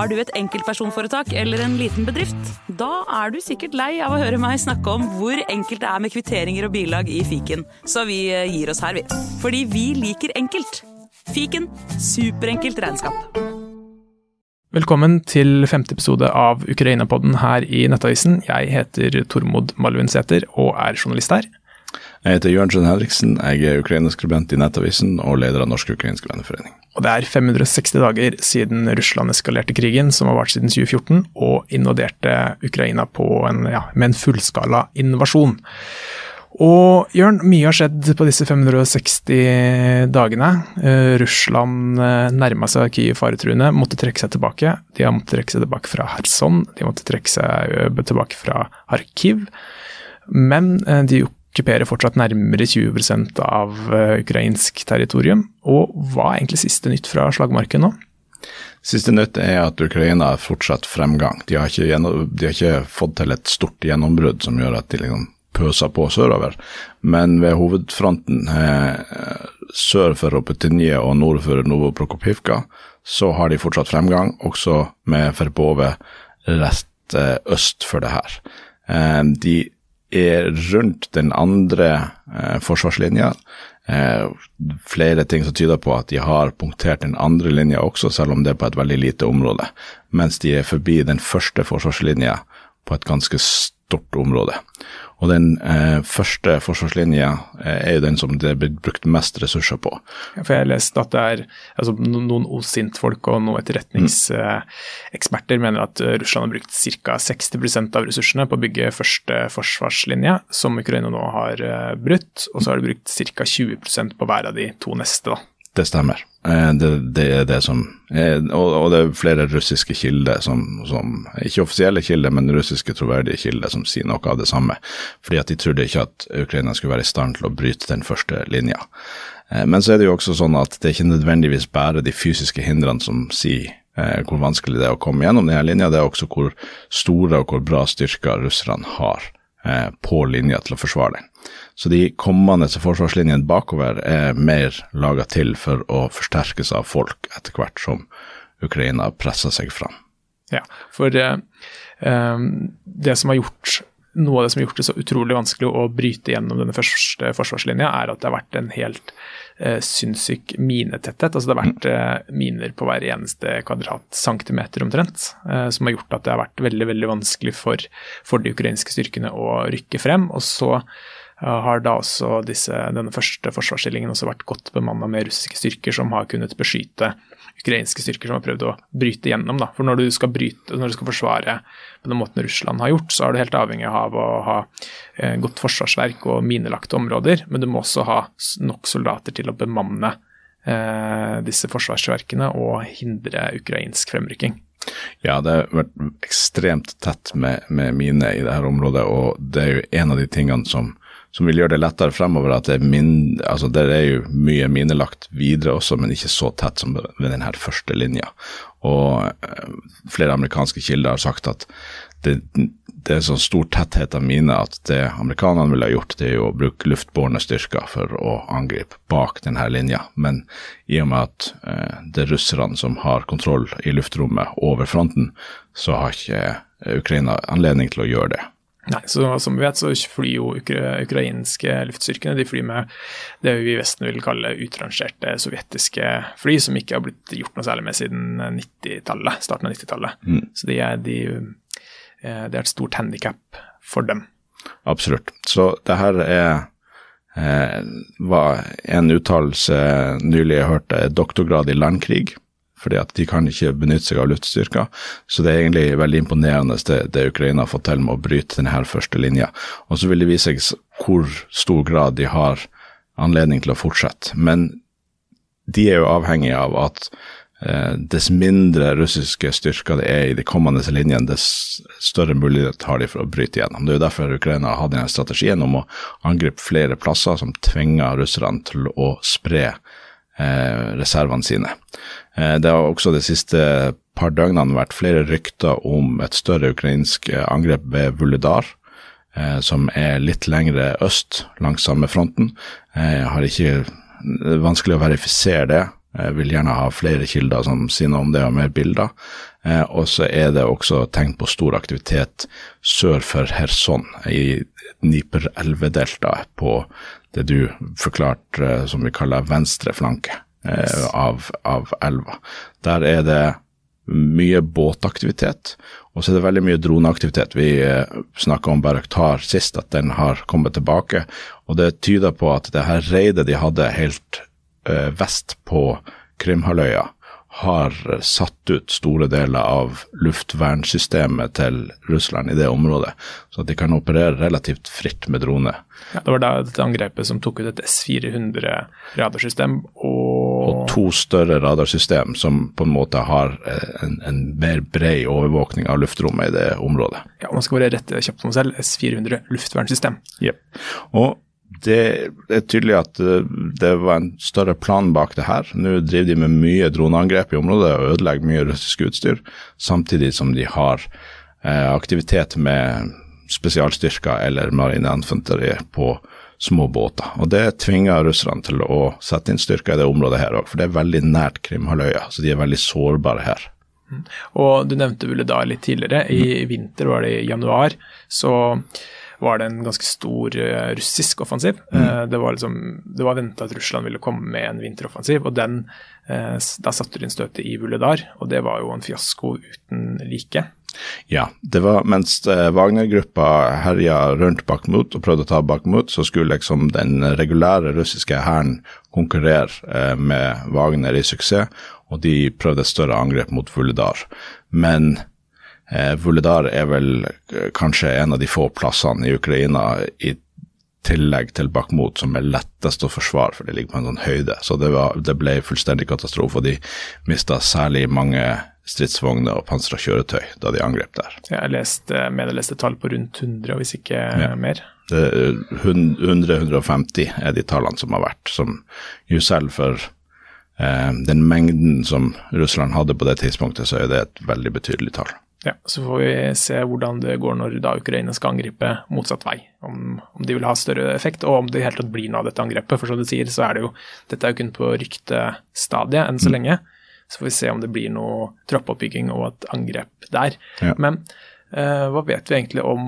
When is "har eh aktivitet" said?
360.66-362.56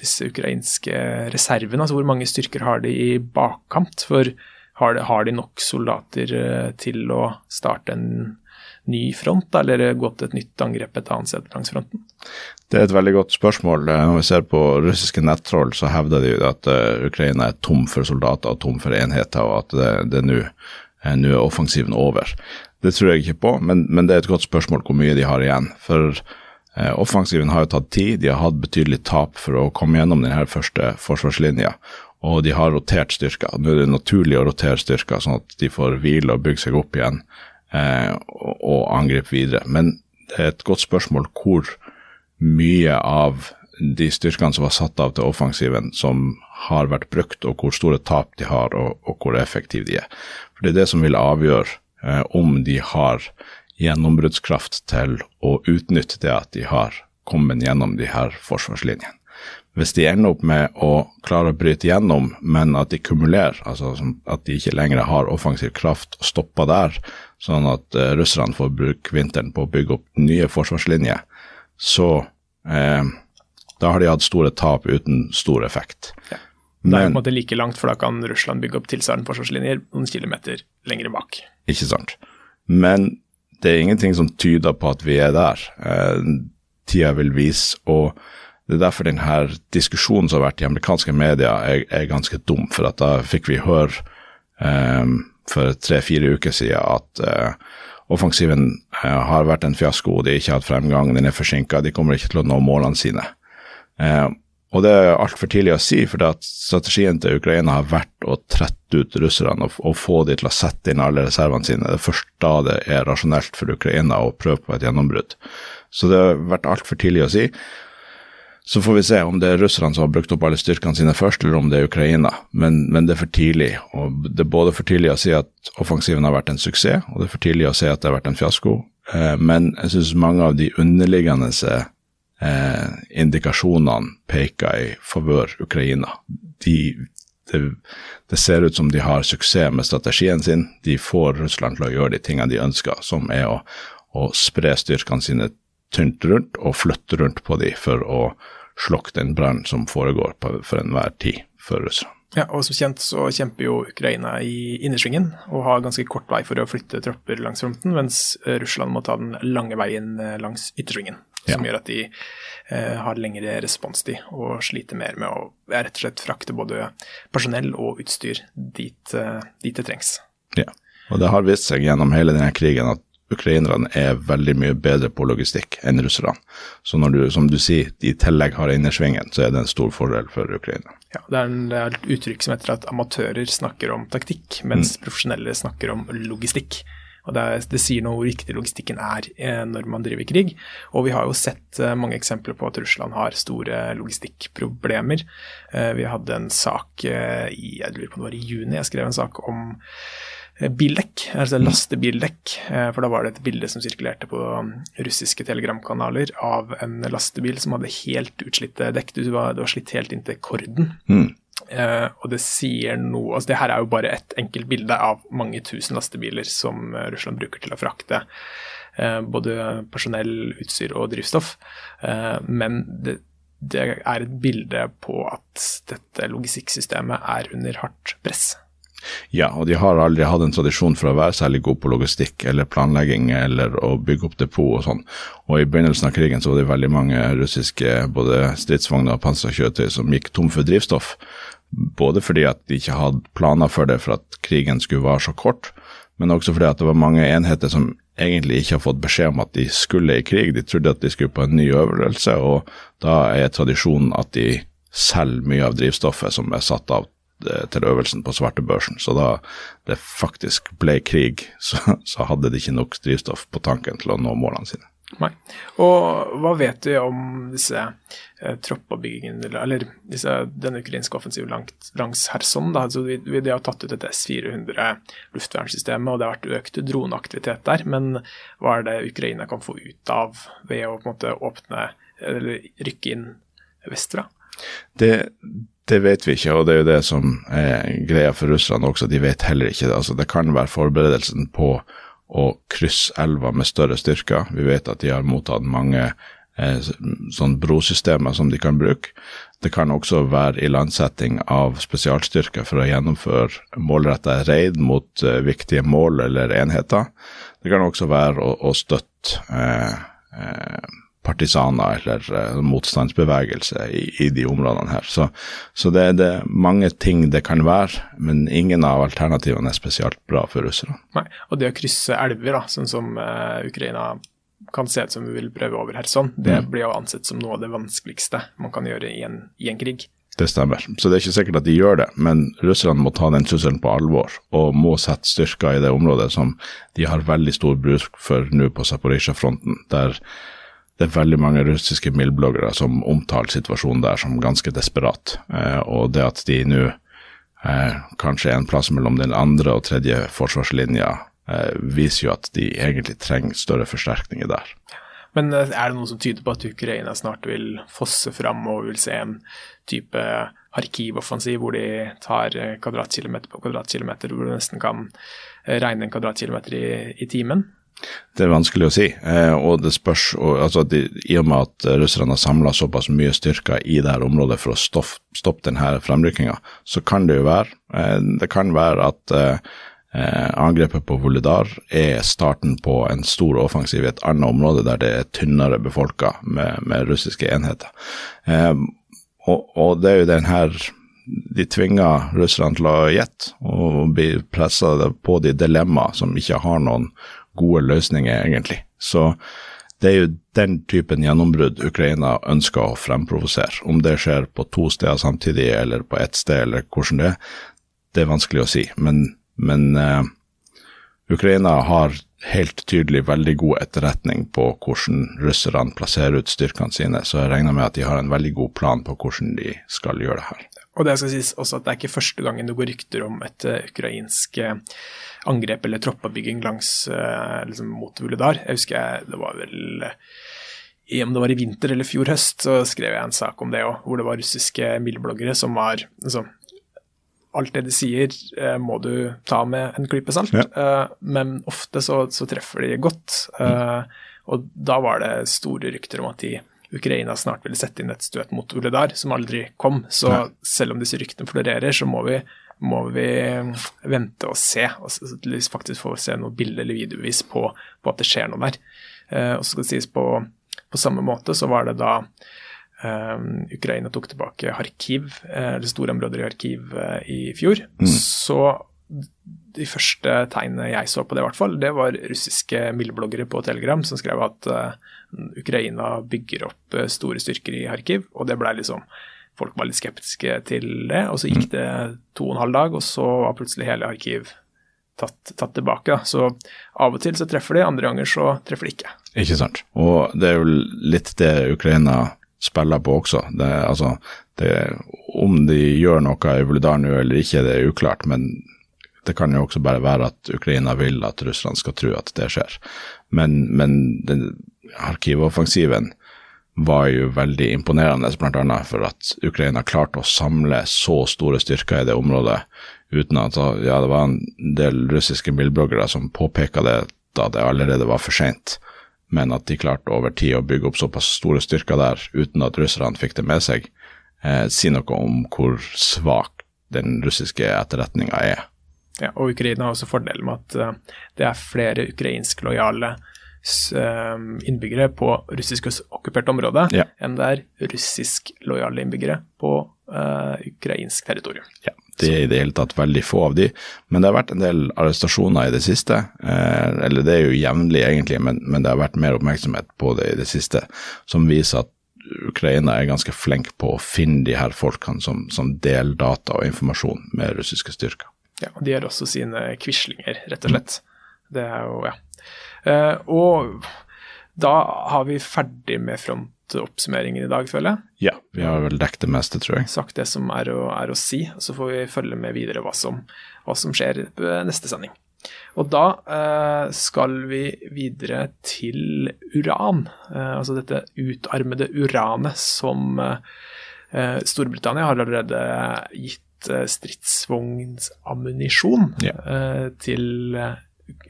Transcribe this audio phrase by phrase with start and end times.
[0.00, 1.04] disse ukrainske
[1.34, 1.84] reservene?
[1.84, 4.08] Altså hvor mange styrker har de i bakkant?
[4.08, 4.32] For
[4.80, 8.08] har de, har de nok soldater eh, til å starte en
[8.88, 12.02] ny front, eller gått et nytt angrep et annet sted langs fronten?
[12.70, 13.88] Det er et veldig godt spørsmål.
[13.88, 18.06] Når vi ser på russiske nettroll, så hevder de at uh, Ukraina er tom for
[18.06, 20.42] soldater og tom for enheter, og at det, det nå
[21.04, 22.28] er offensiven over.
[22.84, 25.26] Det tror jeg ikke på, men, men, det er et godt spørsmål hvor mye de
[25.28, 25.70] har igjen.
[25.80, 30.00] For eh, offensiven har jo tatt tid, de har hatt betydelig tap for å komme
[30.00, 31.74] gjennom denne første forsvarslinja.
[32.24, 33.52] Og de har rotert styrker.
[33.56, 36.76] Nå er det naturlig å rotere styrker, sånn at de får hvile og bygge seg
[36.76, 37.22] opp igjen
[37.72, 39.64] eh, og, angripe videre.
[39.66, 39.98] Men
[40.30, 41.68] det er et godt spørsmål hvor
[42.40, 43.50] mye av
[43.80, 46.34] de styrkene som var satt av til offensiven, som
[46.68, 50.08] har vært brukt, og hvor store tap de har, og, og hvor effektive de er.
[50.54, 53.24] For Det er det som vil avgjøre eh, om de har
[53.80, 56.92] gjennombruddskraft til å utnytte det at de har
[57.28, 59.16] kommet gjennom de her forsvarslinjene.
[59.78, 63.94] Hvis de ender opp med å klare å bryte gjennom, men at de kumulerer, altså
[64.26, 66.98] at de ikke lenger har offensiv kraft og stopper der,
[67.40, 71.22] sånn at uh, russerne får bruke vinteren på å bygge opp nye forsvarslinjer,
[71.80, 72.10] så
[72.68, 73.06] eh,
[73.80, 76.10] da har de hatt store tap uten stor effekt.
[76.28, 76.36] Ja.
[76.80, 79.82] Det er på en måte like langt, for da kan Russland bygge opp tilsvarende forsvarslinjer
[79.92, 81.40] noen kilometer lenger bak.
[81.68, 82.14] Ikke sant.
[82.68, 83.10] Men
[83.60, 85.64] det er ingenting som tyder på at vi er der.
[85.84, 86.20] Eh,
[86.88, 88.16] tida vil vise, og
[88.70, 89.36] det er derfor denne
[89.74, 93.50] diskusjonen som har vært i amerikanske medier er, er ganske dum, for at da fikk
[93.50, 94.04] vi høre
[94.62, 95.16] um,
[95.50, 97.56] for tre-fire uker siden at uh,
[98.14, 98.68] offensiven
[99.00, 102.14] uh, har vært en fiasko, de har ikke hatt fremgang, den er forsinka, de kommer
[102.14, 103.26] ikke til å nå målene sine.
[103.98, 104.30] Uh,
[104.70, 109.02] og det er altfor tidlig å si, for strategien til Ukraina har vært å trette
[109.02, 111.88] ut russerne og, og, få de til å sette inn alle reservene sine.
[111.88, 115.34] Det er først da det er rasjonelt for Ukraina å prøve på et gjennombrudd.
[115.90, 117.48] Så det har vært altfor tidlig å si.
[118.64, 121.14] Så får vi se om det er russerne som har brukt opp alle styrkene sine
[121.16, 122.32] først, eller om det er Ukraina.
[122.52, 123.72] Men, men, det er for tidlig.
[123.96, 127.22] og Det er både for tidlig å si at offensiven har vært en suksess, og
[127.22, 128.76] det er for tidlig å si at det har vært en fiasko.
[129.14, 131.50] Eh, men jeg syns mange av de underliggende
[131.80, 132.90] eh,
[133.24, 136.12] indikasjonene peker i favør Ukraina.
[136.64, 136.76] De,
[137.50, 137.62] det,
[138.30, 140.68] det, ser ut som de har suksess med strategien sin.
[140.84, 143.60] De får Russland til å gjøre de tingene de ønsker, som er å,
[144.14, 145.50] å spre styrkene sine
[145.94, 148.22] tynt rundt og flytte rundt på de for å
[148.80, 152.14] slokke den brannen som foregår på, for enhver tid for russerne.
[152.36, 156.44] Ja, og Som kjent så kjemper jo Ukraina i innersvingen og har ganske kort vei
[156.46, 161.18] for å flytte tropper langs fronten, mens Russland må ta den lange veien langs yttersvingen.
[161.48, 161.70] Som ja.
[161.70, 166.22] gjør at de eh, har lengre responstid og sliter mer med å rett og slett
[166.22, 166.90] frakte både
[167.32, 170.18] personell og utstyr dit, eh, dit det trengs.
[170.58, 170.68] Ja,
[171.10, 175.10] og det har vist seg gjennom hele denne krigen at ukrainerne er veldig mye bedre
[175.12, 176.36] på logistikk enn russerne.
[176.82, 179.92] Så når du, som du sier, i tillegg har innersvingen, så er det en stor
[179.94, 180.96] fordel for Ukraina.
[181.14, 184.62] Ja, det er, en, det er et uttrykk som heter at amatører snakker om taktikk,
[184.62, 185.04] mens mm.
[185.06, 186.82] profesjonelle snakker om logistikk.
[187.28, 190.54] Og det, er, det, sier noe hvor viktig logistikken er eh, når man driver krig.
[190.96, 195.26] Og vi har jo sett eh, mange eksempler på at Russland har store logistikkproblemer.
[195.74, 198.88] Eh, vi hadde en sak eh, i jeg lurer på det var i juni, jeg
[198.88, 199.74] skrev en sak om
[200.68, 202.54] bildekk, altså lastebildekk.
[202.68, 206.98] Eh, for da var det et bilde som sirkulerte på um, russiske telegramkanaler av en
[207.08, 209.14] lastebil som hadde helt utslitte dekk.
[209.16, 210.92] Det var, det var slitt helt inntil korden.
[211.08, 211.30] Mm.
[211.70, 215.20] Uh, og det sier noe altså Det her er jo bare et enkelt bilde av
[215.28, 221.54] mange tusen lastebiler som Russland bruker til å frakte uh, både personell, utstyr og drivstoff.
[222.04, 223.20] Uh, men det,
[223.60, 228.54] det er et bilde på at dette logistikksystemet er under hardt press.
[229.34, 232.44] Ja, og de har aldri hatt en tradisjon for å være særlig god på logistikk
[232.50, 235.04] eller planlegging eller å bygge opp depot og sånn.
[235.48, 239.88] Og i begynnelsen av krigen så var det veldig mange russiske både stridsvogner og panserkjøretøy
[239.92, 241.14] som gikk tom for drivstoff.
[241.70, 245.34] Både fordi at de ikke hadde planer for det for at krigen skulle vare så
[245.38, 245.70] kort,
[246.20, 249.40] men også fordi at det var mange enheter som egentlig ikke har fått beskjed om
[249.40, 250.50] at de skulle i krig.
[250.52, 252.68] De trodde at de skulle på en ny øvelse, og
[253.00, 257.06] da er tradisjonen at de selger mye av drivstoffet som er satt av
[257.72, 259.00] til øvelsen på svartebørsen.
[259.00, 259.28] Så da
[259.88, 264.20] det faktisk ble krig, så, så, hadde de ikke nok drivstoff på tanken til å
[264.20, 264.86] nå målene sine.
[265.18, 265.30] Nei.
[265.82, 272.28] Og hva vet vi om disse eh, troppoppbyggingene, eller disse, den ukrainske offensiven langt, langs
[272.30, 272.70] Kherson?
[272.78, 275.00] Altså, vi, vi, de har tatt ut et S-400
[275.34, 277.84] luftvernsystemet, og det har vært økt droneaktivitet der.
[277.90, 278.20] Men
[278.62, 281.88] hva er det Ukraina kan få ut av ved å på en måte åpne,
[282.30, 283.26] eller rykke inn
[283.90, 284.28] vestfra?
[285.00, 285.14] Det,
[285.90, 289.08] det vet vi ikke, og det er jo det som er greia for russerne også.
[289.10, 289.96] De vet heller ikke det.
[289.96, 291.74] Altså, det kan være forberedelsen på
[292.30, 294.52] å krysse elva med større styrker.
[294.54, 296.90] Vi vet at de har mottatt mange eh,
[297.34, 299.10] sånn brosystemer som de kan bruke.
[299.60, 305.82] Det kan også være ilandsetting av spesialstyrker for å gjennomføre målretta raid mot eh, viktige
[305.82, 307.10] mål eller enheter.
[307.60, 309.94] Det kan også være å, å støtte eh,
[310.38, 315.06] eh partisaner eller uh, motstandsbevegelse i, i, de områdene her.
[315.08, 315.28] Så,
[315.74, 320.20] så det, det, er mange ting det kan være, men ingen av alternativene er spesielt
[320.30, 320.96] bra for russerne.
[321.16, 324.14] Nei, og det å krysse elver, da, sånn som uh, Ukraina
[324.76, 326.70] kan se ut som vi vil prøve over her, sånn, det mm.
[326.72, 329.80] blir jo ansett som noe av det vanskeligste man kan gjøre i en, i en
[329.80, 330.06] krig.
[330.38, 330.84] Det stemmer.
[330.96, 333.80] Så det er ikke sikkert at de gjør det, men russerne må ta den trusselen
[333.82, 336.54] på alvor og må sette styrker i det området som
[336.96, 340.16] de har veldig stor bruk for nå på Zaporizjzja-fronten, der
[341.00, 345.38] det er veldig mange russiske mildbloggere som omtaler situasjonen der som ganske desperat.
[345.48, 349.86] Eh, og det at de nå eh, kanskje er en plass mellom den andre og
[349.88, 351.08] tredje forsvarslinja,
[351.48, 354.76] eh, viser jo at de egentlig trenger større forsterkninger der.
[355.38, 359.00] Men er det noe som tyder på at Ukraina snart vil fosse fram og vil
[359.00, 359.36] se en
[359.88, 360.20] type
[360.76, 365.06] arkivoffensiv hvor de tar kvadratkilometer på kvadratkilometer, hvor du nesten kan
[365.64, 366.88] regne en kvadratkilometer i,
[367.22, 367.70] i timen?
[368.36, 369.06] Det er vanskelig å si.
[369.10, 373.10] Eh, og det spørs, og, altså, de, I og med at russerne har samla såpass
[373.12, 376.56] mye styrker i dette området for å stoff, stoppe denne fremrykkinga,
[376.88, 379.58] så kan det jo være eh, Det kan være at eh,
[380.58, 385.10] angrepet på Volodar er starten på en stor offensiv i et annet område der det
[385.18, 387.92] er tynnere befolka med, med, russiske enheter.
[388.46, 388.74] Eh,
[389.46, 390.74] og, og, det er jo den her
[391.54, 396.80] de tvinger russerne til å gjette og bli pressa på de dilemmaer som ikke har
[396.82, 397.10] noen
[397.58, 398.82] gode løsninger, egentlig.
[398.98, 399.32] Så
[400.00, 403.82] det er jo den typen gjennombrudd Ukraina ønsker å fremprovosere.
[403.84, 407.38] Om det skjer på to steder samtidig, eller på ett sted, eller hvordan det er,
[408.14, 408.86] det er vanskelig å si.
[408.96, 409.22] Men,
[409.60, 410.24] men uh,
[411.30, 412.16] Ukraina har
[412.50, 417.76] helt tydelig veldig god etterretning på hvordan russerne plasserer ut styrkene sine, så jeg regner
[417.76, 420.79] med at de har en veldig god plan på hvordan de skal gjøre det her.
[420.98, 423.38] Og det skal sies også at det er ikke første gangen det går rykter om
[423.46, 424.74] et uh, ukrainsk uh,
[425.50, 428.58] angrep eller troppebygging langs uh, liksom, mot Vuledar.
[428.64, 430.00] Jeg husker jeg, det var vel
[431.24, 433.80] om det var i vinter eller fjor høst, så skrev jeg en sak om det
[433.82, 436.46] òg, hvor det var russiske mildbloggere som var altså,
[437.50, 438.30] Alt det de sier,
[438.78, 441.08] må du ta med en klype salt, ja.
[441.18, 443.40] men ofte så, så, treffer de godt.
[443.58, 444.12] Mm.
[444.54, 446.52] Og da var det store rykter om at de
[446.92, 450.04] Ukraina snart ville sette inn et støt mot Uledar, som aldri kom.
[450.10, 450.40] Så ja.
[450.66, 452.40] selv om disse ryktene florerer, så må vi,
[452.82, 453.28] må vi
[454.10, 454.88] vente og se.
[454.98, 455.12] Og
[455.70, 458.80] faktisk få se noe bilde eller videobevis på, på, at det skjer noe der.
[459.30, 460.26] Eh, og så skal det sies på,
[460.90, 462.18] på samme måte så var det da
[463.00, 467.80] Um, Ukraina tok tilbake Kharkiv, uh, eller store områder i Kharkiv uh, i fjor.
[467.96, 468.10] Mm.
[468.12, 468.58] Så
[469.74, 473.62] de første tegnene jeg så på det, i hvert fall, det var russiske mildbloggere på
[473.64, 475.16] Telegram som skrev at uh,
[475.60, 479.04] Ukraina bygger opp store styrker i Kharkiv, og det ble liksom
[479.58, 481.72] Folk var litt skeptiske til det, og så gikk mm.
[481.74, 481.88] det
[482.38, 484.54] to og en halv dag, og så var plutselig hele Kharkiv
[485.20, 486.20] tatt, tatt tilbake.
[486.24, 486.46] Så
[486.92, 489.14] av og til så treffer de, andre ganger så treffer de ikke.
[489.44, 489.82] Ikke sant.
[489.92, 490.68] Og det er jo
[491.12, 492.16] litt det Ukraina
[492.60, 493.44] spiller på også.
[493.56, 494.14] Det, altså,
[494.60, 494.72] det,
[495.40, 498.26] om de gjør noe i Volodar nå eller ikke, det er uklart.
[498.30, 498.48] Men
[499.26, 502.50] det kan jo også bare være at Ukraina vil at Russland skal tro at det
[502.54, 502.78] skjer.
[503.36, 503.92] Men, men
[504.26, 504.46] den
[504.96, 506.12] arkivoffensiven
[506.80, 508.78] var jo veldig imponerende, bl.a.
[508.88, 512.62] for at Ukraina klarte å samle så store styrker i det området
[513.10, 514.38] uten at ja, det var en
[514.78, 517.00] del russiske bilbloggere som påpeka det
[517.38, 518.78] da det allerede var for seint
[519.30, 522.78] men at de klarte over tid å bygge opp såpass store styrker der uten at
[522.80, 523.86] russerne fikk det med seg,
[524.42, 528.66] eh, sier noe om hvor svak den russiske etterretninga er.
[529.20, 534.36] Ja, og Ukraina har også fordelen med at uh, det er flere ukrainsk lojale uh,
[534.64, 537.08] innbyggere på russisk okkupert område ja.
[537.20, 541.68] enn det er russisk lojale innbyggere på uh, ukrainsk territorium.
[541.86, 543.70] Ja, det er i det hele tatt veldig få av de,
[544.08, 546.18] men det har vært en del arrestasjoner i det siste.
[546.42, 550.12] Eh, eller det er jo jevnlig egentlig, men, men, det har vært mer oppmerksomhet på
[550.18, 550.84] det i det siste,
[551.30, 551.94] som viser at
[552.46, 556.68] Ukraina er ganske flink på å finne de her folkene som, som deler data og
[556.68, 558.29] informasjon med russiske styrker.
[558.60, 561.00] Ja, og de har også sine quislinger, rett og slett.
[561.50, 562.14] Det er jo, ja.
[562.88, 563.86] Eh, og
[564.60, 564.74] da
[565.12, 568.30] har vi ferdig med frontoppsummeringen i dag, føler jeg.
[568.30, 569.90] Ja, vi har vel dekket det meste, tror jeg.
[569.92, 572.94] Sagt det som er å, er å si, så får vi følge med videre hva
[572.96, 573.24] som,
[573.66, 574.26] hva som skjer
[574.68, 575.12] neste sending.
[575.78, 577.62] Og da eh, skal vi
[577.94, 585.62] videre til uran, eh, altså dette utarmede uranet som eh, Storbritannia har allerede
[586.18, 589.32] gitt stridsvognsammunisjon ja.
[589.46, 590.56] Eh, til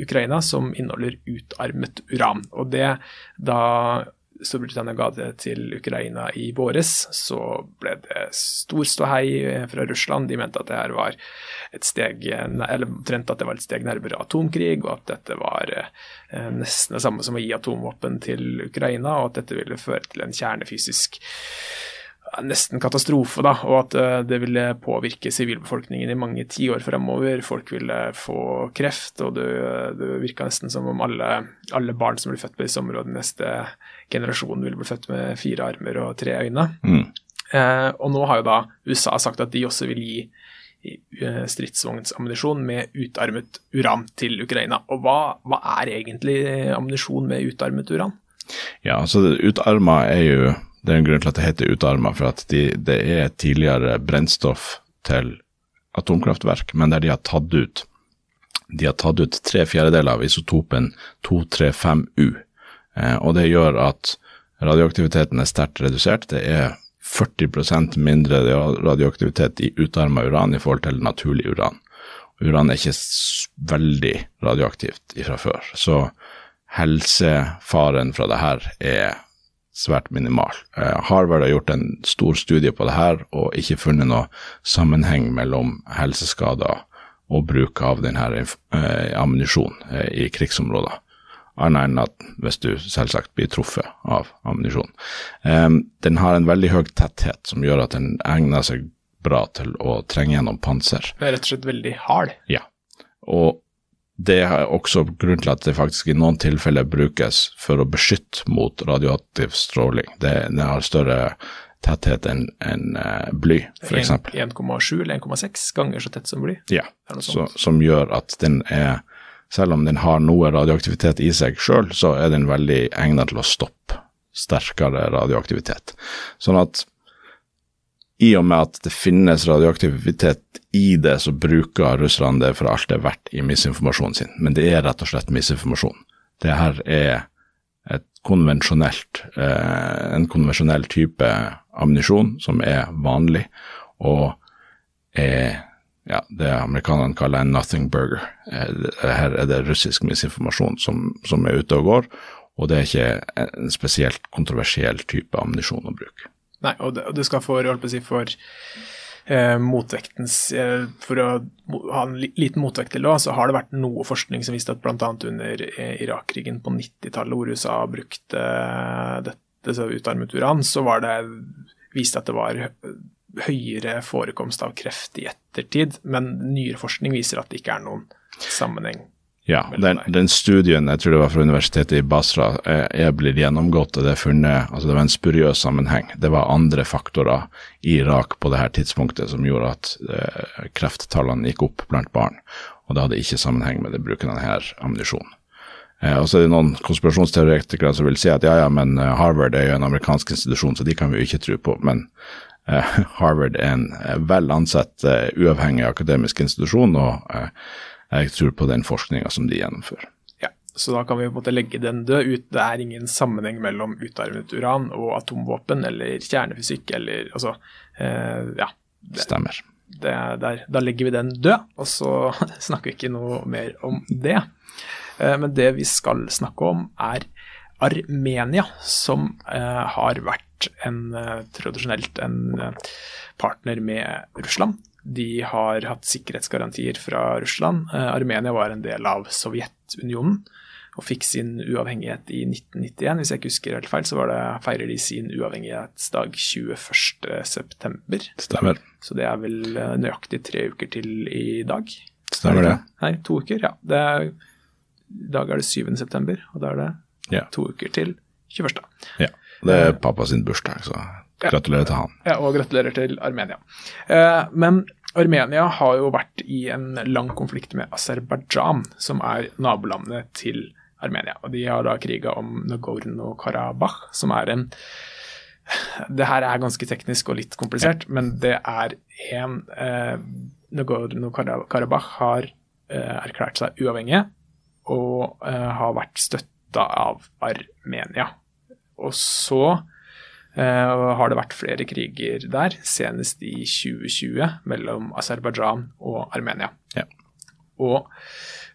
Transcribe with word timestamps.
Ukraina 0.01 0.43
som 0.43 0.75
inneholder 0.75 1.16
utarmet 1.27 2.01
uran. 2.12 2.45
Og 2.51 2.71
det 2.73 2.97
da 3.37 4.05
Storbritannia 4.43 4.95
ga 4.97 5.11
det 5.12 5.29
til 5.45 5.75
Ukraina 5.77 6.31
i 6.33 6.47
våres, 6.57 7.09
så 7.12 7.40
ble 7.81 7.97
det 8.07 8.23
stor 8.37 8.87
ståhei 8.88 9.66
fra 9.69 9.85
Russland. 9.88 10.31
De 10.31 10.38
mente 10.40 10.61
at 10.61 10.71
det 10.71 10.79
her 10.79 10.95
var 10.97 11.19
et 11.77 11.85
steg 11.85 12.25
eller 12.33 12.88
omtrent 12.88 13.31
at 13.31 13.40
det 13.40 13.49
var 13.49 13.61
et 13.61 13.66
steg 13.66 13.85
nærmere 13.85 14.21
atomkrig, 14.21 14.79
og 14.85 14.95
at 14.95 15.07
dette 15.12 15.37
var 15.40 15.75
eh, 15.77 16.49
nesten 16.57 16.97
det 16.97 17.05
samme 17.05 17.27
som 17.27 17.37
å 17.37 17.43
gi 17.43 17.53
atomvåpen 17.57 18.21
til 18.25 18.64
Ukraina, 18.64 19.19
og 19.21 19.31
at 19.31 19.43
dette 19.43 19.61
ville 19.61 19.81
føre 19.81 20.07
til 20.09 20.25
en 20.25 20.37
kjernefysisk 20.37 21.21
nesten 22.47 22.81
katastrofe, 22.83 23.43
da, 23.45 23.55
og 23.66 23.77
at 23.81 23.97
uh, 23.99 24.19
det 24.27 24.38
ville 24.43 24.64
påvirke 24.83 25.33
sivilbefolkningen 25.35 26.12
i 26.12 26.19
mange 26.19 26.45
tiår 26.51 26.85
fremover. 26.85 27.43
Folk 27.47 27.73
ville 27.75 27.99
få 28.16 28.71
kreft, 28.77 29.21
og 29.25 29.35
det, 29.38 29.49
det 29.99 30.21
virka 30.23 30.47
nesten 30.49 30.73
som 30.73 30.87
om 30.90 31.03
alle, 31.05 31.31
alle, 31.77 31.97
barn 31.99 32.21
som 32.21 32.33
blir 32.33 32.43
født 32.43 32.57
på 32.59 32.66
disse 32.66 32.83
områdene 32.83 33.19
neste 33.19 33.55
generasjon 34.12 34.62
ville 34.62 34.79
bli 34.79 34.88
født 34.88 35.11
med 35.11 35.40
fire 35.40 35.73
armer 35.73 36.01
og 36.05 36.14
tre 36.21 36.38
øyne. 36.45 36.69
Mm. 36.87 37.05
Eh, 37.51 37.90
og 37.99 38.12
nå 38.14 38.23
har 38.31 38.40
jo 38.40 38.47
da 38.47 38.61
USA 38.87 39.19
sagt 39.19 39.43
at 39.43 39.51
de 39.55 39.64
også 39.66 39.88
vil 39.90 40.01
gi 40.05 40.19
eh, 40.23 41.45
stridsvognsammunisjon 41.51 42.62
med 42.66 42.95
utarmet 42.95 43.61
uran 43.75 44.07
til 44.19 44.38
Ukraina. 44.45 44.83
Og 44.90 45.03
hva, 45.05 45.21
hva 45.43 45.61
er 45.81 45.95
egentlig 45.99 46.40
ammunisjon 46.77 47.27
med 47.31 47.51
utarmet 47.51 47.90
uran? 47.90 48.14
Ja, 48.87 49.01
altså 49.01 49.23
utarma 49.38 50.03
er 50.11 50.25
jo 50.25 50.53
Det 50.83 50.95
er 50.95 51.01
en 51.01 51.07
grunn 51.07 51.23
til 51.23 51.31
at 51.33 51.38
det 51.38 51.47
heter 51.47 51.73
utarma, 51.75 52.12
for 52.16 52.31
at 52.31 52.45
de, 52.53 52.71
det 52.77 52.99
er 53.05 53.33
tidligere 53.37 53.99
brennstoff 54.01 54.79
til 55.07 55.37
atomkraftverk, 55.99 56.75
men 56.79 56.93
der 56.95 57.03
de 57.05 57.12
har 57.12 57.23
tatt 57.27 57.53
ut 57.53 57.85
de 58.71 58.87
har 58.87 58.95
tatt 58.99 59.21
ut 59.21 59.38
tre 59.43 59.64
fjerdedeler 59.66 60.12
av 60.12 60.25
isotopen 60.25 60.93
235U. 61.27 62.29
Eh, 62.97 63.16
og 63.16 63.35
det 63.35 63.49
gjør 63.49 63.79
at 63.83 64.14
radioaktiviteten 64.62 65.40
er 65.43 65.49
sterkt 65.49 65.83
redusert. 65.83 66.29
Det 66.31 66.43
er 66.47 66.77
40% 67.03 67.99
mindre 67.99 68.43
radioaktivitet 68.85 69.62
i 69.64 69.73
utarma 69.81 70.25
uran 70.29 70.55
i 70.55 70.61
forhold 70.62 70.85
til 70.87 71.01
naturlig 71.03 71.49
uran. 71.51 71.81
Uran 72.40 72.71
er 72.71 72.79
ikke 72.79 72.95
veldig 73.73 74.14
radioaktivt 74.45 75.16
fra 75.27 75.37
før, 75.40 75.73
så 75.77 75.97
helsefaren 76.79 78.14
fra 78.16 78.29
det 78.31 78.38
her 78.40 78.69
er 78.79 79.19
svært 79.81 80.11
minimal. 80.14 80.53
Eh, 80.77 80.97
Harvard 81.09 81.47
har 81.47 81.55
gjort 81.55 81.75
en 81.75 81.85
stor 82.07 82.38
studie 82.38 82.73
på 82.73 82.87
det 82.88 82.97
her 82.97 83.25
og 83.31 83.57
ikke 83.59 83.81
funnet 83.81 84.11
noe 84.11 84.27
sammenheng 84.66 85.31
mellom 85.37 85.79
helseskader 85.97 86.85
og 87.31 87.47
bruk 87.47 87.81
av 87.87 88.03
denne 88.05 88.27
eh, 88.43 89.12
ammunisjonen 89.16 90.05
i 90.11 90.29
krigsområder 90.35 90.99
annet 91.61 91.88
enn 91.88 92.01
at 92.01 92.29
hvis 92.43 92.59
du 92.62 92.71
selvsagt 92.81 93.33
blir 93.38 93.51
truffet 93.53 93.87
av 94.09 94.31
ammunisjon. 94.49 94.90
Um, 95.45 95.83
den 96.05 96.21
har 96.23 96.37
en 96.37 96.49
veldig 96.49 96.73
høy 96.73 96.85
tetthet, 96.97 97.40
som 97.49 97.64
gjør 97.64 97.85
at 97.85 97.97
den 97.97 98.14
egner 98.29 98.64
seg 98.66 98.88
bra 99.25 99.45
til 99.57 99.75
å 99.85 100.01
trenge 100.09 100.38
gjennom 100.38 100.61
panser. 100.64 101.12
Den 101.19 101.29
er 101.29 101.37
rett 101.37 101.49
og 101.49 101.53
slett 101.53 101.69
veldig 101.69 101.97
hard? 102.07 102.37
Ja. 102.49 102.64
Og 103.29 103.61
det 104.20 104.40
er 104.44 104.68
også 104.68 105.06
grunnen 105.09 105.40
til 105.40 105.52
at 105.52 105.64
det 105.64 105.76
faktisk 105.78 106.11
i 106.11 106.16
noen 106.18 106.37
tilfeller 106.40 106.85
brukes 106.88 107.48
for 107.61 107.80
å 107.80 107.88
beskytte 107.88 108.44
mot 108.52 108.83
radioaktiv 108.88 109.54
stråling. 109.56 110.09
Det, 110.20 110.35
det 110.52 110.66
har 110.66 110.85
større 110.85 111.18
tetthet 111.85 112.26
enn 112.28 112.44
en, 112.61 112.98
uh, 113.00 113.30
bly, 113.33 113.62
f.eks. 113.80 114.12
1,7 114.35 115.00
eller 115.00 115.16
1,6 115.16 115.64
ganger 115.76 116.04
så 116.04 116.12
tett 116.12 116.28
som 116.28 116.44
bly? 116.44 116.59
Ja, 116.72 116.85
så, 117.24 117.46
som 117.56 117.80
gjør 117.80 118.12
at 118.12 118.37
den 118.44 118.61
er 118.68 119.00
selv 119.50 119.74
om 119.74 119.87
den 119.88 120.02
har 120.04 120.20
noe 120.22 120.52
radioaktivitet 120.54 121.22
i 121.24 121.33
seg 121.35 121.59
sjøl, 121.59 121.88
så 121.96 122.12
er 122.20 122.30
den 122.35 122.46
veldig 122.50 122.90
egnet 122.92 123.33
til 123.33 123.40
å 123.40 123.46
stoppe 123.46 123.98
sterkere 124.37 125.09
radioaktivitet. 125.11 125.96
Sånn 126.38 126.61
at 126.61 126.85
i 128.20 128.35
og 128.37 128.44
med 128.44 128.68
at 128.68 128.80
det 128.85 128.92
finnes 128.92 129.46
radioaktivitet 129.48 130.61
i 130.76 130.96
det, 131.00 131.16
så 131.24 131.33
bruker 131.33 131.98
russerne 131.98 132.42
det 132.42 132.52
for 132.59 132.68
alt 132.70 132.88
det 132.90 132.98
er 132.98 133.06
verdt 133.06 133.33
i 133.33 133.42
misinformasjonen 133.42 134.16
sin. 134.18 134.33
Men 134.38 134.54
det 134.56 134.68
er 134.68 134.85
rett 134.85 135.02
og 135.02 135.09
slett 135.11 135.33
misinformasjon. 135.33 135.96
Det 136.40 136.52
her 136.56 136.83
er 136.85 137.26
konvensjonelt, 138.26 139.22
eh, 139.37 140.14
en 140.14 140.26
konvensjonell 140.28 140.85
type 140.92 141.26
ammunisjon 141.72 142.37
som 142.40 142.61
er 142.61 142.90
vanlig, 142.92 143.46
og 144.00 144.35
er 145.16 145.64
ja, 146.09 146.20
det 146.28 146.50
amerikanerne 146.50 147.14
kaller 147.14 147.40
en 147.40 147.52
'nothing 147.52 147.90
burger'. 147.90 148.26
Eh, 148.52 148.90
her 149.02 149.30
er 149.30 149.46
det 149.46 149.68
russisk 149.68 150.02
misinformasjon 150.02 150.78
som, 150.78 151.14
som, 151.24 151.46
er 151.46 151.59
ute 151.59 151.76
og 151.76 151.85
går, 151.85 152.04
Og 152.59 152.68
det 152.68 152.76
er 152.76 152.83
ikke 152.83 153.20
en 153.56 153.70
spesielt 153.70 154.20
kontroversiell 154.37 154.98
type 155.09 155.38
ammunisjon 155.38 155.87
å 155.87 155.96
bruke. 155.96 156.28
Nei, 156.64 156.75
og 156.79 156.96
det, 156.96 157.07
og 157.09 157.16
det 157.16 157.27
skal 157.29 157.44
for, 157.44 157.64
holdt 157.64 157.83
på 157.83 157.88
å 157.88 157.92
si, 157.92 158.01
for 158.05 158.29
eh, 158.29 159.57
motvektens 159.62 160.37
eh, 160.53 160.87
For 161.01 161.23
å 161.23 161.29
ha 161.94 162.03
en 162.05 162.18
liten 162.20 162.61
motvekt 162.62 162.94
til 162.96 163.07
det, 163.07 163.14
så 163.25 163.37
har 163.37 163.49
det 163.49 163.57
vært 163.57 163.77
noe 163.77 164.05
forskning 164.07 164.44
som 164.46 164.57
viste 164.57 164.75
at 164.77 164.83
bl.a. 164.85 165.12
under 165.14 165.64
eh, 165.70 165.94
Irak-krigen 166.05 166.61
på 166.64 166.75
90-tallet, 166.77 167.37
hvor 167.37 167.53
USA 167.53 167.79
brukte 167.90 168.44
dette 169.31 169.77
så 169.77 169.88
utarmet 169.92 170.35
uran, 170.37 170.64
så 170.64 170.85
var 170.85 171.05
det 171.05 171.16
viste 171.94 172.20
at 172.20 172.29
det 172.29 172.37
var 172.37 172.61
høyere 173.46 174.01
forekomst 174.03 174.62
av 174.66 174.73
kreft 174.79 175.18
i 175.20 175.27
ettertid, 175.31 176.01
men 176.03 176.33
nyere 176.51 176.81
forskning 176.81 177.14
viser 177.14 177.40
at 177.40 177.51
det 177.51 177.61
ikke 177.61 177.77
er 177.77 177.85
noen 177.85 178.07
sammenheng 178.40 179.05
ja, 179.51 179.65
den, 179.83 179.99
den, 180.07 180.29
studien 180.31 180.89
jeg 180.93 181.03
tror 181.03 181.15
det 181.15 181.21
var 181.23 181.33
fra 181.33 181.45
universitetet 181.47 181.99
i 181.99 182.07
Basra 182.07 182.53
er, 182.63 182.85
er 183.09 183.15
blitt 183.17 183.41
gjennomgått, 183.41 183.99
og 183.99 184.07
det 184.07 184.15
er 184.15 184.21
funnet 184.21 184.71
altså 184.71 184.91
det 184.91 184.95
var 184.95 185.03
en 185.03 185.13
spuriøs 185.13 185.65
sammenheng. 185.65 186.13
Det 186.23 186.31
var 186.31 186.53
andre 186.53 186.85
faktorer 186.87 187.49
i 187.83 187.99
Irak 188.05 188.39
på 188.39 188.53
det 188.53 188.61
her 188.63 188.73
tidspunktet 188.77 189.33
som 189.33 189.47
gjorde 189.47 189.75
at 189.75 189.93
eh, 190.07 190.71
krefttallene 190.79 191.51
gikk 191.51 191.67
opp 191.67 191.87
blant 191.91 192.13
barn. 192.15 192.39
Og 192.87 192.97
det 192.97 193.05
hadde 193.07 193.21
ikke 193.23 193.41
sammenheng 193.41 193.83
med 193.83 193.95
det 193.95 194.03
bruken 194.07 194.33
av 194.33 194.41
denne 194.41 194.61
ammunisjonen. 194.85 195.35
Eh, 196.01 196.17
og 196.17 196.29
så 196.29 196.39
er 196.39 196.47
det 196.47 196.55
noen 196.55 196.73
konspirasjonsteoretikere 196.87 197.93
som 197.97 198.09
vil 198.09 198.19
si 198.21 198.31
at 198.33 198.45
ja, 198.47 198.57
ja, 198.63 198.71
men 198.73 198.97
eh, 198.99 199.13
Harvard 199.19 199.57
er 199.59 199.69
jo 199.69 199.77
en 199.77 199.87
amerikansk 199.91 200.33
institusjon, 200.37 200.79
så 200.79 200.87
de 200.87 200.97
kan 200.97 201.13
vi 201.13 201.21
jo 201.21 201.29
ikke 201.29 201.43
tro 201.45 201.59
på. 201.71 201.77
Men 201.87 202.07
eh, 202.71 202.97
Harvard 203.21 203.59
er 203.61 203.75
en 203.75 203.87
eh, 204.01 204.19
vel 204.31 204.51
ansett, 204.55 204.95
uavhengig 205.37 205.89
akademisk 205.89 206.43
institusjon. 206.47 206.97
og 206.97 207.49
jeg 208.11 208.33
tror 208.35 208.51
på 208.59 208.66
den 208.70 208.83
forskninga 208.87 209.31
som 209.31 209.46
de 209.51 209.61
gjennomfører. 209.61 210.09
Ja, 210.42 210.51
Så 210.75 210.94
da 210.96 211.05
kan 211.05 211.18
vi 211.18 211.29
på 211.29 211.31
en 211.31 211.38
måte 211.38 211.55
legge 211.55 211.79
den 211.83 212.05
død 212.09 212.27
ut. 212.27 212.46
Det 212.51 212.62
er 212.62 212.83
ingen 212.83 213.09
sammenheng 213.11 213.61
mellom 213.62 213.96
utarmet 214.03 214.53
uran 214.57 214.90
og 214.96 215.14
atomvåpen 215.20 215.85
eller 215.87 216.18
kjernefysikk 216.18 216.94
eller 216.99 217.31
altså 217.35 217.57
eh, 217.99 218.55
Ja. 218.59 218.70
Det, 219.01 219.23
Stemmer. 219.25 219.57
Det, 219.88 220.11
der, 220.42 220.59
da 220.68 220.81
legger 220.83 221.09
vi 221.09 221.12
den 221.14 221.31
død, 221.40 221.70
og 221.81 221.87
så 221.88 222.11
snakker 222.66 222.90
vi 222.90 222.96
ikke 222.99 223.12
noe 223.14 223.40
mer 223.49 223.73
om 223.87 224.03
det. 224.11 224.37
Eh, 225.16 225.37
men 225.40 225.55
det 225.57 225.70
vi 225.79 225.87
skal 225.88 226.27
snakke 226.29 226.68
om, 226.68 226.83
er 227.01 227.25
Armenia, 227.81 228.66
som 228.85 229.31
eh, 229.49 229.85
har 229.96 230.20
vært 230.27 230.68
en, 230.85 231.14
eh, 231.16 231.40
tradisjonelt 231.57 232.20
en 232.20 232.37
eh, 232.61 232.90
partner 233.40 233.81
med 233.81 234.38
Russland 234.38 234.79
de 235.03 235.42
har 235.42 235.85
hatt 235.88 236.05
sikkerhetsgarantier 236.05 236.98
fra 237.00 237.40
Russland. 237.40 237.88
Eh, 237.94 238.14
Armenia 238.14 238.53
var 238.53 238.70
en 238.70 238.83
del 238.83 239.07
av 239.07 239.26
Sovjetunionen 239.33 240.42
og 240.98 241.07
fikk 241.07 241.24
sin 241.24 241.55
uavhengighet 241.62 242.33
i 242.35 242.42
1991. 242.50 243.20
Hvis 243.20 243.33
jeg 243.33 243.40
ikke 243.40 243.53
husker 243.53 243.76
helt 243.79 243.88
feil, 243.88 244.07
så 244.09 244.26
det, 244.29 244.38
feirer 244.66 244.90
de 244.90 244.98
sin 245.00 245.31
uavhengighetsdag 245.33 246.37
21.9. 246.37 248.22
Stemmer. 248.42 248.81
Så 249.00 249.16
det 249.16 249.26
er 249.29 249.40
vel 249.40 249.61
eh, 249.72 249.96
nøyaktig 250.03 250.42
tre 250.50 250.66
uker 250.74 250.90
til 250.98 251.29
i 251.31 251.62
dag. 251.68 251.94
Stemmer 252.31 252.66
det. 252.66 252.76
Nei, 253.03 253.14
to 253.26 253.40
uker, 253.40 253.62
ja. 253.64 253.74
Er, 253.96 254.29
I 255.11 255.31
dag 255.33 255.50
er 255.50 255.62
det 255.62 255.68
7.9, 255.70 256.37
og 256.53 256.61
da 256.62 256.74
er 256.74 256.83
det 256.83 256.90
ja. 257.38 257.46
to 257.55 257.70
uker 257.72 257.94
til 257.94 258.18
21. 258.50 258.85
Ja. 259.22 259.33
Det 259.61 259.74
er 259.76 259.96
pappa 260.03 260.24
sin 260.29 260.44
bursdag, 260.44 260.85
så 260.87 260.96
Gratulerer 261.40 261.88
til 261.88 261.96
han. 261.96 262.16
Ja, 262.26 262.38
og 262.38 262.57
gratulerer 262.57 262.94
til 262.96 263.16
Armenia. 263.24 263.57
Eh, 264.12 264.42
men 264.53 264.83
Armenia 265.18 265.64
har 265.81 265.96
jo 265.98 266.11
vært 266.14 266.44
i 266.44 266.66
en 266.70 266.92
lang 267.09 267.33
konflikt 267.38 267.74
med 267.79 267.90
Aserbajdsjan, 267.94 268.85
som 269.00 269.22
er 269.26 269.48
nabolandet 269.59 270.31
til 270.38 270.68
Armenia. 271.03 271.35
Og 271.42 271.55
de 271.55 271.64
har 271.66 271.87
da 271.87 271.96
kriga 271.98 272.35
om 272.38 272.61
Nagorno-Karabakh, 272.70 274.11
som 274.16 274.35
er 274.37 274.55
en 274.55 274.68
Det 276.11 276.26
her 276.26 276.42
er 276.42 276.59
ganske 276.59 276.87
teknisk 276.87 277.29
og 277.31 277.37
litt 277.38 277.53
komplisert, 277.55 278.09
men 278.11 278.33
det 278.42 278.57
er 278.59 278.96
en 279.37 279.61
eh, 279.79 280.16
Nagorno-Karabakh 280.74 282.09
har 282.18 282.48
eh, 282.90 283.16
erklært 283.20 283.61
seg 283.61 283.79
uavhengige 283.79 284.24
og 284.90 285.38
eh, 285.46 285.70
har 285.79 285.94
vært 285.94 286.18
støtta 286.18 286.87
av 287.05 287.29
Armenia. 287.46 288.33
Og 288.98 289.14
så 289.14 289.79
Uh, 290.59 291.15
har 291.15 291.31
det 291.31 291.39
vært 291.39 291.55
flere 291.55 291.87
kriger 291.87 292.43
der, 292.51 292.75
senest 292.83 293.43
i 293.47 293.63
2020 293.63 294.67
mellom 294.71 295.13
Aserbajdsjan 295.19 295.87
og 296.03 296.25
Armenia. 296.35 296.73
Ja. 296.97 297.05
Og 297.81 298.09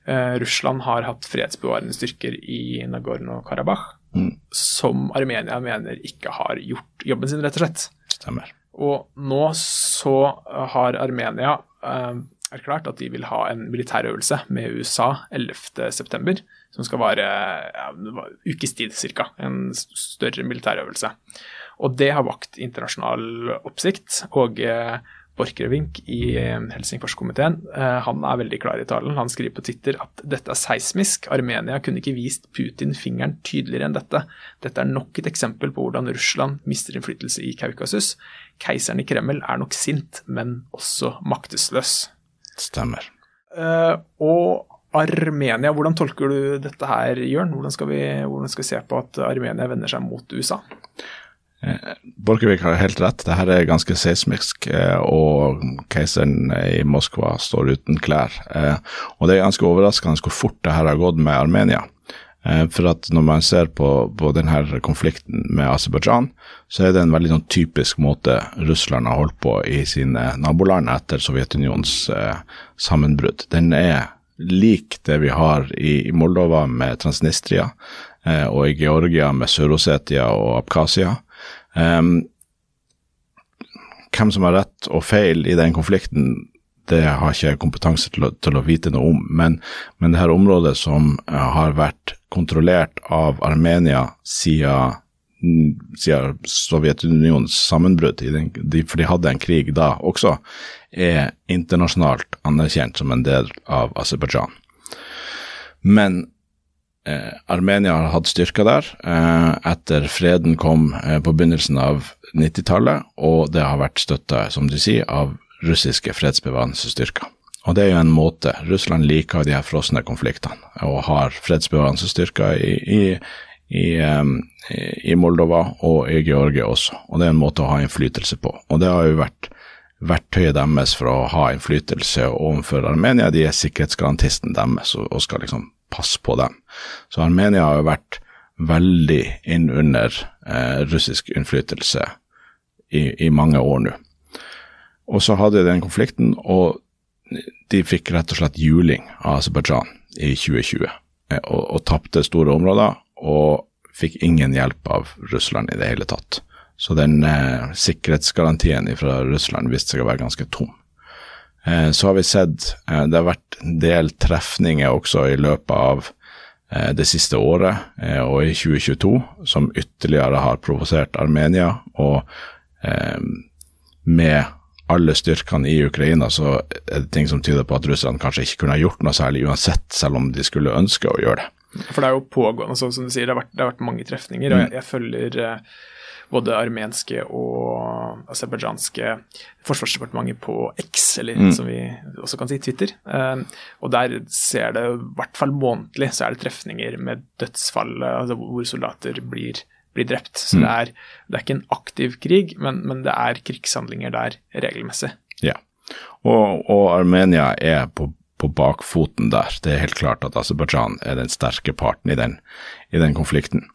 uh, 0.07 0.35
Russland 0.41 0.85
har 0.87 1.07
hatt 1.07 1.27
fredsbevarende 1.27 1.95
styrker 1.95 2.37
i 2.39 2.79
Nagorno-Karabakh, 2.87 3.89
mm. 4.15 4.31
som 4.55 5.09
Armenia 5.19 5.59
mener 5.63 5.99
ikke 6.07 6.31
har 6.37 6.61
gjort 6.63 7.07
jobben 7.11 7.33
sin, 7.33 7.43
rett 7.43 7.59
og 7.59 7.65
slett. 7.65 7.89
Stemmer. 8.15 8.55
Og 8.75 9.11
nå 9.19 9.43
så 9.59 10.15
har 10.75 10.97
Armenia 10.99 11.57
uh, 11.59 12.23
erklært 12.55 12.87
at 12.87 12.99
de 13.01 13.09
vil 13.11 13.27
ha 13.27 13.45
en 13.49 13.67
militærøvelse 13.73 14.45
med 14.53 14.79
USA 14.79 15.11
11.9., 15.35 16.39
som 16.75 16.87
skal 16.87 16.99
vare 16.99 17.25
ja, 17.71 17.85
ukes 18.47 18.75
tid 18.75 18.95
ca. 19.15 19.29
En 19.39 19.69
større 19.75 20.43
militærøvelse. 20.43 21.11
Og 21.83 21.95
det 21.99 22.11
har 22.15 22.25
vakt 22.27 22.59
internasjonal 22.61 23.59
oppsikt. 23.63 24.23
og 24.31 24.59
eh, 24.63 24.99
Borchgrevink 25.35 25.99
i 26.07 26.37
eh, 26.39 26.61
Helsingforskomiteen 26.71 27.57
eh, 27.75 27.97
han 28.05 28.23
er 28.23 28.39
veldig 28.39 28.59
klar 28.63 28.79
i 28.79 28.87
talen. 28.87 29.17
Han 29.19 29.31
skriver 29.31 29.57
på 29.57 29.65
Twitter 29.67 29.97
at 29.99 30.23
dette 30.23 30.53
er 30.53 30.59
seismisk. 30.59 31.27
Armenia 31.35 31.81
kunne 31.83 31.99
ikke 31.99 32.15
vist 32.15 32.47
Putin 32.55 32.95
fingeren 32.95 33.35
tydeligere 33.43 33.89
enn 33.89 33.97
dette. 33.97 34.23
Dette 34.63 34.83
er 34.83 34.87
nok 34.87 35.19
et 35.19 35.27
eksempel 35.27 35.73
på 35.75 35.87
hvordan 35.87 36.07
Russland 36.15 36.63
mister 36.69 36.95
innflytelse 36.95 37.43
i 37.43 37.51
Kaukasus. 37.59 38.13
Keiseren 38.63 39.03
i 39.03 39.07
Kreml 39.07 39.43
er 39.43 39.59
nok 39.59 39.75
sint, 39.75 40.23
men 40.25 40.61
også 40.75 41.17
maktesløs. 41.27 41.97
Stemmer. 42.55 43.11
Uh, 43.55 43.99
og 44.23 44.71
Armenia, 44.95 45.73
hvordan 45.75 45.95
tolker 45.99 46.31
du 46.31 46.39
dette 46.63 46.87
her, 46.87 47.19
Jørn? 47.27 47.51
Hvordan 47.51 47.75
skal, 47.75 47.91
vi, 47.91 48.01
hvordan 48.23 48.51
skal 48.51 48.63
vi 48.63 48.69
se 48.69 48.79
på 48.87 49.03
at 49.03 49.19
Armenia 49.27 49.67
vender 49.67 49.91
seg 49.91 50.03
mot 50.07 50.31
USA? 50.31 50.61
Borchgrevink 52.21 52.61
har 52.61 52.75
helt 52.77 52.99
rett, 53.01 53.23
det 53.25 53.37
her 53.39 53.49
er 53.49 53.65
ganske 53.65 53.95
seismisk, 53.97 54.67
eh, 54.67 54.99
og 55.01 55.63
keiseren 55.93 56.51
i 56.53 56.83
Moskva 56.85 57.35
står 57.41 57.71
uten 57.77 57.97
klær. 58.03 58.35
Eh, 58.53 58.75
og 59.17 59.29
det 59.29 59.37
er 59.37 59.45
ganske 59.47 59.65
overraskende 59.65 60.21
hvor 60.21 60.35
fort 60.35 60.59
det 60.67 60.75
her 60.75 60.85
har 60.91 60.99
gått 61.01 61.17
med 61.17 61.33
Armenia. 61.33 61.81
Eh, 62.45 62.67
for 62.69 62.91
at 62.91 63.09
når 63.09 63.25
man 63.25 63.41
ser 63.41 63.71
på, 63.73 63.89
på 64.17 64.31
denne 64.37 64.79
konflikten 64.85 65.45
med 65.49 65.65
Aserbajdsjan, 65.71 66.29
så 66.69 66.85
er 66.85 66.93
det 66.93 67.01
en 67.01 67.13
veldig 67.15 67.31
sånn 67.33 67.47
typisk 67.49 68.01
måte 68.01 68.37
Russland 68.67 69.09
har 69.09 69.23
holdt 69.23 69.39
på 69.41 69.57
i 69.65 69.81
sine 69.89 70.27
naboland 70.41 70.91
etter 70.93 71.23
Sovjetunionens 71.23 71.95
eh, 72.13 72.37
sammenbrudd. 72.77 73.47
Den 73.53 73.73
er 73.73 74.11
lik 74.37 74.99
det 75.07 75.21
vi 75.23 75.31
har 75.33 75.71
i, 75.79 76.03
i 76.05 76.13
Moldova 76.13 76.65
med 76.69 76.99
Transnistria, 77.01 77.71
eh, 78.27 78.45
og 78.45 78.69
i 78.69 78.77
Georgia 78.77 79.31
med 79.33 79.49
Sør-Osetia 79.49 80.27
og 80.35 80.59
Abkhasia. 80.59 81.15
Um, 81.75 82.25
hvem 84.15 84.31
som 84.31 84.47
har 84.47 84.61
rett 84.61 84.89
og 84.91 85.03
feil 85.03 85.43
i 85.47 85.57
den 85.59 85.75
konflikten, 85.75 86.35
det 86.89 87.01
har 87.03 87.33
ikke 87.33 87.49
jeg 87.49 87.61
kompetanse 87.61 88.11
til 88.13 88.27
å, 88.27 88.31
til 88.45 88.57
å 88.57 88.63
vite 88.65 88.91
noe 88.93 89.13
om. 89.13 89.23
Men, 89.27 89.57
men 89.99 90.13
det 90.13 90.21
her 90.21 90.33
området 90.33 90.75
som 90.79 91.15
uh, 91.31 91.47
har 91.55 91.75
vært 91.77 92.15
kontrollert 92.33 93.01
av 93.13 93.41
Armenia 93.45 94.07
siden, 94.27 94.99
siden 95.99 96.39
Sovjetunionens 96.49 97.55
sammenbrudd, 97.67 98.23
for 98.89 99.01
de 99.01 99.09
hadde 99.09 99.31
en 99.31 99.41
krig 99.41 99.73
da 99.77 99.95
også, 99.99 100.37
er 100.91 101.33
internasjonalt 101.51 102.39
anerkjent 102.47 103.01
som 103.01 103.11
en 103.11 103.25
del 103.25 103.51
av 103.67 103.91
Aserbajdsjan. 103.99 104.53
Men 105.85 106.23
eh, 106.23 106.29
Armenia 107.51 107.93
har 107.93 108.11
hatt 108.15 108.29
styrker 108.29 108.65
der 108.65 108.87
eh, 109.05 109.51
etter 109.71 110.07
freden 110.09 110.55
kom 110.57 110.89
eh, 111.03 111.19
på 111.21 111.35
begynnelsen 111.37 111.77
av 111.77 112.11
90-tallet, 112.33 113.05
og 113.21 113.51
det 113.53 113.63
har 113.63 113.79
vært 113.81 114.01
støtta, 114.01 114.47
som 114.53 114.69
du 114.71 114.79
sier, 114.81 115.05
av 115.05 115.35
russiske 115.65 116.13
fredsbevarende 116.17 116.77
styrker. 116.77 117.29
Og 117.65 117.77
det 117.77 117.85
er 117.85 117.93
jo 117.93 118.01
en 118.01 118.13
måte. 118.13 118.53
Russland 118.67 119.07
liker 119.09 119.45
de 119.45 119.55
her 119.55 119.65
frosne 119.65 120.03
konfliktene 120.05 120.57
og 120.85 121.05
har 121.07 121.33
fredsbevarende 121.33 122.09
styrker 122.09 122.59
i, 122.61 122.73
i, 122.77 123.01
i, 123.73 123.85
i, 125.01 125.15
Moldova 125.17 125.63
og 125.85 126.11
i 126.11 126.19
Georgia 126.21 126.67
også. 126.69 126.99
Og 127.09 127.21
det 127.21 127.29
er 127.29 127.33
en 127.33 127.41
måte 127.41 127.65
å 127.65 127.71
ha 127.71 127.79
innflytelse 127.81 128.37
på. 128.41 128.53
Og 128.69 128.81
det 128.83 128.91
har 128.91 129.09
jo 129.09 129.17
vært 129.23 129.49
verktøyet 130.05 130.57
deres 130.57 130.93
for 130.97 131.09
å 131.09 131.17
ha 131.31 131.47
innflytelse 131.55 132.27
overfor 132.29 132.85
Armenia. 132.85 133.31
De 133.33 133.47
er 133.47 133.55
sikkerhetsgarantisten 133.55 134.53
deres 134.53 134.93
og 134.99 135.23
skal 135.23 135.41
liksom 135.41 135.71
passe 135.93 136.21
på 136.21 136.37
dem. 136.37 136.53
Så 137.09 137.23
Armenia 137.25 137.65
har 137.65 137.79
jo 137.79 137.89
vært 137.89 138.19
veldig 138.55 139.21
inn 139.51 139.69
under 139.69 140.13
eh, 140.47 140.81
russisk 140.87 141.29
innflytelse 141.35 142.05
i, 142.91 143.25
i, 143.25 143.29
mange 143.29 143.59
år 143.59 143.83
nå. 143.85 143.93
Og 145.11 145.21
så 145.21 145.35
hadde 145.37 145.61
de 145.61 145.69
den 145.69 145.83
konflikten, 145.83 146.33
og 146.39 146.79
de 147.71 147.81
fikk 147.85 148.13
rett 148.15 148.31
og 148.31 148.39
slett 148.39 148.59
juling 148.61 149.03
av 149.19 149.41
Aserbajdsjan 149.41 149.91
i 150.17 150.31
2020. 150.37 150.87
Eh, 150.87 151.41
og, 151.43 151.61
og 151.75 151.85
tapte 151.89 152.23
store 152.25 152.55
områder, 152.55 152.95
og 153.21 153.67
fikk 153.95 154.17
ingen 154.23 154.55
hjelp 154.55 154.91
av 154.91 155.13
Russland 155.31 155.71
i 155.71 155.79
det 155.79 155.91
hele 155.93 156.07
tatt. 156.09 156.41
Så 156.77 156.95
den 156.97 157.23
eh, 157.23 157.71
sikkerhetsgarantien 157.73 158.89
fra 158.99 159.21
Russland 159.23 159.71
viste 159.71 159.95
seg 159.95 160.03
å 160.03 160.09
være 160.09 160.25
ganske 160.25 160.47
tom. 160.51 160.73
Eh, 161.65 161.91
så 161.91 162.09
har 162.09 162.17
vi 162.17 162.25
sett 162.27 162.75
eh, 162.89 163.05
det 163.07 163.21
har 163.21 163.29
vært 163.29 163.59
en 163.63 163.79
del 163.79 164.11
trefninger 164.21 164.91
også 164.91 165.29
i 165.31 165.39
løpet 165.39 165.75
av 165.75 166.11
det 166.97 167.05
siste 167.05 167.37
året 167.37 167.77
eh, 168.01 168.21
og 168.23 168.43
i 168.45 168.53
2022 168.57 169.13
som 169.47 169.71
ytterligere 169.77 170.41
har 170.41 170.61
provosert 170.65 171.15
Armenia. 171.21 171.75
Og 172.01 172.21
eh, 172.83 173.19
med 174.05 174.53
alle 174.91 175.15
styrkene 175.17 175.69
i 175.69 175.79
Ukraina, 175.85 176.29
så 176.29 176.59
er 176.59 177.05
det 177.05 177.11
ting 177.13 177.29
som 177.29 177.41
tyder 177.41 177.65
på 177.65 177.77
at 177.77 177.87
russerne 177.89 178.21
kanskje 178.21 178.45
ikke 178.45 178.63
kunne 178.63 178.75
ha 178.75 178.81
gjort 178.81 179.01
noe 179.05 179.15
særlig 179.17 179.45
uansett, 179.47 179.85
selv 179.93 180.19
om 180.19 180.29
de 180.33 180.45
skulle 180.45 180.75
ønske 180.77 181.09
å 181.09 181.21
gjøre 181.21 181.41
det. 181.41 181.51
For 181.89 181.99
det 181.99 182.07
er 182.07 182.15
jo 182.15 182.27
pågående, 182.31 182.77
sånn 182.79 182.93
som 182.95 183.07
du 183.07 183.11
sier, 183.11 183.25
det 183.27 183.33
har 183.33 183.41
vært, 183.41 183.51
det 183.51 183.63
har 183.63 183.71
vært 183.73 183.85
mange 183.87 184.05
trefninger. 184.07 184.53
og 184.53 184.61
jeg, 184.63 184.73
jeg 184.77 184.87
følger 184.87 185.39
eh, 185.43 185.79
både 186.31 186.55
armenske 186.57 187.21
og 187.25 188.23
aserbajdsjanske 188.31 189.11
forsvarsdepartementet 189.65 190.39
på 190.43 190.55
X, 190.81 191.17
eller 191.21 191.35
Mm. 191.35 191.51
som 191.53 191.65
vi 191.67 191.77
også 192.21 192.37
kan 192.37 192.47
si 192.49 192.57
Twitter. 192.59 192.95
Eh, 193.07 193.43
og 193.81 193.91
der 193.91 194.19
ser 194.27 194.71
det, 194.73 194.83
i 194.85 195.13
hvert 195.17 195.37
fall 195.37 195.51
månedlig, 195.51 196.11
så 196.13 196.25
er 196.25 196.35
det 196.35 196.43
trefninger 196.45 196.97
med 196.97 197.23
dødsfall, 197.39 198.03
altså 198.03 198.35
hvor 198.39 198.63
soldater 198.65 199.21
blir, 199.21 199.61
blir 199.93 200.05
drept. 200.09 200.37
Så 200.37 200.59
det, 200.59 200.67
er, 200.69 200.85
det 201.29 201.35
er 201.39 201.45
ikke 201.45 201.57
en 201.59 201.65
aktiv 201.71 202.19
krig, 202.19 202.57
men, 202.57 202.81
men 202.87 203.03
det 203.03 203.13
er 203.13 203.41
krigshandlinger 203.45 204.11
der 204.11 204.37
regelmessig. 204.53 205.13
Ja. 205.41 205.53
Og, 206.25 206.63
og 206.69 206.99
Armenia 206.99 207.53
er 207.61 207.85
på, 207.87 208.09
på 208.41 208.47
bakfoten 208.49 209.29
der. 209.31 209.53
Det 209.63 209.71
er 209.73 209.83
helt 209.83 209.95
klart 209.95 210.23
at 210.25 210.35
Aserbajdsjan 210.35 210.97
er 211.05 211.15
den 211.15 211.29
sterke 211.29 211.73
parten 211.73 212.11
i 212.11 212.15
den, 212.19 212.39
i 212.95 213.01
den 213.01 213.15
konflikten. 213.17 213.65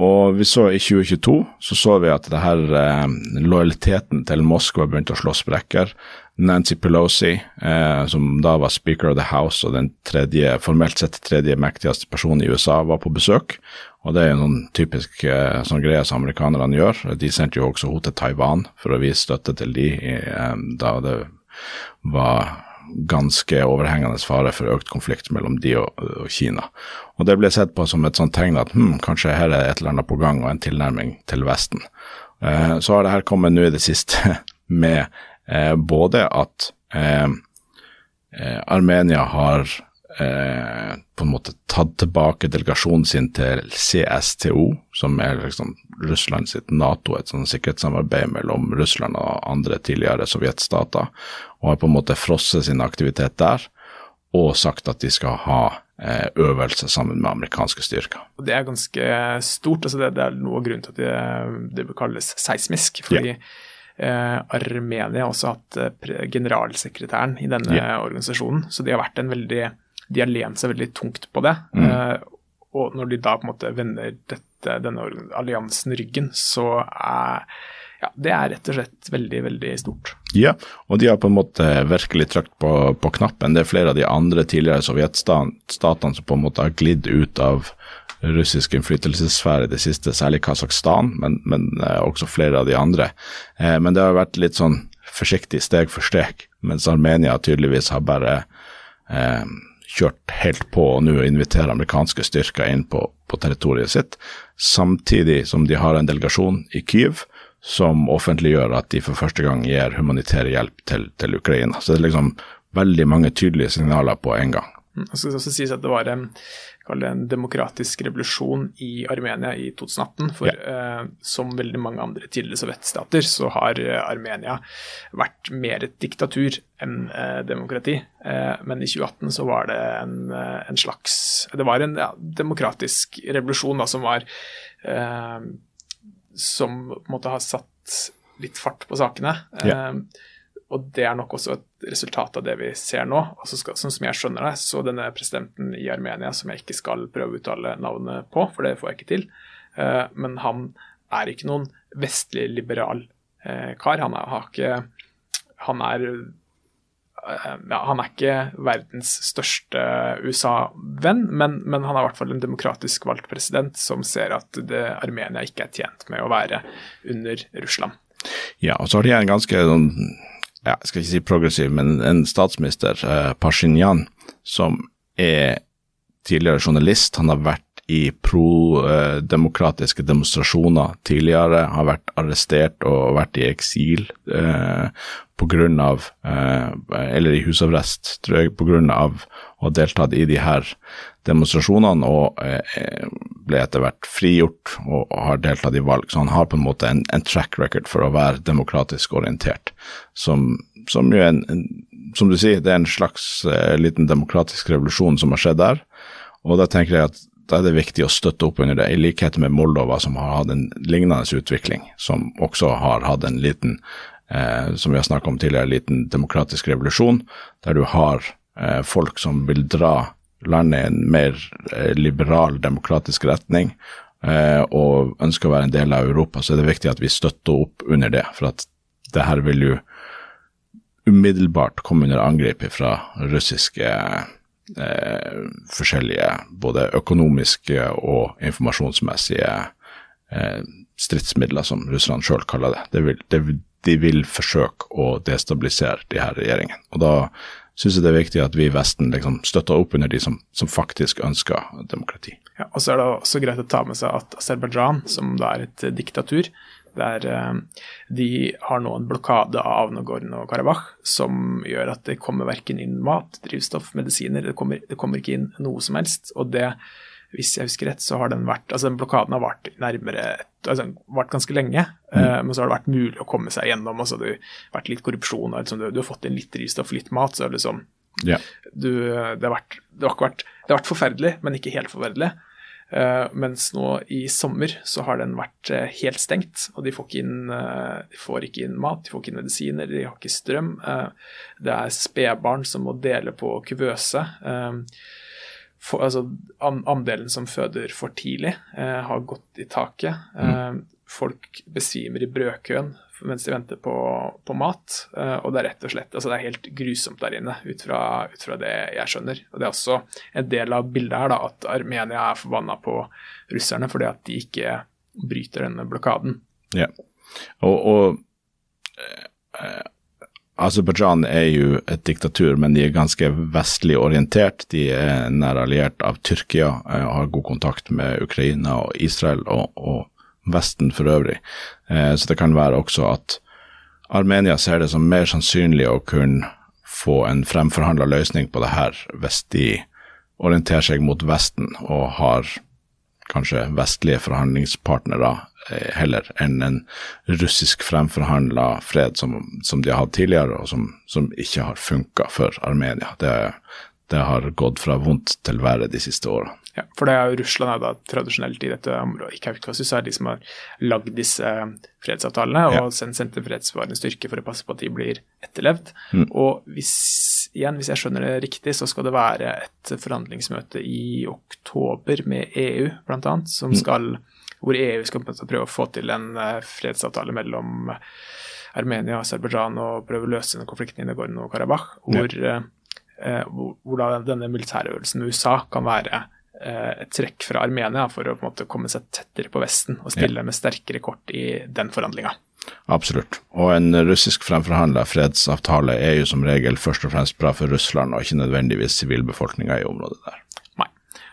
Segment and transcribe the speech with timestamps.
[0.00, 3.06] Og vi så i 2022 så så vi at det her eh,
[3.44, 5.92] lojaliteten til Moskva begynte å slå sprekker.
[6.40, 11.20] Nancy Pelosi, eh, som da var speaker of the house og den tredje, formelt sett
[11.20, 13.58] tredje mektigste personen i USA, var på besøk.
[14.02, 17.04] Og det er jo noen typisk eh, sånn greier som amerikanerne gjør.
[17.20, 20.96] De sendte jo også henne til Taiwan for å vise støtte til de eh, da
[21.04, 21.16] det
[22.14, 22.56] var
[23.08, 26.68] ganske overhengende fare for økt konflikt mellom de og, og Kina.
[27.18, 29.82] Og det ble sett på som et sånt tegn at hm, kanskje her er et
[29.82, 31.84] eller annet på gang og en tilnærming til Vesten.
[32.42, 34.38] Eh, så har det her kommet nå i det siste
[34.82, 35.06] med
[35.48, 37.28] eh, både at eh,
[38.38, 39.68] eh, Armenia har
[40.20, 46.70] eh, på en måte tatt tilbake delegasjonen sin til CSTO, som er liksom Russland sitt
[46.70, 51.08] Nato, et sånn sikkerhetssamarbeid mellom Russland og andre tidligere sovjetstater,
[51.62, 53.64] og har på en måte frosset sin aktivitet der,
[54.36, 55.62] og sagt at de skal ha
[56.00, 58.24] eh, øvelser sammen med amerikanske styrker.
[58.40, 59.10] Og det er ganske
[59.44, 59.84] stort.
[59.84, 63.04] altså Det, det er noe av grunnen til at det, det kalles seismisk.
[63.04, 67.98] fordi eh, Armenia har også hatt eh, generalsekretæren i denne yeah.
[68.02, 69.62] organisasjonen, så de har vært en veldig
[70.12, 71.56] de har lent seg veldig tungt på det.
[71.76, 71.86] Mm.
[71.88, 72.16] Eh,
[72.78, 77.46] og når de da på en måte vender dette, denne alliansen ryggen, så er
[78.02, 80.16] ja, det er rett og slett veldig, veldig stort.
[80.34, 80.56] Ja,
[80.90, 83.54] og de har på en måte virkelig trykt på, på knappen.
[83.54, 87.38] Det er flere av de andre tidligere sovjetstatene som på en måte har glidd ut
[87.42, 87.70] av
[88.22, 93.10] russisk innflytelsessfære i det siste, særlig Kasakhstan, men, men eh, også flere av de andre.
[93.58, 94.80] Eh, men det har vært litt sånn
[95.12, 98.36] forsiktig steg for steg, mens Armenia tydeligvis har bare
[99.10, 99.46] eh,
[99.92, 104.16] kjørt helt på og nå inviterer amerikanske styrker inn på, på territoriet sitt,
[104.56, 107.26] samtidig som de har en delegasjon i Kyiv
[107.62, 111.78] som offentliggjør at de for første gang gir humanitær hjelp til, til Ukraina.
[111.78, 112.32] Så det er liksom
[112.74, 114.70] veldig mange tydelige signaler på en gang.
[114.96, 116.08] Mm, Det skal også sies at det var
[116.82, 120.32] en, kall det en demokratisk revolusjon i Armenia i 2018.
[120.34, 124.58] For eh, som veldig mange andre tidligere sovjetstater, så har eh, Armenia
[125.12, 128.02] vært mer et diktatur enn eh, demokrati.
[128.24, 132.12] Eh, men i 2018 så var det en, eh, en slags Det var en ja,
[132.16, 134.24] demokratisk revolusjon da, som var
[134.84, 135.40] eh,
[136.34, 137.68] Som måte har satt
[138.42, 139.36] litt fart på sakene.
[139.62, 140.02] Eh,
[140.72, 143.20] og det er nok også et resultat av det vi ser nå.
[143.42, 146.78] Altså skal, sånn som jeg skjønner det, så denne presidenten i Armenia, som jeg ikke
[146.78, 149.24] skal prøve å uttale navnet på, for det får jeg ikke til,
[149.80, 150.68] eh, men han
[151.12, 151.66] er ikke noen
[151.98, 153.04] vestlig liberal
[153.44, 154.02] eh, kar.
[154.02, 154.70] Han er, ikke
[155.68, 159.82] Han er eh, ja, han er ikke verdens største
[160.24, 164.62] USA-venn, men, men han er i hvert fall en demokratisk valgt president som ser at
[164.70, 166.64] det, Armenia ikke er tjent med å være
[167.12, 167.98] under Russland.
[168.62, 169.88] Ja, og så har de en ganske sånn,
[170.66, 174.06] ja, jeg skal ikke si progressiv, men en statsminister, eh, Pashinyan,
[174.44, 174.78] som
[175.18, 175.58] er
[176.26, 177.16] tidligere journalist.
[177.18, 184.88] Han har vært i pro-demokratiske demonstrasjoner tidligere, har vært arrestert og vært i eksil eh,
[185.82, 190.62] av, eh, eller i husarrest, av å ha deltatt i de her
[191.26, 193.08] demonstrasjonene, og eh,
[193.46, 196.06] ble etter hvert frigjort og, og har deltatt i valg.
[196.08, 199.74] Så han har på en måte en, en track record for å være demokratisk orientert,
[200.14, 200.54] som,
[200.88, 201.66] som jo en, en
[202.16, 205.82] som du sier, det er en slags eh, liten demokratisk revolusjon som har skjedd der.
[206.42, 207.20] Og da tenker jeg at
[207.52, 210.38] da er det viktig å støtte opp under det, i likhet med Moldova, som har
[210.38, 213.76] hatt en lignende utvikling, som også har hatt en liten,
[214.32, 217.20] eh, som vi har snakket om tidligere, en liten demokratisk revolusjon,
[217.64, 218.24] der du har
[218.56, 220.14] eh, folk som vil dra
[220.48, 221.36] landet i en mer
[221.76, 223.74] eh, liberal, demokratisk retning,
[224.24, 227.12] eh, og ønsker å være en del av Europa, så er det viktig at vi
[227.12, 228.66] støtter opp under det, for at
[229.12, 229.78] det her vil jo
[231.04, 232.96] umiddelbart komme under angrep fra
[233.28, 234.38] russiske eh,
[235.72, 236.28] forskjellige
[236.62, 239.50] både økonomiske og informasjonsmessige
[240.32, 240.62] eh,
[241.00, 242.84] stridsmidler, som russerne sjøl kaller det.
[242.94, 243.58] De vil, de,
[243.88, 246.80] de vil forsøke å destabilisere de her regjeringene.
[246.94, 247.12] Og da
[247.78, 250.38] syns jeg det er viktig at vi i Vesten liksom støtter opp under de som,
[250.56, 252.36] som faktisk ønsker demokrati.
[252.58, 255.54] Ja, og så er det også greit å ta med seg at Aserbajdsjan, som da
[255.56, 256.50] er et diktatur,
[256.98, 258.30] der eh, de
[258.68, 263.92] har nå en blokade av Nagorno-Karabakh som gjør at det kommer verken inn mat, drivstoff,
[263.98, 266.34] medisiner, det kommer, det kommer ikke inn noe som helst.
[266.36, 266.70] Og det
[267.32, 270.24] hvis jeg husker rett, så har den vært altså den blokaden har vart nærmere
[270.68, 272.18] altså vart ganske lenge, mm.
[272.18, 274.02] uh, men så har det vært mulig å komme seg gjennom.
[274.04, 276.92] altså Det har vært litt korrupsjon, og liksom, du, du, har fått inn litt drivstoff,
[276.94, 277.36] litt mat.
[277.36, 277.82] så er det liksom
[278.28, 278.44] yeah.
[278.72, 282.34] du, det, har vært, det, har vært, det, har vært, forferdelig, men ikke helt forferdelig.
[282.92, 287.08] Uh, mens nå i sommer så har den vært uh, helt stengt, og de får,
[287.08, 287.52] ikke inn,
[288.12, 290.74] de får ikke inn mat, de får ikke inn medisiner, de har ikke strøm.
[291.62, 294.26] det er spedbarn som må dele på kuvøse.
[295.82, 296.22] For, altså,
[296.62, 300.14] andelen som føder for tidlig, eh, har gått i taket.
[300.38, 300.76] Eh,
[301.10, 302.94] folk besvimer i brødkøen
[303.28, 303.94] mens de venter på,
[304.44, 304.98] på mat.
[305.16, 307.84] Eh, og det er rett og slett altså det er helt grusomt der inne, ut
[307.86, 308.00] fra,
[308.32, 309.44] ut fra, det jeg skjønner.
[309.52, 310.00] Og Det er også
[310.40, 312.98] en del av bildet her da, at Armenia er forbanna på
[313.52, 314.76] russerne fordi at de ikke
[315.28, 316.38] bryter denne blokaden.
[316.76, 316.88] Ja,
[317.64, 318.20] og, og
[319.60, 319.82] eh,
[320.62, 324.66] Aserbajdsjan er jo et diktatur, men de er ganske vestlig orientert.
[324.72, 329.72] De er nær alliert av Tyrkia eh, har god kontakt med Ukraina og Israel og,
[329.76, 330.08] og
[330.46, 331.38] Vesten for øvrig.
[331.90, 333.38] Eh, så det kan være også at
[334.10, 336.50] Armenia ser det som mer sannsynlig å kunne
[336.84, 339.68] få en fremforhandla løsning på det her hvis de
[340.42, 342.50] orienterer seg mot Vesten og har
[343.32, 345.32] kanskje vestlige forhandlingspartnere
[345.70, 346.78] Eh, heller enn en
[347.30, 352.26] russisk fremforhandla fred som, som, de har hatt tidligere, og som, som ikke har funka
[352.34, 353.12] for Armenia.
[353.22, 353.52] Det,
[354.12, 356.58] det, har gått fra vondt til verre de siste årene.
[356.72, 360.06] Ja, for det er jo Russland er da tradisjonelt i dette området i Kaukasus er
[360.06, 361.50] de som har lagd disse
[362.00, 362.84] fredsavtalene og ja.
[362.96, 365.92] sendt, sendt fredsvarende styrke for å passe på at de blir etterlevd.
[366.16, 366.24] Mm.
[366.30, 366.94] Og hvis,
[367.52, 372.56] igjen, hvis jeg skjønner det riktig, så skal det være et forhandlingsmøte i oktober med
[372.64, 373.80] EU, bl.a., som mm.
[373.82, 374.14] skal
[374.62, 377.90] hvor EU skal prøve å få til en eh, fredsavtale mellom
[378.78, 382.60] Armenia og Aserbajdsjan og prøve å løse konflikten i Nagorno-Karabakh, hvor, ja.
[383.24, 386.22] Eh, hvor, da denne militærøvelsen med USA kan være
[386.60, 390.00] eh, et trekk fra Armenia for å på en måte komme seg tettere på Vesten
[390.02, 392.34] og stille med sterkere kort i den forhandlinga.
[392.94, 393.40] Absolutt.
[393.58, 398.14] Og en russisk fremforhandla fredsavtale er jo som regel først og fremst bra for Russland,
[398.14, 400.41] og ikke nødvendigvis sivilbefolkninga i området der.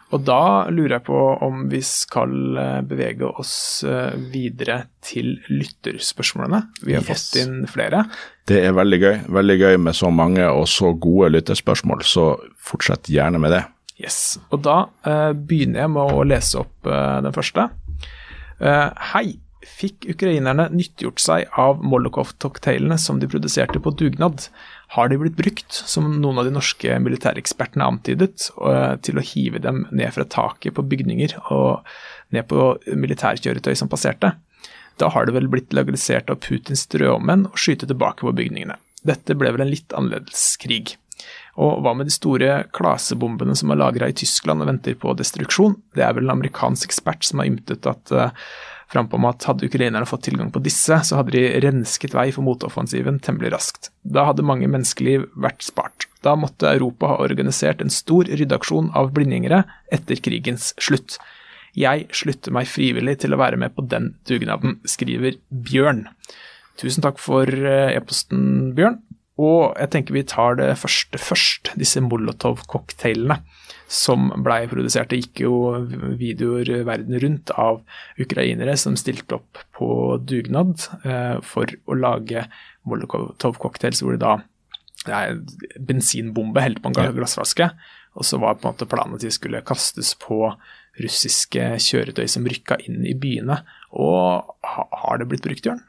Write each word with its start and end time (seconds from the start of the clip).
Og 0.09 0.23
da 0.25 0.65
lurer 0.73 0.95
jeg 0.97 1.05
på 1.05 1.17
om 1.45 1.67
vi 1.69 1.81
skal 1.85 2.31
eh, 2.57 2.77
bevege 2.89 3.29
oss 3.29 3.83
eh, 3.85 4.15
videre 4.33 4.81
til 5.05 5.35
lytterspørsmålene. 5.51 6.63
Vi 6.81 6.95
har 6.97 7.05
yes. 7.05 7.09
fått 7.09 7.41
inn 7.43 7.59
flere. 7.69 8.03
Det 8.49 8.63
er 8.65 8.73
veldig 8.77 8.99
gøy. 9.03 9.17
Veldig 9.37 9.57
gøy 9.59 9.77
med 9.85 9.97
så 9.97 10.09
mange 10.13 10.47
og 10.49 10.65
så 10.71 10.95
gode 10.97 11.29
lytterspørsmål, 11.35 12.01
så 12.09 12.31
fortsett 12.71 13.11
gjerne 13.13 13.41
med 13.41 13.53
det. 13.53 13.61
Yes. 13.99 14.39
Og 14.49 14.63
da 14.65 14.79
uh, 15.05 15.31
begynner 15.35 15.83
jeg 15.83 15.93
med 15.93 16.15
å 16.15 16.25
lese 16.25 16.63
opp 16.63 16.87
uh, 16.87 17.19
den 17.25 17.35
første. 17.35 17.67
Uh, 18.63 18.89
hei. 19.13 19.27
Fikk 19.79 20.07
ukrainerne 20.11 20.65
nyttiggjort 20.71 21.21
seg 21.21 21.57
av 21.59 21.83
Molokov-cocktailene 21.83 22.95
som 22.99 23.19
de 23.19 23.27
produserte 23.31 23.79
på 23.83 23.91
dugnad? 23.95 24.47
Har 24.95 25.09
de 25.09 25.19
blitt 25.21 25.37
brukt, 25.37 25.71
som 25.71 26.07
noen 26.21 26.39
av 26.41 26.47
de 26.47 26.53
norske 26.55 26.95
militærekspertene 27.03 27.85
antydet, 27.85 28.49
eh, 28.57 28.95
til 29.05 29.19
å 29.19 29.25
hive 29.25 29.61
dem 29.61 29.83
ned 29.91 30.13
fra 30.15 30.25
taket 30.25 30.73
på 30.73 30.85
bygninger 30.89 31.35
og 31.53 31.85
ned 32.33 32.47
på 32.49 32.71
militærkjøretøy 32.89 33.75
som 33.77 33.91
passerte. 33.91 34.33
Da 34.97 35.11
har 35.13 35.25
det 35.25 35.35
vel 35.37 35.47
blitt 35.47 35.75
legalisert 35.77 36.31
av 36.33 36.41
Putins 36.41 36.87
drømmenn 36.89 37.47
å 37.51 37.59
skyte 37.59 37.87
tilbake 37.87 38.25
på 38.25 38.33
bygningene. 38.35 38.79
Dette 39.05 39.37
ble 39.37 39.53
vel 39.53 39.63
en 39.63 39.71
litt 39.71 39.93
annerledes 39.95 40.57
krig. 40.59 40.97
Og 41.59 41.83
hva 41.83 41.93
med 41.95 42.07
de 42.07 42.15
store 42.15 42.63
klasebombene 42.75 43.55
som 43.57 43.71
er 43.71 43.79
lagra 43.79 44.09
i 44.09 44.15
Tyskland 44.15 44.63
og 44.63 44.71
venter 44.71 44.97
på 44.99 45.13
destruksjon? 45.19 45.77
Det 45.95 46.03
er 46.05 46.15
vel 46.15 46.27
en 46.27 46.37
amerikansk 46.37 46.89
ekspert 46.89 47.25
som 47.27 47.41
har 47.41 47.49
ymtet 47.51 47.87
at 47.89 48.13
uh, 48.15 48.31
frampå 48.89 49.19
om 49.19 49.27
at 49.29 49.45
hadde 49.47 49.67
ukrainerne 49.69 50.07
fått 50.09 50.25
tilgang 50.27 50.49
på 50.53 50.61
disse, 50.65 50.97
så 51.05 51.19
hadde 51.19 51.35
de 51.35 51.61
rensket 51.63 52.15
vei 52.17 52.29
for 52.35 52.45
motoffensiven 52.45 53.19
temmelig 53.23 53.53
raskt. 53.53 53.91
Da 54.03 54.25
hadde 54.29 54.45
mange 54.45 54.69
menneskeliv 54.71 55.27
vært 55.37 55.65
spart. 55.65 56.07
Da 56.25 56.35
måtte 56.39 56.71
Europa 56.71 57.13
ha 57.13 57.19
organisert 57.23 57.83
en 57.83 57.93
stor 57.93 58.27
ryddeaksjon 58.29 58.91
av 58.97 59.13
blindgjengere 59.15 59.63
etter 59.93 60.21
krigens 60.23 60.73
slutt. 60.81 61.19
Jeg 61.77 62.07
slutter 62.15 62.53
meg 62.55 62.69
frivillig 62.69 63.19
til 63.21 63.35
å 63.35 63.39
være 63.39 63.59
med 63.61 63.75
på 63.75 63.85
den 63.87 64.13
dugnaden, 64.27 64.79
skriver 64.89 65.37
Bjørn. 65.49 66.07
Tusen 66.79 67.03
takk 67.03 67.19
for 67.21 67.45
eh, 67.45 67.93
e-posten, 67.93 68.73
Bjørn. 68.75 69.01
Og 69.39 69.71
jeg 69.79 69.91
tenker 69.93 70.15
vi 70.17 70.25
tar 70.27 70.57
det 70.59 70.73
første 70.81 71.19
først, 71.21 71.71
disse 71.79 72.01
Molotov-cocktailene 72.03 73.39
som 73.89 74.27
blei 74.43 74.65
produsert. 74.69 75.09
Det 75.09 75.21
gikk 75.21 75.43
jo 75.45 75.53
videoer 76.19 76.83
verden 76.87 77.17
rundt 77.23 77.53
av 77.55 77.79
ukrainere 78.21 78.75
som 78.77 78.97
stilte 78.99 79.39
opp 79.39 79.61
på 79.77 79.89
dugnad 80.27 80.75
eh, 81.07 81.39
for 81.45 81.71
å 81.89 81.97
lage 81.97 82.45
Molotov-cocktails, 82.89 84.03
hvor 84.03 84.17
det 84.17 84.25
da 84.25 84.35
er 85.07 85.39
bensinbombe 85.79 86.61
helt 86.61 86.83
på 86.83 86.91
en 86.91 87.15
glassflaske. 87.15 87.71
Og 88.19 88.27
så 88.27 88.39
var 88.41 88.59
på 88.59 88.67
en 88.67 88.73
måte 88.73 88.89
planen 88.89 89.15
at 89.15 89.23
de 89.23 89.31
skulle 89.31 89.63
kastes 89.65 90.11
på 90.19 90.41
russiske 90.99 91.71
kjøretøy 91.79 92.25
som 92.27 92.47
rykka 92.49 92.79
inn 92.83 93.05
i 93.07 93.15
byene. 93.15 93.61
Og 93.95 94.57
har 94.65 95.21
det 95.21 95.29
blitt 95.31 95.45
brukt, 95.45 95.69
Jørn? 95.69 95.79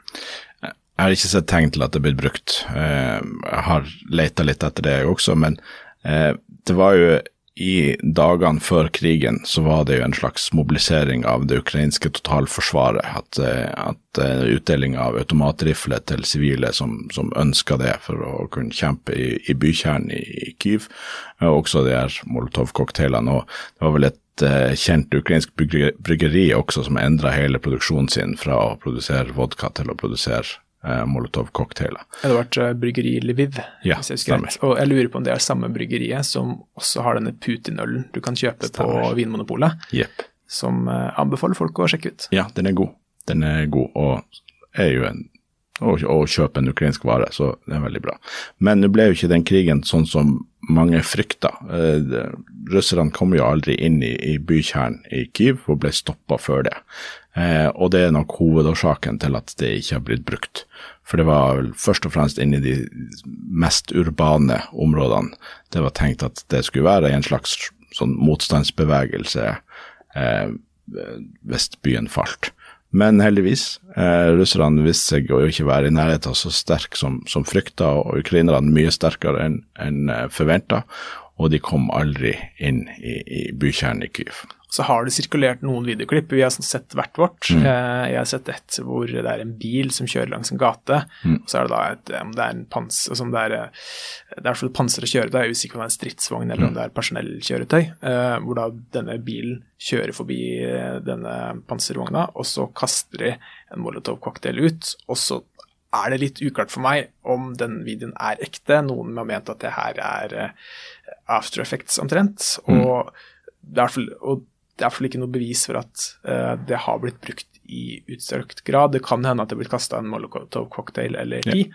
Jeg 1.01 1.07
har 1.07 1.14
ikke 1.16 1.28
sett 1.30 1.46
tegn 1.48 1.70
til 1.72 1.80
at 1.80 1.94
det 1.94 2.03
er 2.03 2.03
blitt 2.05 2.18
brukt. 2.20 2.55
Eh, 2.76 3.20
jeg 3.24 3.61
har 3.64 3.86
leita 4.12 4.44
litt 4.44 4.64
etter 4.66 4.84
det 4.84 4.98
også, 5.09 5.32
men 5.32 5.57
eh, 6.05 6.34
det 6.68 6.76
var 6.76 6.98
jo 6.98 7.14
i 7.57 7.94
dagene 8.05 8.61
før 8.61 8.90
krigen 8.92 9.38
så 9.48 9.64
var 9.64 9.86
det 9.88 9.96
jo 9.96 10.05
en 10.05 10.16
slags 10.18 10.51
mobilisering 10.53 11.24
av 11.24 11.48
det 11.48 11.62
ukrainske 11.62 12.12
totalforsvaret. 12.20 13.01
At, 13.16 13.40
eh, 13.40 13.72
at 13.72 14.20
utdeling 14.44 15.01
av 15.01 15.16
automatrifler 15.16 16.05
til 16.05 16.28
sivile 16.28 16.74
som, 16.76 17.07
som 17.16 17.32
ønska 17.32 17.80
det 17.80 17.96
for 18.05 18.20
å 18.20 18.46
kunne 18.53 18.76
kjempe 18.76 19.16
i, 19.16 19.32
i 19.48 19.57
bykjernen 19.57 20.12
i, 20.12 20.20
i 20.20 20.55
Kyiv, 20.61 20.92
og 21.40 21.62
også 21.64 21.88
de 21.88 21.96
her 21.96 22.22
Molotov-cocktailene. 22.28 23.40
Det 23.48 23.88
var 23.88 23.96
vel 23.96 24.12
et 24.12 24.44
uh, 24.44 24.76
kjent 24.76 25.16
ukrainsk 25.16 25.57
bryggeri 25.57 26.51
også 26.53 26.90
som 26.90 27.01
endra 27.01 27.32
hele 27.32 27.62
produksjonen 27.62 28.12
sin 28.12 28.36
fra 28.40 28.66
å 28.68 28.80
produsere 28.82 29.32
vodka 29.32 29.72
til 29.80 29.88
å 29.88 29.96
produsere 29.96 30.61
eh, 30.85 31.03
Molotov-cocktailer. 31.07 32.05
Det 32.22 32.31
har 32.31 32.37
vært 32.39 32.59
eh, 32.61 32.72
bryggeri 32.83 33.14
Lviv, 33.24 33.59
Ja, 33.87 33.99
hvis 34.01 34.12
jeg 34.12 34.20
husker 34.20 34.35
stemmer. 34.35 34.53
rett. 34.53 34.62
Og 34.66 34.76
jeg 34.78 34.91
lurer 34.93 35.09
på 35.12 35.20
om 35.20 35.26
det 35.26 35.35
er 35.35 35.45
samme 35.45 35.70
bryggeriet 35.74 36.26
som 36.28 36.57
også 36.78 37.05
har 37.07 37.20
denne 37.20 37.35
Putin-ølen 37.37 38.07
du 38.14 38.20
kan 38.24 38.39
kjøpe 38.39 38.70
Stemmer. 38.70 39.11
på 39.11 39.14
Vinmonopolet, 39.20 39.91
yep. 39.97 40.24
som 40.49 40.87
eh, 40.89 41.11
anbefaler 41.20 41.59
folk 41.59 41.78
å 41.78 41.91
sjekke 41.91 42.14
ut. 42.14 42.31
Ja, 42.35 42.49
den 42.57 42.70
er 42.70 42.78
god. 42.78 42.95
Den 43.28 43.45
er 43.47 43.66
god, 43.70 43.91
og 43.95 44.41
er 44.81 44.95
jo 44.95 45.05
en 45.11 45.26
å 45.81 46.26
kjøpe 46.28 46.61
en 46.61 46.68
ukrainsk 46.68 47.05
vare, 47.09 47.31
så 47.33 47.55
det 47.66 47.76
er 47.78 47.85
veldig 47.85 48.03
bra. 48.05 48.16
Men 48.61 48.83
nå 48.83 48.91
ble 48.93 49.09
jo 49.09 49.16
ikke 49.16 49.31
den 49.33 49.47
krigen 49.49 49.83
sånn 49.87 50.07
som 50.09 50.35
mange 50.68 51.01
frykta. 51.07 51.55
Eh, 51.72 52.35
russerne 52.70 53.12
kom 53.16 53.33
jo 53.37 53.47
aldri 53.47 53.78
inn 53.81 54.03
i, 54.05 54.12
i 54.35 54.37
bykjernen 54.39 55.01
i 55.11 55.24
Kyiv 55.33 55.64
og 55.72 55.81
ble 55.85 55.93
stoppa 55.95 56.39
før 56.41 56.66
det. 56.68 56.76
Eh, 57.39 57.68
og 57.78 57.93
det 57.95 58.03
er 58.07 58.14
nok 58.14 58.35
hovedårsaken 58.41 59.20
til 59.22 59.39
at 59.39 59.53
det 59.62 59.70
ikke 59.78 59.97
har 59.97 60.07
blitt 60.07 60.24
brukt. 60.26 60.64
For 61.07 61.20
det 61.20 61.28
var 61.28 61.61
vel 61.61 61.72
først 61.78 62.07
og 62.09 62.14
fremst 62.16 62.41
inni 62.43 62.59
de 62.62 62.76
mest 63.51 63.95
urbane 63.95 64.61
områdene 64.72 65.35
det 65.74 65.83
var 65.85 65.95
tenkt 65.95 66.24
at 66.26 66.43
det 66.51 66.64
skulle 66.66 66.89
være 66.89 67.12
en 67.14 67.26
slags 67.26 67.57
sånn 67.95 68.16
motstandsbevegelse 68.18 69.47
eh, 70.18 70.49
hvis 71.47 71.70
byen 71.87 72.11
falt. 72.11 72.51
Men 72.91 73.22
heldigvis, 73.22 73.78
eh, 73.95 74.33
russerne 74.35 74.83
viste 74.83 75.14
seg 75.14 75.31
å 75.31 75.45
ikke 75.47 75.68
være 75.68 75.91
i 75.91 75.95
nærheten 75.95 76.35
så 76.35 76.51
sterk 76.51 76.99
som, 76.99 77.20
som 77.31 77.47
frykta, 77.47 77.93
og 78.03 78.18
ukrainerne 78.24 78.74
mye 78.74 78.91
sterkere 78.91 79.47
enn 79.47 79.61
en 79.78 80.11
forventa, 80.35 80.83
og 81.41 81.51
de 81.55 81.59
kom 81.64 81.88
aldri 81.97 82.34
inn 82.61 82.82
i, 83.01 83.16
i 83.24 83.45
bykjernen 83.57 84.05
i 84.05 84.11
Kyiv. 84.12 84.43
Så 84.70 84.84
har 84.86 85.03
det 85.03 85.11
sirkulert 85.11 85.64
noen 85.66 85.82
videoklipp, 85.88 86.30
vi 86.30 86.45
har 86.45 86.53
sånn 86.55 86.62
sett 86.62 86.93
hvert 86.95 87.16
vårt. 87.18 87.49
Mm. 87.51 87.64
Eh, 87.66 88.05
Jeg 88.12 88.18
har 88.20 88.28
sett 88.30 88.51
et 88.53 88.76
hvor 88.86 89.09
det 89.11 89.24
er 89.26 89.41
en 89.43 89.57
bil 89.59 89.91
som 89.91 90.07
kjører 90.07 90.30
langs 90.30 90.53
en 90.55 90.61
gate, 90.62 91.01
Mm. 91.24 91.41
og 91.43 91.49
så 91.51 91.59
er 91.59 91.66
det 91.66 91.72
da 91.72 91.80
et, 91.97 92.12
om 92.20 92.30
det 92.36 92.45
er 92.45 92.55
en 92.55 92.62
pans, 92.70 93.01
altså 93.11 93.24
om 93.26 93.32
det 93.34 93.41
er, 93.49 93.57
eh, 93.64 93.82
det 94.38 94.47
er 94.47 94.64
et 94.68 94.76
pansret 94.78 95.11
kjøretøy, 95.11 95.41
jeg 95.41 95.49
er 95.51 95.57
usikker 95.59 95.74
på 95.74 95.80
om 95.80 95.82
det 95.82 95.91
er 95.91 95.95
en 95.95 95.99
stridsvogn 95.99 96.51
eller 96.53 96.62
Mm. 96.62 96.68
om 96.68 96.74
det 96.78 96.84
er 96.84 96.97
personellkjøretøy, 97.01 97.82
eh, 98.12 98.38
hvor 98.47 98.55
da 98.61 98.68
denne 99.01 99.18
bilen 99.26 99.62
kjører 99.80 100.14
forbi 100.14 100.41
eh, 100.62 101.01
denne 101.01 101.62
panservogna, 101.66 102.28
og 102.36 102.45
så 102.47 102.68
kaster 102.72 103.18
de 103.18 103.32
en 103.74 103.82
molotov-cocktail 103.82 104.61
ut, 104.70 104.95
og 105.09 105.16
så 105.16 105.43
er 105.93 106.11
det 106.11 106.20
litt 106.22 106.38
uklart 106.47 106.70
for 106.70 106.84
meg 106.86 107.09
om 107.26 107.49
den 107.59 107.80
videoen 107.82 108.12
er 108.22 108.36
ekte. 108.47 108.76
Noen 108.86 109.16
har 109.18 109.24
ment 109.26 109.49
at 109.51 109.59
det 109.59 109.72
her 109.74 109.99
er 109.99 110.34
eh, 110.38 110.51
after 111.31 111.62
effects 111.62 112.01
omtrent, 112.03 112.57
og 112.66 113.12
det 113.61 113.85
er 113.87 114.09
og 114.20 114.47
det 114.81 114.87
er 114.87 114.89
i 114.89 114.89
hvert 114.89 114.97
fall 114.97 115.09
ikke 115.11 115.20
noe 115.20 115.33
bevis 115.35 115.66
for 115.68 115.76
at 115.76 116.05
uh, 116.24 116.55
det 116.64 116.78
har 116.87 117.01
blitt 117.03 117.18
brukt 117.20 117.51
i 117.70 118.01
utstrakt 118.09 118.64
grad. 118.64 118.93
Det 118.93 119.03
kan 119.05 119.24
hende 119.24 119.45
at 119.45 119.51
det 119.51 119.55
er 119.55 119.61
blitt 119.61 119.72
kasta 119.72 120.01
en 120.01 120.09
molotov-cocktail 120.11 121.14
eller 121.20 121.45
ti, 121.45 121.66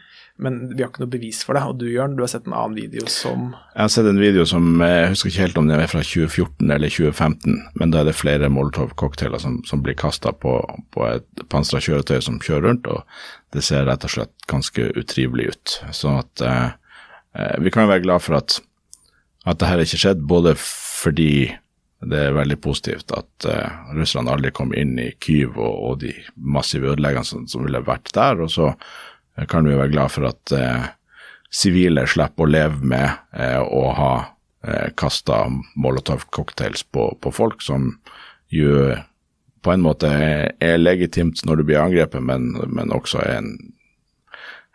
men 0.42 0.58
vi 0.74 0.84
har 0.84 0.90
ikke 0.90 1.06
noe 1.06 1.14
bevis 1.14 1.44
for 1.46 1.56
det. 1.56 1.64
Og 1.70 1.78
du, 1.80 1.86
Jørn, 1.88 2.18
du 2.18 2.24
har 2.26 2.32
sett 2.34 2.50
en 2.50 2.56
annen 2.58 2.76
video 2.76 3.06
som 3.12 3.52
Jeg 3.54 3.84
har 3.84 3.94
sett 3.94 4.10
en 4.10 4.20
video 4.20 4.44
som 4.50 4.82
jeg 4.84 5.12
husker 5.14 5.32
ikke 5.32 5.46
helt 5.46 5.62
om 5.62 5.70
den 5.70 5.84
er 5.84 5.92
fra 5.92 6.04
2014 6.04 6.76
eller 6.76 6.92
2015, 6.92 7.62
men 7.80 7.94
da 7.94 8.02
er 8.02 8.10
det 8.10 8.18
flere 8.18 8.52
Molotov-cocktailer 8.52 9.44
som, 9.46 9.62
som 9.70 9.86
blir 9.86 9.96
kasta 10.02 10.34
på, 10.36 10.58
på 10.96 11.08
et 11.08 11.46
pansra 11.54 11.80
kjøretøy 11.84 12.20
som 12.26 12.42
kjører 12.44 12.68
rundt, 12.72 12.90
og 12.92 13.06
det 13.56 13.64
ser 13.64 13.88
rett 13.88 14.04
og 14.08 14.18
slett 14.18 14.50
ganske 14.52 14.90
utrivelig 15.00 15.54
ut. 15.54 15.80
Sånn 15.96 16.20
at 16.26 16.44
uh, 16.44 17.54
vi 17.64 17.72
kan 17.72 17.92
være 17.92 18.04
glad 18.04 18.26
for 18.26 18.42
at, 18.42 18.60
at 19.46 19.62
det 19.62 19.70
her 19.70 19.84
ikke 19.84 20.02
skjedde, 20.02 20.28
både 20.28 20.56
fordi 20.58 21.54
det 22.06 22.20
er 22.20 22.36
veldig 22.36 22.58
positivt 22.62 23.14
at 23.16 23.48
uh, 23.50 23.94
Russland 23.98 24.30
aldri 24.30 24.52
kom 24.54 24.74
inn 24.78 24.98
i 25.02 25.12
Kyiv 25.22 25.56
og, 25.56 25.76
og 25.88 26.00
de 26.04 26.12
massive 26.36 26.92
ødeleggelsene 26.94 27.50
som, 27.50 27.66
ville 27.66 27.82
vært 27.86 28.12
der, 28.14 28.42
og 28.44 28.52
så 28.52 28.72
eh, 28.74 29.46
kan 29.50 29.66
vi 29.66 29.78
være 29.78 29.94
glad 29.94 30.14
for 30.14 30.30
at 30.30 30.54
eh, 30.54 30.86
sivile 31.50 32.06
slipper 32.10 32.46
å 32.46 32.52
leve 32.52 32.92
med 32.94 33.08
eh, 33.38 33.62
å 33.62 33.84
ha 33.98 34.14
uh, 34.26 34.88
kasta 35.00 35.46
Molotov-cocktails 35.82 36.86
på, 36.92 37.08
på 37.22 37.34
folk, 37.34 37.64
som 37.64 37.94
jo 38.54 38.92
på 39.66 39.74
en 39.74 39.82
måte 39.82 40.10
er, 40.12 40.52
er 40.62 40.82
legitimt 40.82 41.42
når 41.48 41.62
du 41.62 41.68
blir 41.70 41.82
angrepet, 41.82 42.22
men, 42.22 42.52
men 42.70 42.94
også 42.94 43.24
er 43.24 43.40
en, 43.40 43.54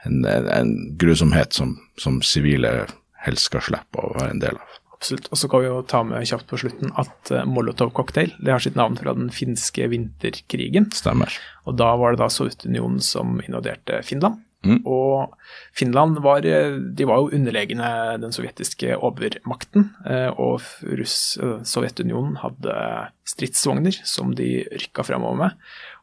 en, 0.07 0.25
en, 0.25 0.49
en 0.51 0.73
grusomhet 0.99 1.55
som, 1.55 1.77
som 2.01 2.19
sivile 2.27 2.89
helst 3.27 3.51
skal 3.51 3.65
slippe 3.65 4.03
å 4.03 4.15
være 4.17 4.35
en 4.35 4.43
del 4.43 4.61
av. 4.61 4.77
Absolutt. 5.01 5.31
Og 5.33 5.41
så 5.41 5.49
kan 5.49 5.63
vi 5.63 5.71
jo 5.71 5.81
ta 5.89 6.03
med 6.05 6.27
kjapt 6.29 6.51
på 6.51 6.59
slutten 6.61 6.93
at 7.01 7.33
uh, 7.33 7.47
Molotov-cocktail 7.49 8.35
det 8.45 8.53
har 8.53 8.61
sitt 8.61 8.77
navn 8.77 8.99
fra 9.01 9.15
den 9.17 9.31
finske 9.33 9.89
vinterkrigen. 9.89 10.91
Stemmer. 10.93 11.33
Og 11.65 11.79
da 11.81 11.95
var 11.97 12.13
det 12.13 12.21
da 12.21 12.29
Sovjetunionen 12.33 13.01
som 13.05 13.41
invaderte 13.41 14.03
Finland. 14.05 14.43
Mm. 14.61 14.83
Og 14.85 15.33
Finland 15.73 16.19
var, 16.21 16.45
eh, 16.45 16.77
de 16.77 17.05
var 17.09 17.17
jo 17.23 17.31
underlegne 17.33 18.21
den 18.21 18.33
sovjetiske 18.33 18.99
overmakten. 19.01 19.91
eh, 20.05 20.29
Og 20.37 20.61
Russ, 20.83 21.39
eh, 21.39 21.63
Sovjetunionen 21.65 22.37
hadde 22.37 23.09
stridsvogner 23.25 24.05
som 24.05 24.35
de 24.35 24.65
rykka 24.71 25.03
fremover 25.03 25.37
med. 25.37 25.51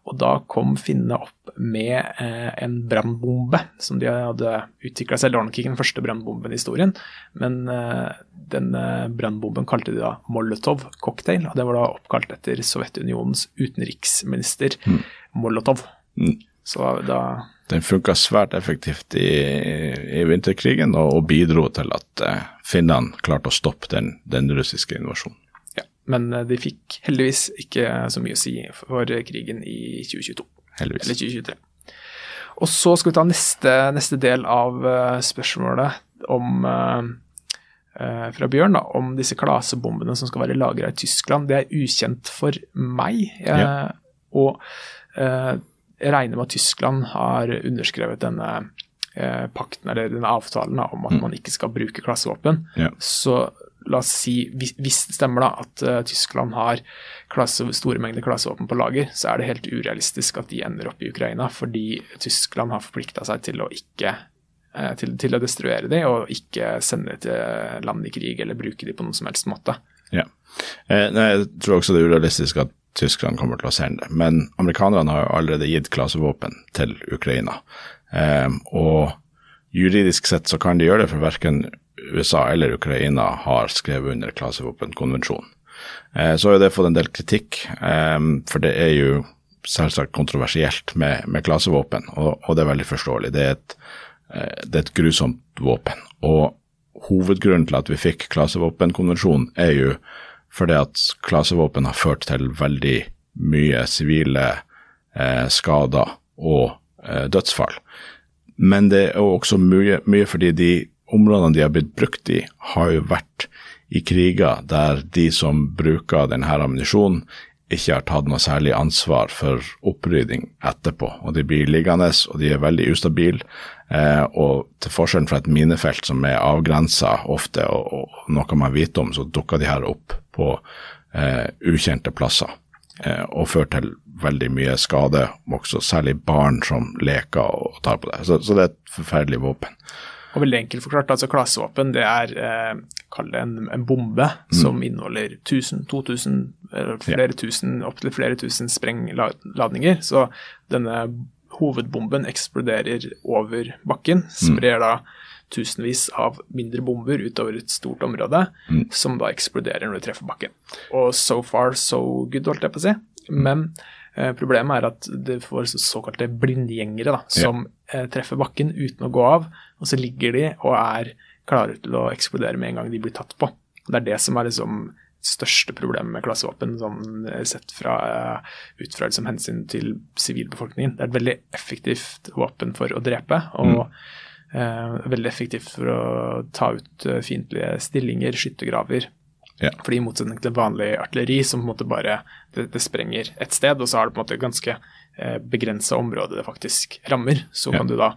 Og 0.08 0.16
da 0.22 0.38
kom 0.48 0.76
finnene 0.80 1.20
opp 1.20 1.52
med 1.60 1.98
eh, 2.22 2.50
en 2.64 2.78
brannbombe 2.88 3.60
som 3.84 4.00
de 4.00 4.08
hadde 4.12 4.54
utvikla 4.88 5.20
selv. 5.20 5.34
Det 5.34 5.42
var 5.42 5.48
nok 5.50 5.60
ikke 5.60 5.72
den 5.74 5.80
første 5.80 6.04
brannbomben 6.06 6.54
i 6.54 6.60
historien, 6.60 6.94
men 7.42 7.60
eh, 7.72 8.16
denne 8.54 8.84
brannbomben 9.12 9.68
kalte 9.68 9.92
de 9.92 10.00
da 10.00 10.16
Molotov-cocktail. 10.32 11.50
Og 11.50 11.60
det 11.60 11.68
var 11.68 11.80
da 11.80 11.90
oppkalt 11.98 12.32
etter 12.38 12.62
Sovjetunionens 12.64 13.50
utenriksminister 13.60 14.80
Molotov. 15.36 15.84
Mm. 16.16 16.40
Så 16.68 16.88
da 17.08 17.22
Den 17.68 17.84
funka 17.84 18.16
svært 18.16 18.56
effektivt 18.56 19.16
i, 19.16 19.28
i 20.20 20.24
vinterkrigen 20.28 20.96
og, 20.96 21.14
og 21.18 21.28
bidro 21.28 21.68
til 21.76 21.92
at 21.96 22.24
eh, 22.24 22.48
finnene 22.68 23.16
klarte 23.24 23.52
å 23.52 23.56
stoppe 23.56 23.92
den, 23.92 24.18
den 24.28 24.52
russiske 24.56 24.96
invasjonen. 25.00 25.40
Men 26.08 26.30
eh, 26.34 26.44
de 26.48 26.58
fikk 26.62 27.00
heldigvis 27.08 27.46
ikke 27.66 27.88
så 28.14 28.22
mye 28.24 28.36
å 28.38 28.40
si 28.40 28.56
for 28.74 29.06
krigen 29.28 29.64
i 29.68 30.04
2022, 30.08 30.46
Heldigvis. 30.82 31.08
eller 31.08 31.22
2023. 31.22 31.58
Og 32.58 32.70
så 32.74 32.96
skal 32.98 33.12
vi 33.12 33.16
ta 33.20 33.24
neste, 33.28 33.74
neste 33.94 34.18
del 34.18 34.46
av 34.50 34.80
eh, 34.88 35.20
spørsmålet 35.22 36.26
om 36.34 36.66
eh, 36.66 38.30
fra 38.34 38.48
Bjørn, 38.50 38.74
da, 38.78 38.82
om 38.98 39.16
disse 39.18 39.36
klasebombene 39.38 40.16
som 40.18 40.30
skal 40.30 40.44
være 40.46 40.58
lagra 40.58 40.90
i 40.92 40.98
Tyskland. 40.98 41.48
Det 41.50 41.60
er 41.60 41.72
ukjent 41.84 42.30
for 42.34 42.58
meg. 42.74 43.24
eh, 43.44 43.62
Ja. 43.62 43.92
Og 44.38 44.60
eh, 45.18 45.54
jeg 46.02 46.14
regner 46.14 46.38
med 46.38 46.46
at 46.48 46.54
Tyskland 46.54 47.06
har 47.14 47.50
underskrevet 47.64 48.20
denne 48.22 48.70
pakten, 49.58 49.90
eller 49.90 50.12
denne 50.14 50.30
avtalen 50.30 50.78
da, 50.78 50.84
om 50.94 51.08
at 51.10 51.16
man 51.24 51.34
ikke 51.34 51.50
skal 51.50 51.72
bruke 51.74 52.04
klassevåpen. 52.06 52.60
Ja. 52.78 52.92
Så 53.02 53.48
la 53.90 54.02
oss 54.02 54.12
si, 54.24 54.36
hvis, 54.54 54.76
det 54.78 55.16
stemmer 55.16 55.44
da, 55.44 55.50
at 55.64 55.84
eh, 55.84 56.00
Tyskland 56.08 56.56
har 56.58 56.82
klasse, 57.34 57.66
store 57.76 58.02
mengder 58.04 58.26
klassevåpen 58.26 58.70
på 58.70 58.78
lager, 58.78 59.12
så 59.16 59.32
er 59.32 59.40
det 59.40 59.50
helt 59.52 59.70
urealistisk 59.72 60.40
at 60.42 60.50
de 60.52 60.64
ender 60.66 60.90
opp 60.92 61.04
i 61.04 61.12
Ukraina, 61.12 61.50
fordi 61.54 62.02
Tyskland 62.24 62.76
har 62.76 62.84
forplikta 62.84 63.26
seg 63.28 63.46
til 63.48 63.64
å 63.64 63.70
ikke 63.74 64.14
eh, 64.14 64.94
til, 65.00 65.16
til 65.20 65.38
å 65.38 65.42
destruere 65.44 65.92
de, 65.92 66.02
og 66.08 66.34
ikke 66.34 66.78
sende 66.86 67.16
de 67.16 67.28
til 67.28 67.88
land 67.88 68.08
i 68.08 68.14
krig 68.14 68.44
eller 68.44 68.60
bruke 68.60 68.88
de 68.88 68.96
på 68.96 69.08
noen 69.08 69.18
som 69.18 69.30
helst 69.30 69.50
måte. 69.52 69.78
Ja. 70.16 70.28
Eh, 70.92 71.08
jeg 71.08 71.48
tror 71.64 71.80
også 71.80 71.96
det 71.96 72.04
er 72.04 72.12
urealistisk 72.12 72.64
at 72.64 72.74
Tyskland 72.98 73.38
kommer 73.38 73.60
til 73.62 73.70
å 73.70 73.76
sende 73.76 74.08
det, 74.08 74.16
men 74.18 74.48
amerikanerne 74.58 75.14
har 75.14 75.28
jo 75.28 75.34
allerede 75.38 75.70
gitt 75.70 75.92
klasevåpen 75.94 76.56
til 76.74 76.96
Ukraina. 77.14 77.60
Og 78.74 79.12
juridisk 79.76 80.26
sett 80.26 80.50
så 80.50 80.58
kan 80.58 80.80
de 80.80 80.88
gjøre 80.88 81.04
det, 81.04 81.12
for 81.12 81.22
verken 81.22 81.60
USA 82.14 82.48
eller 82.52 82.76
Ukraina 82.78 83.30
har 83.46 83.72
skrevet 83.74 84.12
under 84.12 84.32
klasevåpenkonvensjonen. 84.32 85.50
Eh, 86.16 86.36
så 86.36 86.52
har 86.52 86.60
det 86.60 86.74
fått 86.74 86.92
en 86.92 86.98
del 86.98 87.10
kritikk, 87.14 87.64
eh, 87.82 88.20
for 88.50 88.64
det 88.64 88.74
er 88.76 88.94
jo 88.96 89.24
selvsagt 89.68 90.16
kontroversielt 90.16 90.96
med, 90.96 91.26
med 91.28 91.46
klasevåpen, 91.46 92.08
og, 92.16 92.38
og 92.48 92.56
det 92.56 92.64
er 92.64 92.72
veldig 92.72 92.88
forståelig. 92.88 93.34
Det 93.36 93.44
er 93.44 93.58
et, 93.58 93.76
eh, 94.34 94.64
det 94.66 94.80
er 94.80 94.86
et 94.86 94.96
grusomt 94.98 95.64
våpen. 95.64 96.06
Og 96.26 96.56
hovedgrunnen 97.08 97.68
til 97.70 97.80
at 97.80 97.92
vi 97.92 98.00
fikk 98.00 98.30
klasevåpenkonvensjonen, 98.34 99.52
er 99.60 99.74
jo 99.76 99.94
fordi 100.54 100.78
at 100.80 101.02
klasevåpen 101.28 101.86
har 101.86 101.98
ført 101.98 102.26
til 102.30 102.50
veldig 102.58 103.00
mye 103.52 103.84
sivile 103.90 104.48
eh, 105.14 105.46
skader 105.54 106.16
og 106.38 106.78
eh, 107.04 107.28
dødsfall. 107.30 107.76
Men 108.58 108.90
det 108.90 109.04
er 109.12 109.22
også 109.22 109.60
mye, 109.62 110.00
mye 110.10 110.26
fordi 110.26 110.52
de 110.58 110.72
områdene 111.14 111.56
de 111.56 111.64
har 111.66 111.74
blitt 111.74 111.96
brukt 111.98 112.30
i, 112.30 112.44
har 112.74 112.94
jo 112.96 113.06
vært 113.10 113.48
i 113.90 114.02
kriger 114.04 114.64
der 114.68 115.04
de 115.16 115.30
som 115.32 115.70
bruker 115.78 116.28
denne 116.32 116.50
ammunisjonen, 116.52 117.24
ikke 117.68 117.98
har 117.98 118.04
tatt 118.08 118.30
noe 118.32 118.40
særlig 118.40 118.72
ansvar 118.76 119.32
for 119.34 119.64
opprydding 119.88 120.46
etterpå. 120.64 121.10
Og 121.28 121.34
de 121.36 121.44
blir 121.44 121.68
liggende, 121.68 122.08
og 122.32 122.40
de 122.40 122.54
er 122.56 122.62
veldig 122.64 122.86
ustabile. 122.94 123.44
Eh, 123.92 124.24
og 124.40 124.70
til 124.84 124.94
forskjell 124.94 125.28
fra 125.28 125.42
et 125.42 125.50
minefelt 125.52 126.08
som 126.08 126.24
er 126.28 126.40
avgrensa 126.40 127.18
ofte, 127.28 127.66
og, 127.68 127.92
og 127.92 128.32
noe 128.32 128.60
man 128.60 128.76
vet 128.76 128.98
om, 129.00 129.12
så 129.16 129.28
dukker 129.28 129.60
de 129.60 129.68
her 129.68 129.84
opp 129.88 130.16
på 130.36 130.54
eh, 131.12 131.48
ukjente 131.68 132.12
plasser. 132.16 132.56
eh, 133.04 133.26
og 133.36 133.50
fører 133.52 133.72
til 133.76 133.92
veldig 134.24 134.50
mye 134.52 134.78
skade, 134.80 135.28
også 135.52 135.82
særlig 135.84 136.16
barn 136.26 136.62
som 136.66 136.94
leker 137.02 137.44
og 137.44 137.82
tar 137.84 138.00
på 138.00 138.10
det. 138.12 138.24
Så, 138.26 138.40
så 138.40 138.56
det 138.56 138.64
er 138.64 138.72
et 138.72 138.96
forferdelig 138.96 139.44
våpen. 139.44 139.76
Og 140.36 140.44
veldig 140.44 140.60
enkelt 140.64 140.84
forklart, 140.84 141.12
altså 141.14 141.30
Klasevåpen 141.32 141.94
det 141.96 142.04
er 142.04 142.34
eh, 142.36 142.74
kall 143.14 143.32
det 143.32 143.40
en, 143.42 143.56
en 143.74 143.86
bombe 143.88 144.28
mm. 144.28 144.58
som 144.60 144.84
inneholder 144.84 145.38
1000, 145.40 145.86
2000, 145.90 146.42
eller 146.74 147.00
flere 147.04 147.30
ja. 147.32 147.38
tusen, 147.40 147.80
opptil 147.88 148.14
flere 148.14 148.38
tusen 148.40 148.70
sprengladninger. 148.72 150.02
Så 150.06 150.28
denne 150.74 151.06
hovedbomben 151.58 152.28
eksploderer 152.30 153.08
over 153.24 153.72
bakken, 153.88 154.26
mm. 154.28 154.36
sprer 154.36 154.84
da 154.84 154.94
tusenvis 155.54 156.10
av 156.20 156.42
mindre 156.52 156.84
bomber 156.84 157.22
utover 157.24 157.56
et 157.58 157.72
stort 157.72 158.04
område, 158.04 158.48
mm. 158.68 158.88
som 158.92 159.16
da 159.20 159.32
eksploderer 159.32 159.88
når 159.88 160.00
de 160.00 160.08
treffer 160.10 160.28
bakken. 160.28 160.52
Og 160.92 161.14
so 161.16 161.40
far 161.46 161.78
so 161.80 162.02
good, 162.32 162.50
holdt 162.52 162.68
jeg 162.68 162.76
på 162.76 162.82
å 162.82 162.86
si. 162.90 162.94
Mm. 163.30 163.40
Men 163.46 163.64
eh, 164.16 164.34
problemet 164.38 164.82
er 164.82 164.90
at 164.92 165.08
det 165.30 165.40
får 165.46 165.72
såkalte 165.80 166.28
blindgjengere 166.28 167.16
da, 167.16 167.24
som 167.32 167.64
ja. 167.64 167.72
eh, 167.94 168.10
treffer 168.12 168.40
bakken 168.40 168.76
uten 168.76 169.08
å 169.08 169.14
gå 169.14 169.24
av, 169.24 169.48
og 169.78 169.90
så 169.90 170.00
ligger 170.00 170.36
de 170.36 170.46
og 170.58 170.74
er 170.78 171.14
klare 171.48 171.78
til 171.82 171.96
å 171.96 172.08
eksplodere 172.12 172.60
med 172.60 172.74
en 172.74 172.82
gang 172.82 172.94
de 172.94 173.02
blir 173.02 173.16
tatt 173.16 173.36
på. 173.40 173.50
Det 173.88 174.02
er 174.02 174.08
det 174.10 174.18
som 174.20 174.38
er 174.40 174.50
liksom 174.50 174.88
største 175.28 175.74
problemet 175.76 176.14
med 176.14 176.24
klassevåpen, 176.26 176.78
sånn 176.80 177.28
sett 177.48 177.74
fra, 177.76 177.96
uh, 178.38 178.56
ut 178.80 178.96
fra 178.96 179.10
liksom, 179.10 179.28
hensyn 179.28 179.66
til 179.72 179.98
sivilbefolkningen. 180.20 180.96
Det 180.96 181.04
er 181.04 181.10
et 181.10 181.18
veldig 181.18 181.36
effektivt 181.58 182.32
våpen 182.38 182.74
for 182.78 182.94
å 182.96 183.02
drepe, 183.04 183.42
og 183.60 183.88
mm. 183.88 183.98
uh, 184.56 184.98
veldig 185.10 185.32
effektivt 185.32 185.72
for 185.74 185.92
å 185.92 186.02
ta 186.56 186.72
ut 186.78 187.10
uh, 187.10 187.20
fiendtlige 187.26 187.74
stillinger, 187.84 188.38
skyttergraver. 188.40 189.10
Ja. 189.58 189.74
Fordi 189.82 189.98
I 189.98 190.06
motsetning 190.06 190.40
til 190.42 190.54
vanlig 190.56 190.92
artilleri, 191.02 191.42
som 191.48 191.64
på 191.64 191.66
en 191.66 191.74
måte 191.74 191.90
bare 191.90 192.22
det, 192.56 192.70
det 192.76 192.84
sprenger 192.84 193.34
et 193.42 193.58
sted, 193.58 193.82
og 193.82 193.90
så 193.90 194.00
har 194.00 194.08
det 194.08 194.16
på 194.16 194.22
en 194.22 194.28
måte 194.28 194.42
ganske 194.42 194.78
uh, 194.78 195.38
begrensa 195.44 196.00
område 196.00 196.38
det 196.38 196.48
faktisk 196.48 197.02
rammer, 197.10 197.48
så 197.52 197.74
ja. 197.74 197.82
kan 197.82 197.90
du 197.90 197.98
da 198.00 198.14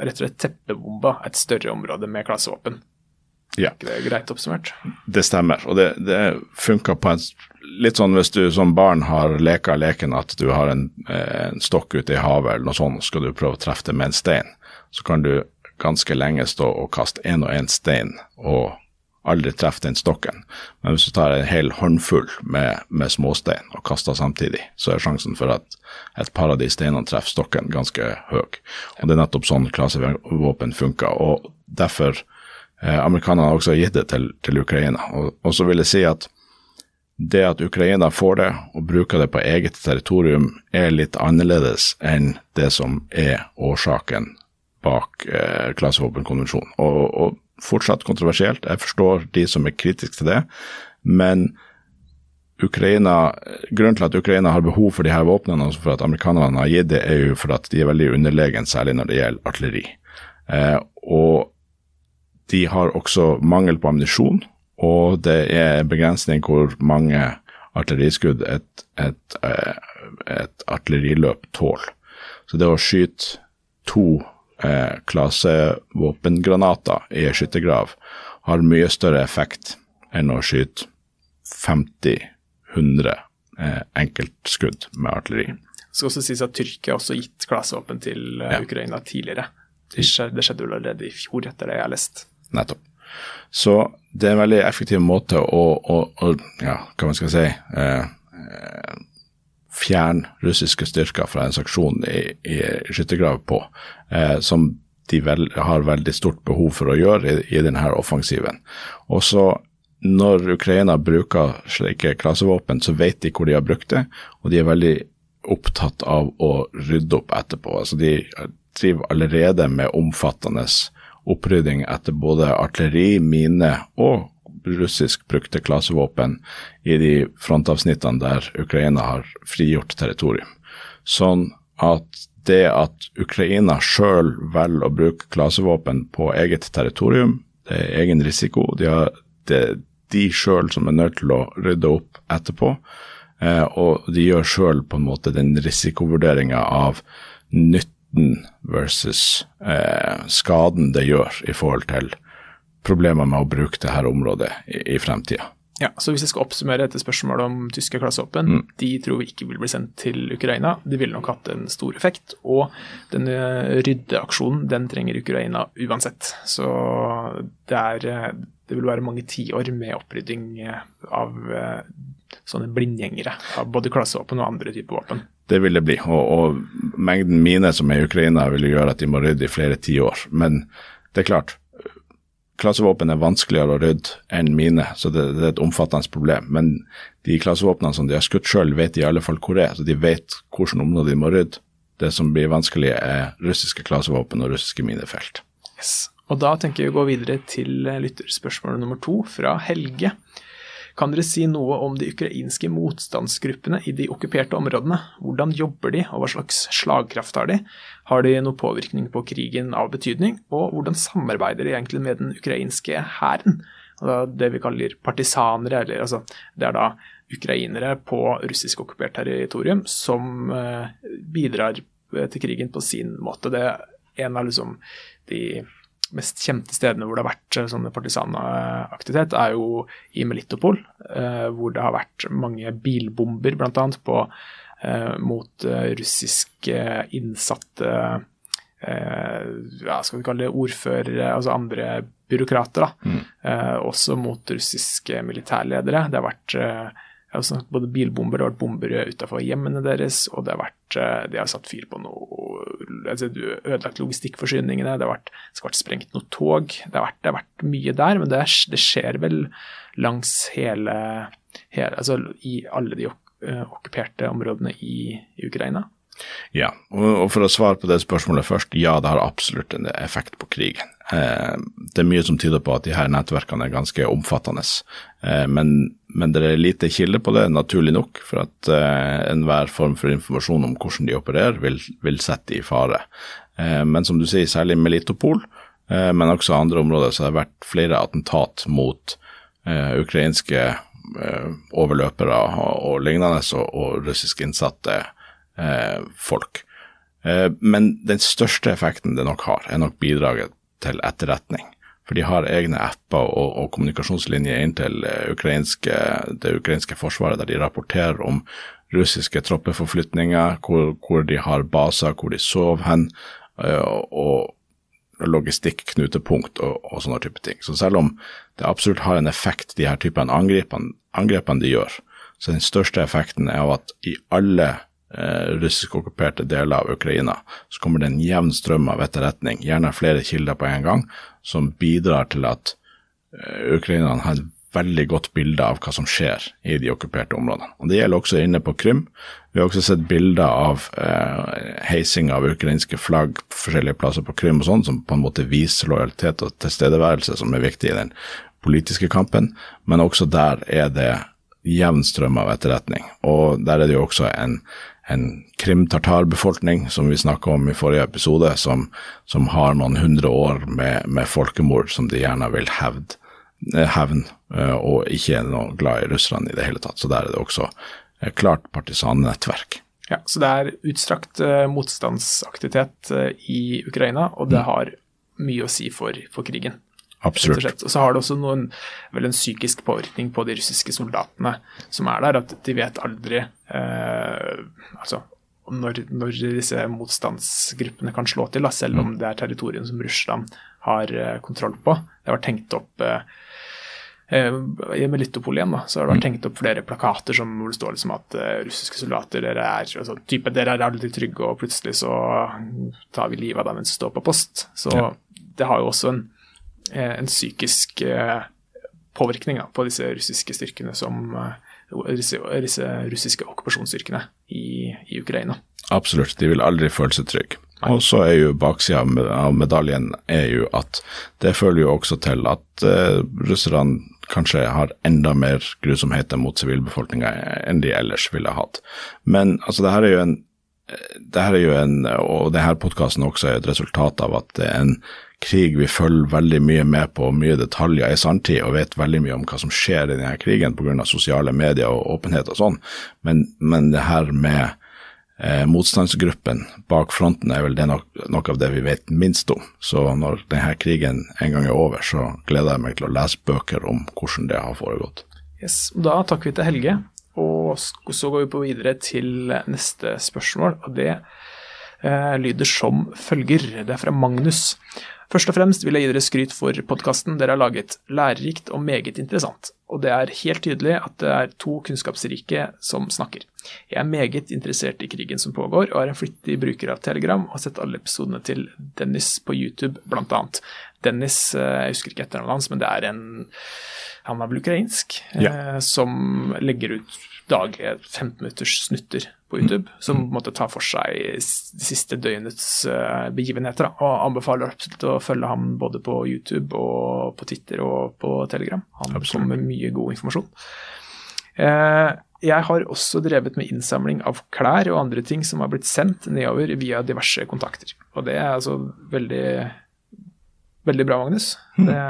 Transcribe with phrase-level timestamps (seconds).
[0.00, 2.80] rett og slett teppebomba et større område med klassevåpen.
[3.56, 3.70] Ja.
[3.80, 4.72] Er det greit oppsummert?
[5.06, 6.20] Det stemmer, og det, det
[6.56, 7.24] funker på en
[7.62, 11.60] Litt sånn hvis du som barn har leka leken at du har en, eh, en
[11.62, 14.10] stokk ute i havet eller noe sånt, og skal du prøve å treffe det med
[14.10, 14.48] en stein,
[14.90, 15.44] så kan du
[15.80, 18.74] ganske lenge stå og kaste én og én stein og
[19.28, 20.42] aldri treffe den stokken.
[20.82, 25.04] Men hvis du tar en hel håndfull med, med småstein og kaster samtidig, så er
[25.04, 25.78] sjansen for at
[26.18, 28.42] et par av de steinene treffer stokken ganske høy.
[28.42, 31.14] Og Det er nettopp sånn klasevåpen funker.
[31.22, 32.24] og Derfor
[32.82, 35.06] Eh, amerikanerne har også gitt det til, til Ukraina.
[35.14, 36.26] Og, og, så vil jeg si at
[37.16, 42.34] det at Ukraina får det og bruker det på eget territorium, er litt annerledes enn
[42.58, 44.32] det som er årsaken
[44.82, 46.74] bak eh, klasevåpenkonvensjonen.
[46.82, 48.66] Og, og, fortsatt kontroversielt.
[48.66, 50.40] Jeg forstår de som er kritiske til det.
[51.02, 51.52] Men
[52.62, 53.32] Ukraina,
[53.70, 56.70] grunnen til at Ukraina har behov for de her våpnene, og for at amerikanerne har
[56.70, 59.84] gitt det, er jo for at de er veldig underlegen, særlig når det gjelder artilleri.
[60.52, 61.52] Eh, og
[62.52, 64.42] de har også mangel på ammunisjon,
[64.82, 67.18] og det er begrensning hvor mange
[67.78, 69.74] artilleriskudd et, et, eh,
[70.42, 71.94] et artilleriløp tåler.
[72.46, 73.40] Så det å skyte
[73.88, 74.22] to
[74.64, 77.94] eh, klasevåpengranater i skyttergrav
[78.48, 79.76] har mye større effekt
[80.12, 80.88] enn å skyte
[81.52, 83.12] 50-100
[83.58, 85.58] eh, enkeltskudd med artilleri.
[85.92, 88.62] Det skal også sies at Tyrkia også gitt klasevåpen til eh, ja.
[88.64, 89.50] Ukraina tidligere.
[89.92, 92.26] Det skjedde, skjedde allerede i fjor, etter det jeg har lest.
[92.56, 92.80] Nettopp.
[93.52, 93.74] Så
[94.12, 96.30] det er en veldig effektiv måte å, å, å
[96.62, 98.94] ja, hva man skal si eh, eh,
[99.72, 102.60] fjerne russiske styrker fra en saksjon i, i
[102.92, 103.62] skyttergrav på,
[104.10, 104.70] eh, som
[105.10, 108.60] de vel, har veldig stort behov for å gjøre i, i denne offensiven.
[109.08, 109.46] Og så
[110.02, 114.06] når Ukraina bruker slike klasevåpen, så vet de hvor de har brukt det,
[114.42, 114.96] og de er veldig
[115.52, 117.76] opptatt av å rydde opp etterpå.
[117.82, 118.16] Altså De
[118.78, 120.66] driver allerede med omfattende
[121.22, 124.26] opprydding etter både artilleri, mine og
[124.64, 126.38] russisk brukte klasevåpen
[126.82, 130.48] i de frontavsnittene der Ukraina har frigjort territorium.
[131.04, 131.50] Sånn
[131.82, 138.22] at det at Ukraina sjøl velger å bruke klasevåpen på eget territorium, det er egen
[138.26, 138.66] risiko.
[138.78, 139.12] De har,
[139.46, 139.76] det er
[140.12, 142.74] de sjøl som er nødt til å rydde opp etterpå.
[143.42, 147.00] Eh, og de gjør sjøl på en måte den risikovurderinga av
[147.52, 152.12] nytten versus eh, skaden det gjør i forhold til
[152.86, 155.50] problemer med å bruke dette området i, i fremtida.
[155.82, 158.62] Ja, så Hvis jeg skal oppsummere dette spørsmålet om tyske klasseåpen, mm.
[158.78, 160.76] de tror vi ikke vil bli sendt til Ukraina.
[160.84, 162.36] De ville nok hatt en stor effekt.
[162.44, 162.70] Og
[163.10, 166.34] denne ryddeaksjonen den trenger Ukraina uansett.
[166.46, 166.68] Så
[167.40, 168.28] det, er, eh,
[168.68, 171.80] det vil være mange tiår med opprydding eh, av eh,
[172.46, 173.34] sånne blindgjengere.
[173.58, 175.24] Av både klassevåpen og andre typer våpen.
[175.50, 175.98] Det vil det bli.
[176.04, 179.50] Og, og mengden mine som er i Ukraina vil gjøre at de må rydde i
[179.50, 180.28] flere tiår.
[180.30, 180.66] Men
[181.12, 181.56] det er klart,
[182.62, 186.48] klasevåpen er vanskeligere å rydde enn mine, så det, det, er et omfattende problem.
[186.54, 186.72] Men
[187.26, 189.86] de klasevåpnene som de har skutt sjøl, vet de i alle fall hvor er, så
[189.86, 191.62] de vet hvilket område de må rydde.
[192.00, 195.44] Det som blir vanskelig, er russiske klasevåpen og russiske minefelt.
[195.76, 196.08] Yes.
[196.32, 200.14] Og da tenker jeg å gå videre til lytterspørsmål nummer to, fra Helge.
[200.98, 204.98] Kan dere si noe om de ukrainske motstandsgruppene i de okkuperte områdene?
[205.24, 207.58] Hvordan jobber de, og hva slags slagkraft har de?
[208.10, 210.40] Har de noe påvirkning på krigen av betydning?
[210.54, 213.60] Og hvordan samarbeider de egentlig med den ukrainske hæren?
[214.34, 216.24] Det vi kaller partisanere, eller altså
[216.58, 216.88] Det er da
[217.32, 220.90] ukrainere på russisk okkupert territorium som eh,
[221.32, 221.78] bidrar
[222.12, 223.52] til krigen på sin måte.
[223.52, 224.74] Det er en av liksom
[225.30, 225.62] de
[226.12, 230.76] mest kjente stedene hvor det har vært sånne partisanaktivitet, er jo i Melitopol,
[231.56, 233.86] hvor det har vært mange bilbomber bl.a.
[234.04, 234.18] på
[235.22, 235.64] mot
[235.98, 236.78] russiske
[237.14, 237.90] innsatte
[238.82, 242.00] Hva skal vi kalle det ordførere, altså andre
[242.32, 242.88] byråkrater.
[243.04, 243.20] mm.
[243.86, 246.08] Også mot russiske militærledere.
[246.10, 246.56] Det har vært
[247.32, 251.22] har både bilbomber, det har vært bomber utenfor hjemmene deres, og det har vært, eh,
[251.32, 252.40] de har satt fyr på noe
[253.08, 256.68] altså Ødelagt logistikkforsyningene, det har vært, det har vært sprengt noe tog.
[256.68, 259.38] Det har vært, det har vært mye der, men det, det, skjer vel
[259.96, 260.94] langs hele,
[261.72, 265.86] hele Altså i alle de eh, okkuperte områdene i, i Ukraina.
[266.52, 270.36] Ja, og for å svare på det spørsmålet først, ja det har absolutt en effekt
[270.40, 270.90] på krigen.
[271.12, 271.56] Eh,
[271.94, 274.64] det er mye som tyder på at de her nettverkene er ganske omfattende,
[275.24, 275.72] eh, men,
[276.12, 280.12] men, det er lite kilde på det, naturlig nok, for at eh, enhver form for
[280.12, 283.02] informasjon om hvordan de opererer, vil, vil sette i fare.
[283.62, 285.42] Men som du sier, særlig Melitopol,
[285.92, 289.12] men også andre områder, så har det vært flere attentat mot
[289.68, 290.62] ukrainske
[291.72, 292.38] overløpere
[292.82, 295.00] og lignende, og, og russisk innsatte
[295.58, 296.64] eh, folk.
[297.24, 301.68] Eh, men den største effekten det nok har, er nok bidraget til etterretning.
[302.08, 305.98] For de har egne apper og, og kommunikasjonslinjer inn til eh, ukrainske,
[306.42, 308.42] det ukrainske forsvaret, der de rapporterer om
[308.92, 313.06] russiske troppeforflytninger, hvor, hvor de har baser, hvor de sover hen,
[313.62, 313.78] eh,
[314.10, 314.52] og
[315.22, 317.60] logistikknutepunkt og, og sånne type ting.
[317.62, 318.16] Så selv om
[318.58, 321.98] det absolutt har en effekt, de her typene angrepene, angrepene de gjør,
[322.38, 324.68] så den største effekten er at i alle
[325.14, 327.38] eh, russisk-okkuperte deler av Ukraina,
[327.72, 331.04] så kommer det en jevn strøm av etterretning, gjerne flere kilder på en gang,
[331.42, 332.74] som bidrar til at
[333.36, 337.70] eh, ukrainerne har et veldig godt bilde av hva som skjer i de okkuperte områdene.
[337.78, 339.06] Og Det gjelder også inne på Krym.
[339.52, 344.36] Vi har også sett bilder av eh, heising av ukrainske flagg på forskjellige plasser på
[344.38, 347.98] Krym og sånn, som på en måte viser lojalitet og tilstedeværelse, som er viktig i
[347.98, 348.14] den
[348.64, 349.52] politiske kampen.
[349.84, 351.12] Men også der er det
[351.68, 353.04] jevn strøm av etterretning.
[353.28, 354.60] Og der er det jo også en
[355.10, 358.86] en krim-tartar-befolkning, som vi snakka om i forrige episode, som,
[359.26, 363.18] som har noen hundre år med, med, folkemord som de gjerne vil hevde,
[363.74, 367.00] eh, hevne, eh, og ikke er noe glad i russerne i det hele tatt.
[367.00, 367.70] Så der er det også
[368.22, 369.80] et klart partisannettverk.
[370.10, 371.40] Ja, så det er utstrakt
[371.72, 373.10] motstandsaktivitet
[373.48, 374.66] i Ukraina, og det mm.
[374.66, 374.90] har
[375.42, 376.76] mye å si for, for krigen.
[377.22, 377.84] Absolutt.
[377.86, 378.64] Og så har det også noen,
[379.14, 381.54] vel en psykisk påvirkning på de russiske soldatene
[381.86, 384.64] som er der, at de vet aldri eh,
[384.98, 385.22] altså,
[385.70, 389.20] når, når, disse motstandsgruppene kan slå til, da, selv om mm.
[389.20, 390.50] det er territorium som Russland
[390.88, 391.94] har eh, kontroll på.
[392.26, 393.22] Det var tenkt opp eh,
[394.30, 394.50] eh
[394.96, 397.72] i Melitopol igjen, da, så har det vært hengt tenkt opp flere plakater som, hvor
[397.72, 401.42] det står liksom at uh, russiske soldater dere er, altså, type, dere er aldri trygge,
[401.44, 402.12] og plutselig så
[403.12, 404.68] tar vi livet av dem mens de står på post.
[404.78, 405.10] Så ja.
[405.58, 406.22] det har jo også en
[406.92, 408.42] Eh, en psykisk eh,
[409.14, 415.56] påvirkning på disse russiske styrkene som eh, disse, disse russiske okkupasjonsstyrkene i, i, Ukraina.
[415.90, 417.60] Absolutt, de vil aldri føle seg trygge.
[417.88, 419.02] Og så er jo baksida
[419.34, 421.00] av medaljen er jo at
[421.42, 423.98] det føler jo også til at uh, russerne
[424.32, 427.34] kanskje har enda mer grusomheter mot sivilbefolkninga
[427.68, 428.80] enn de ellers ville hatt.
[429.24, 430.40] Men altså, det her er jo en
[431.16, 434.66] det her er jo en, og denne podkasten også er et resultat av at det
[434.66, 434.96] er en
[435.42, 439.36] krig vi følger veldig mye med på, mye detaljer i sanntid, og vet veldig mye
[439.38, 440.94] om hva som skjer i denne krigen pga.
[441.08, 442.78] sosiale medier og åpenhet og sånn,
[443.26, 444.78] men, men, det her med
[445.42, 449.62] eh, motstandsgruppen bak fronten er vel det nok, noe av det vi vet minst om.
[449.82, 453.40] Så når denne krigen en gang er over, så gleder jeg meg til å lese
[453.48, 455.24] bøker om hvordan det har foregått.
[455.62, 456.98] Yes, Da takker vi til Helge,
[457.38, 460.78] og så går vi på videre til neste spørsmål.
[460.84, 461.12] og det
[462.02, 463.84] eh, lyder som følger.
[463.86, 464.76] Det er fra Magnus.
[465.32, 467.96] Først og fremst vil jeg gi dere skryt for podkasten dere har laget.
[468.12, 469.70] Lærerikt og meget interessant.
[469.88, 473.46] Og det er helt tydelig at det er to kunnskapsrike som snakker.
[473.90, 477.44] Jeg er meget interessert i krigen som pågår, og er en flittig bruker av Telegram
[477.46, 478.66] og har sett alle episodene til
[478.98, 480.62] Dennis på YouTube, blant annet.
[481.02, 483.22] Dennis, eh, jeg husker ikke etternavnet hans, men det er en
[484.22, 485.50] Han er vel ukrainsk, ja.
[485.50, 487.16] Eh, som legger ut
[487.50, 491.18] daglige 15 minutters snutter på YouTube, som måtte ta for seg
[491.76, 493.90] de siste døgnets uh, begivenheter.
[493.90, 498.30] Da, og anbefaler absolutt å følge ham både på YouTube og på Twitter og på
[498.52, 498.84] Telegram.
[499.02, 500.48] Han kommer med mye god informasjon.
[501.58, 505.86] Uh, jeg har også drevet med innsamling av klær og andre ting som har blitt
[505.88, 507.94] sendt nedover via diverse kontakter.
[508.16, 508.78] Og det er altså
[509.12, 509.46] veldig,
[510.88, 511.52] veldig bra, Magnus.
[511.78, 511.86] Mm.
[511.86, 512.00] Det,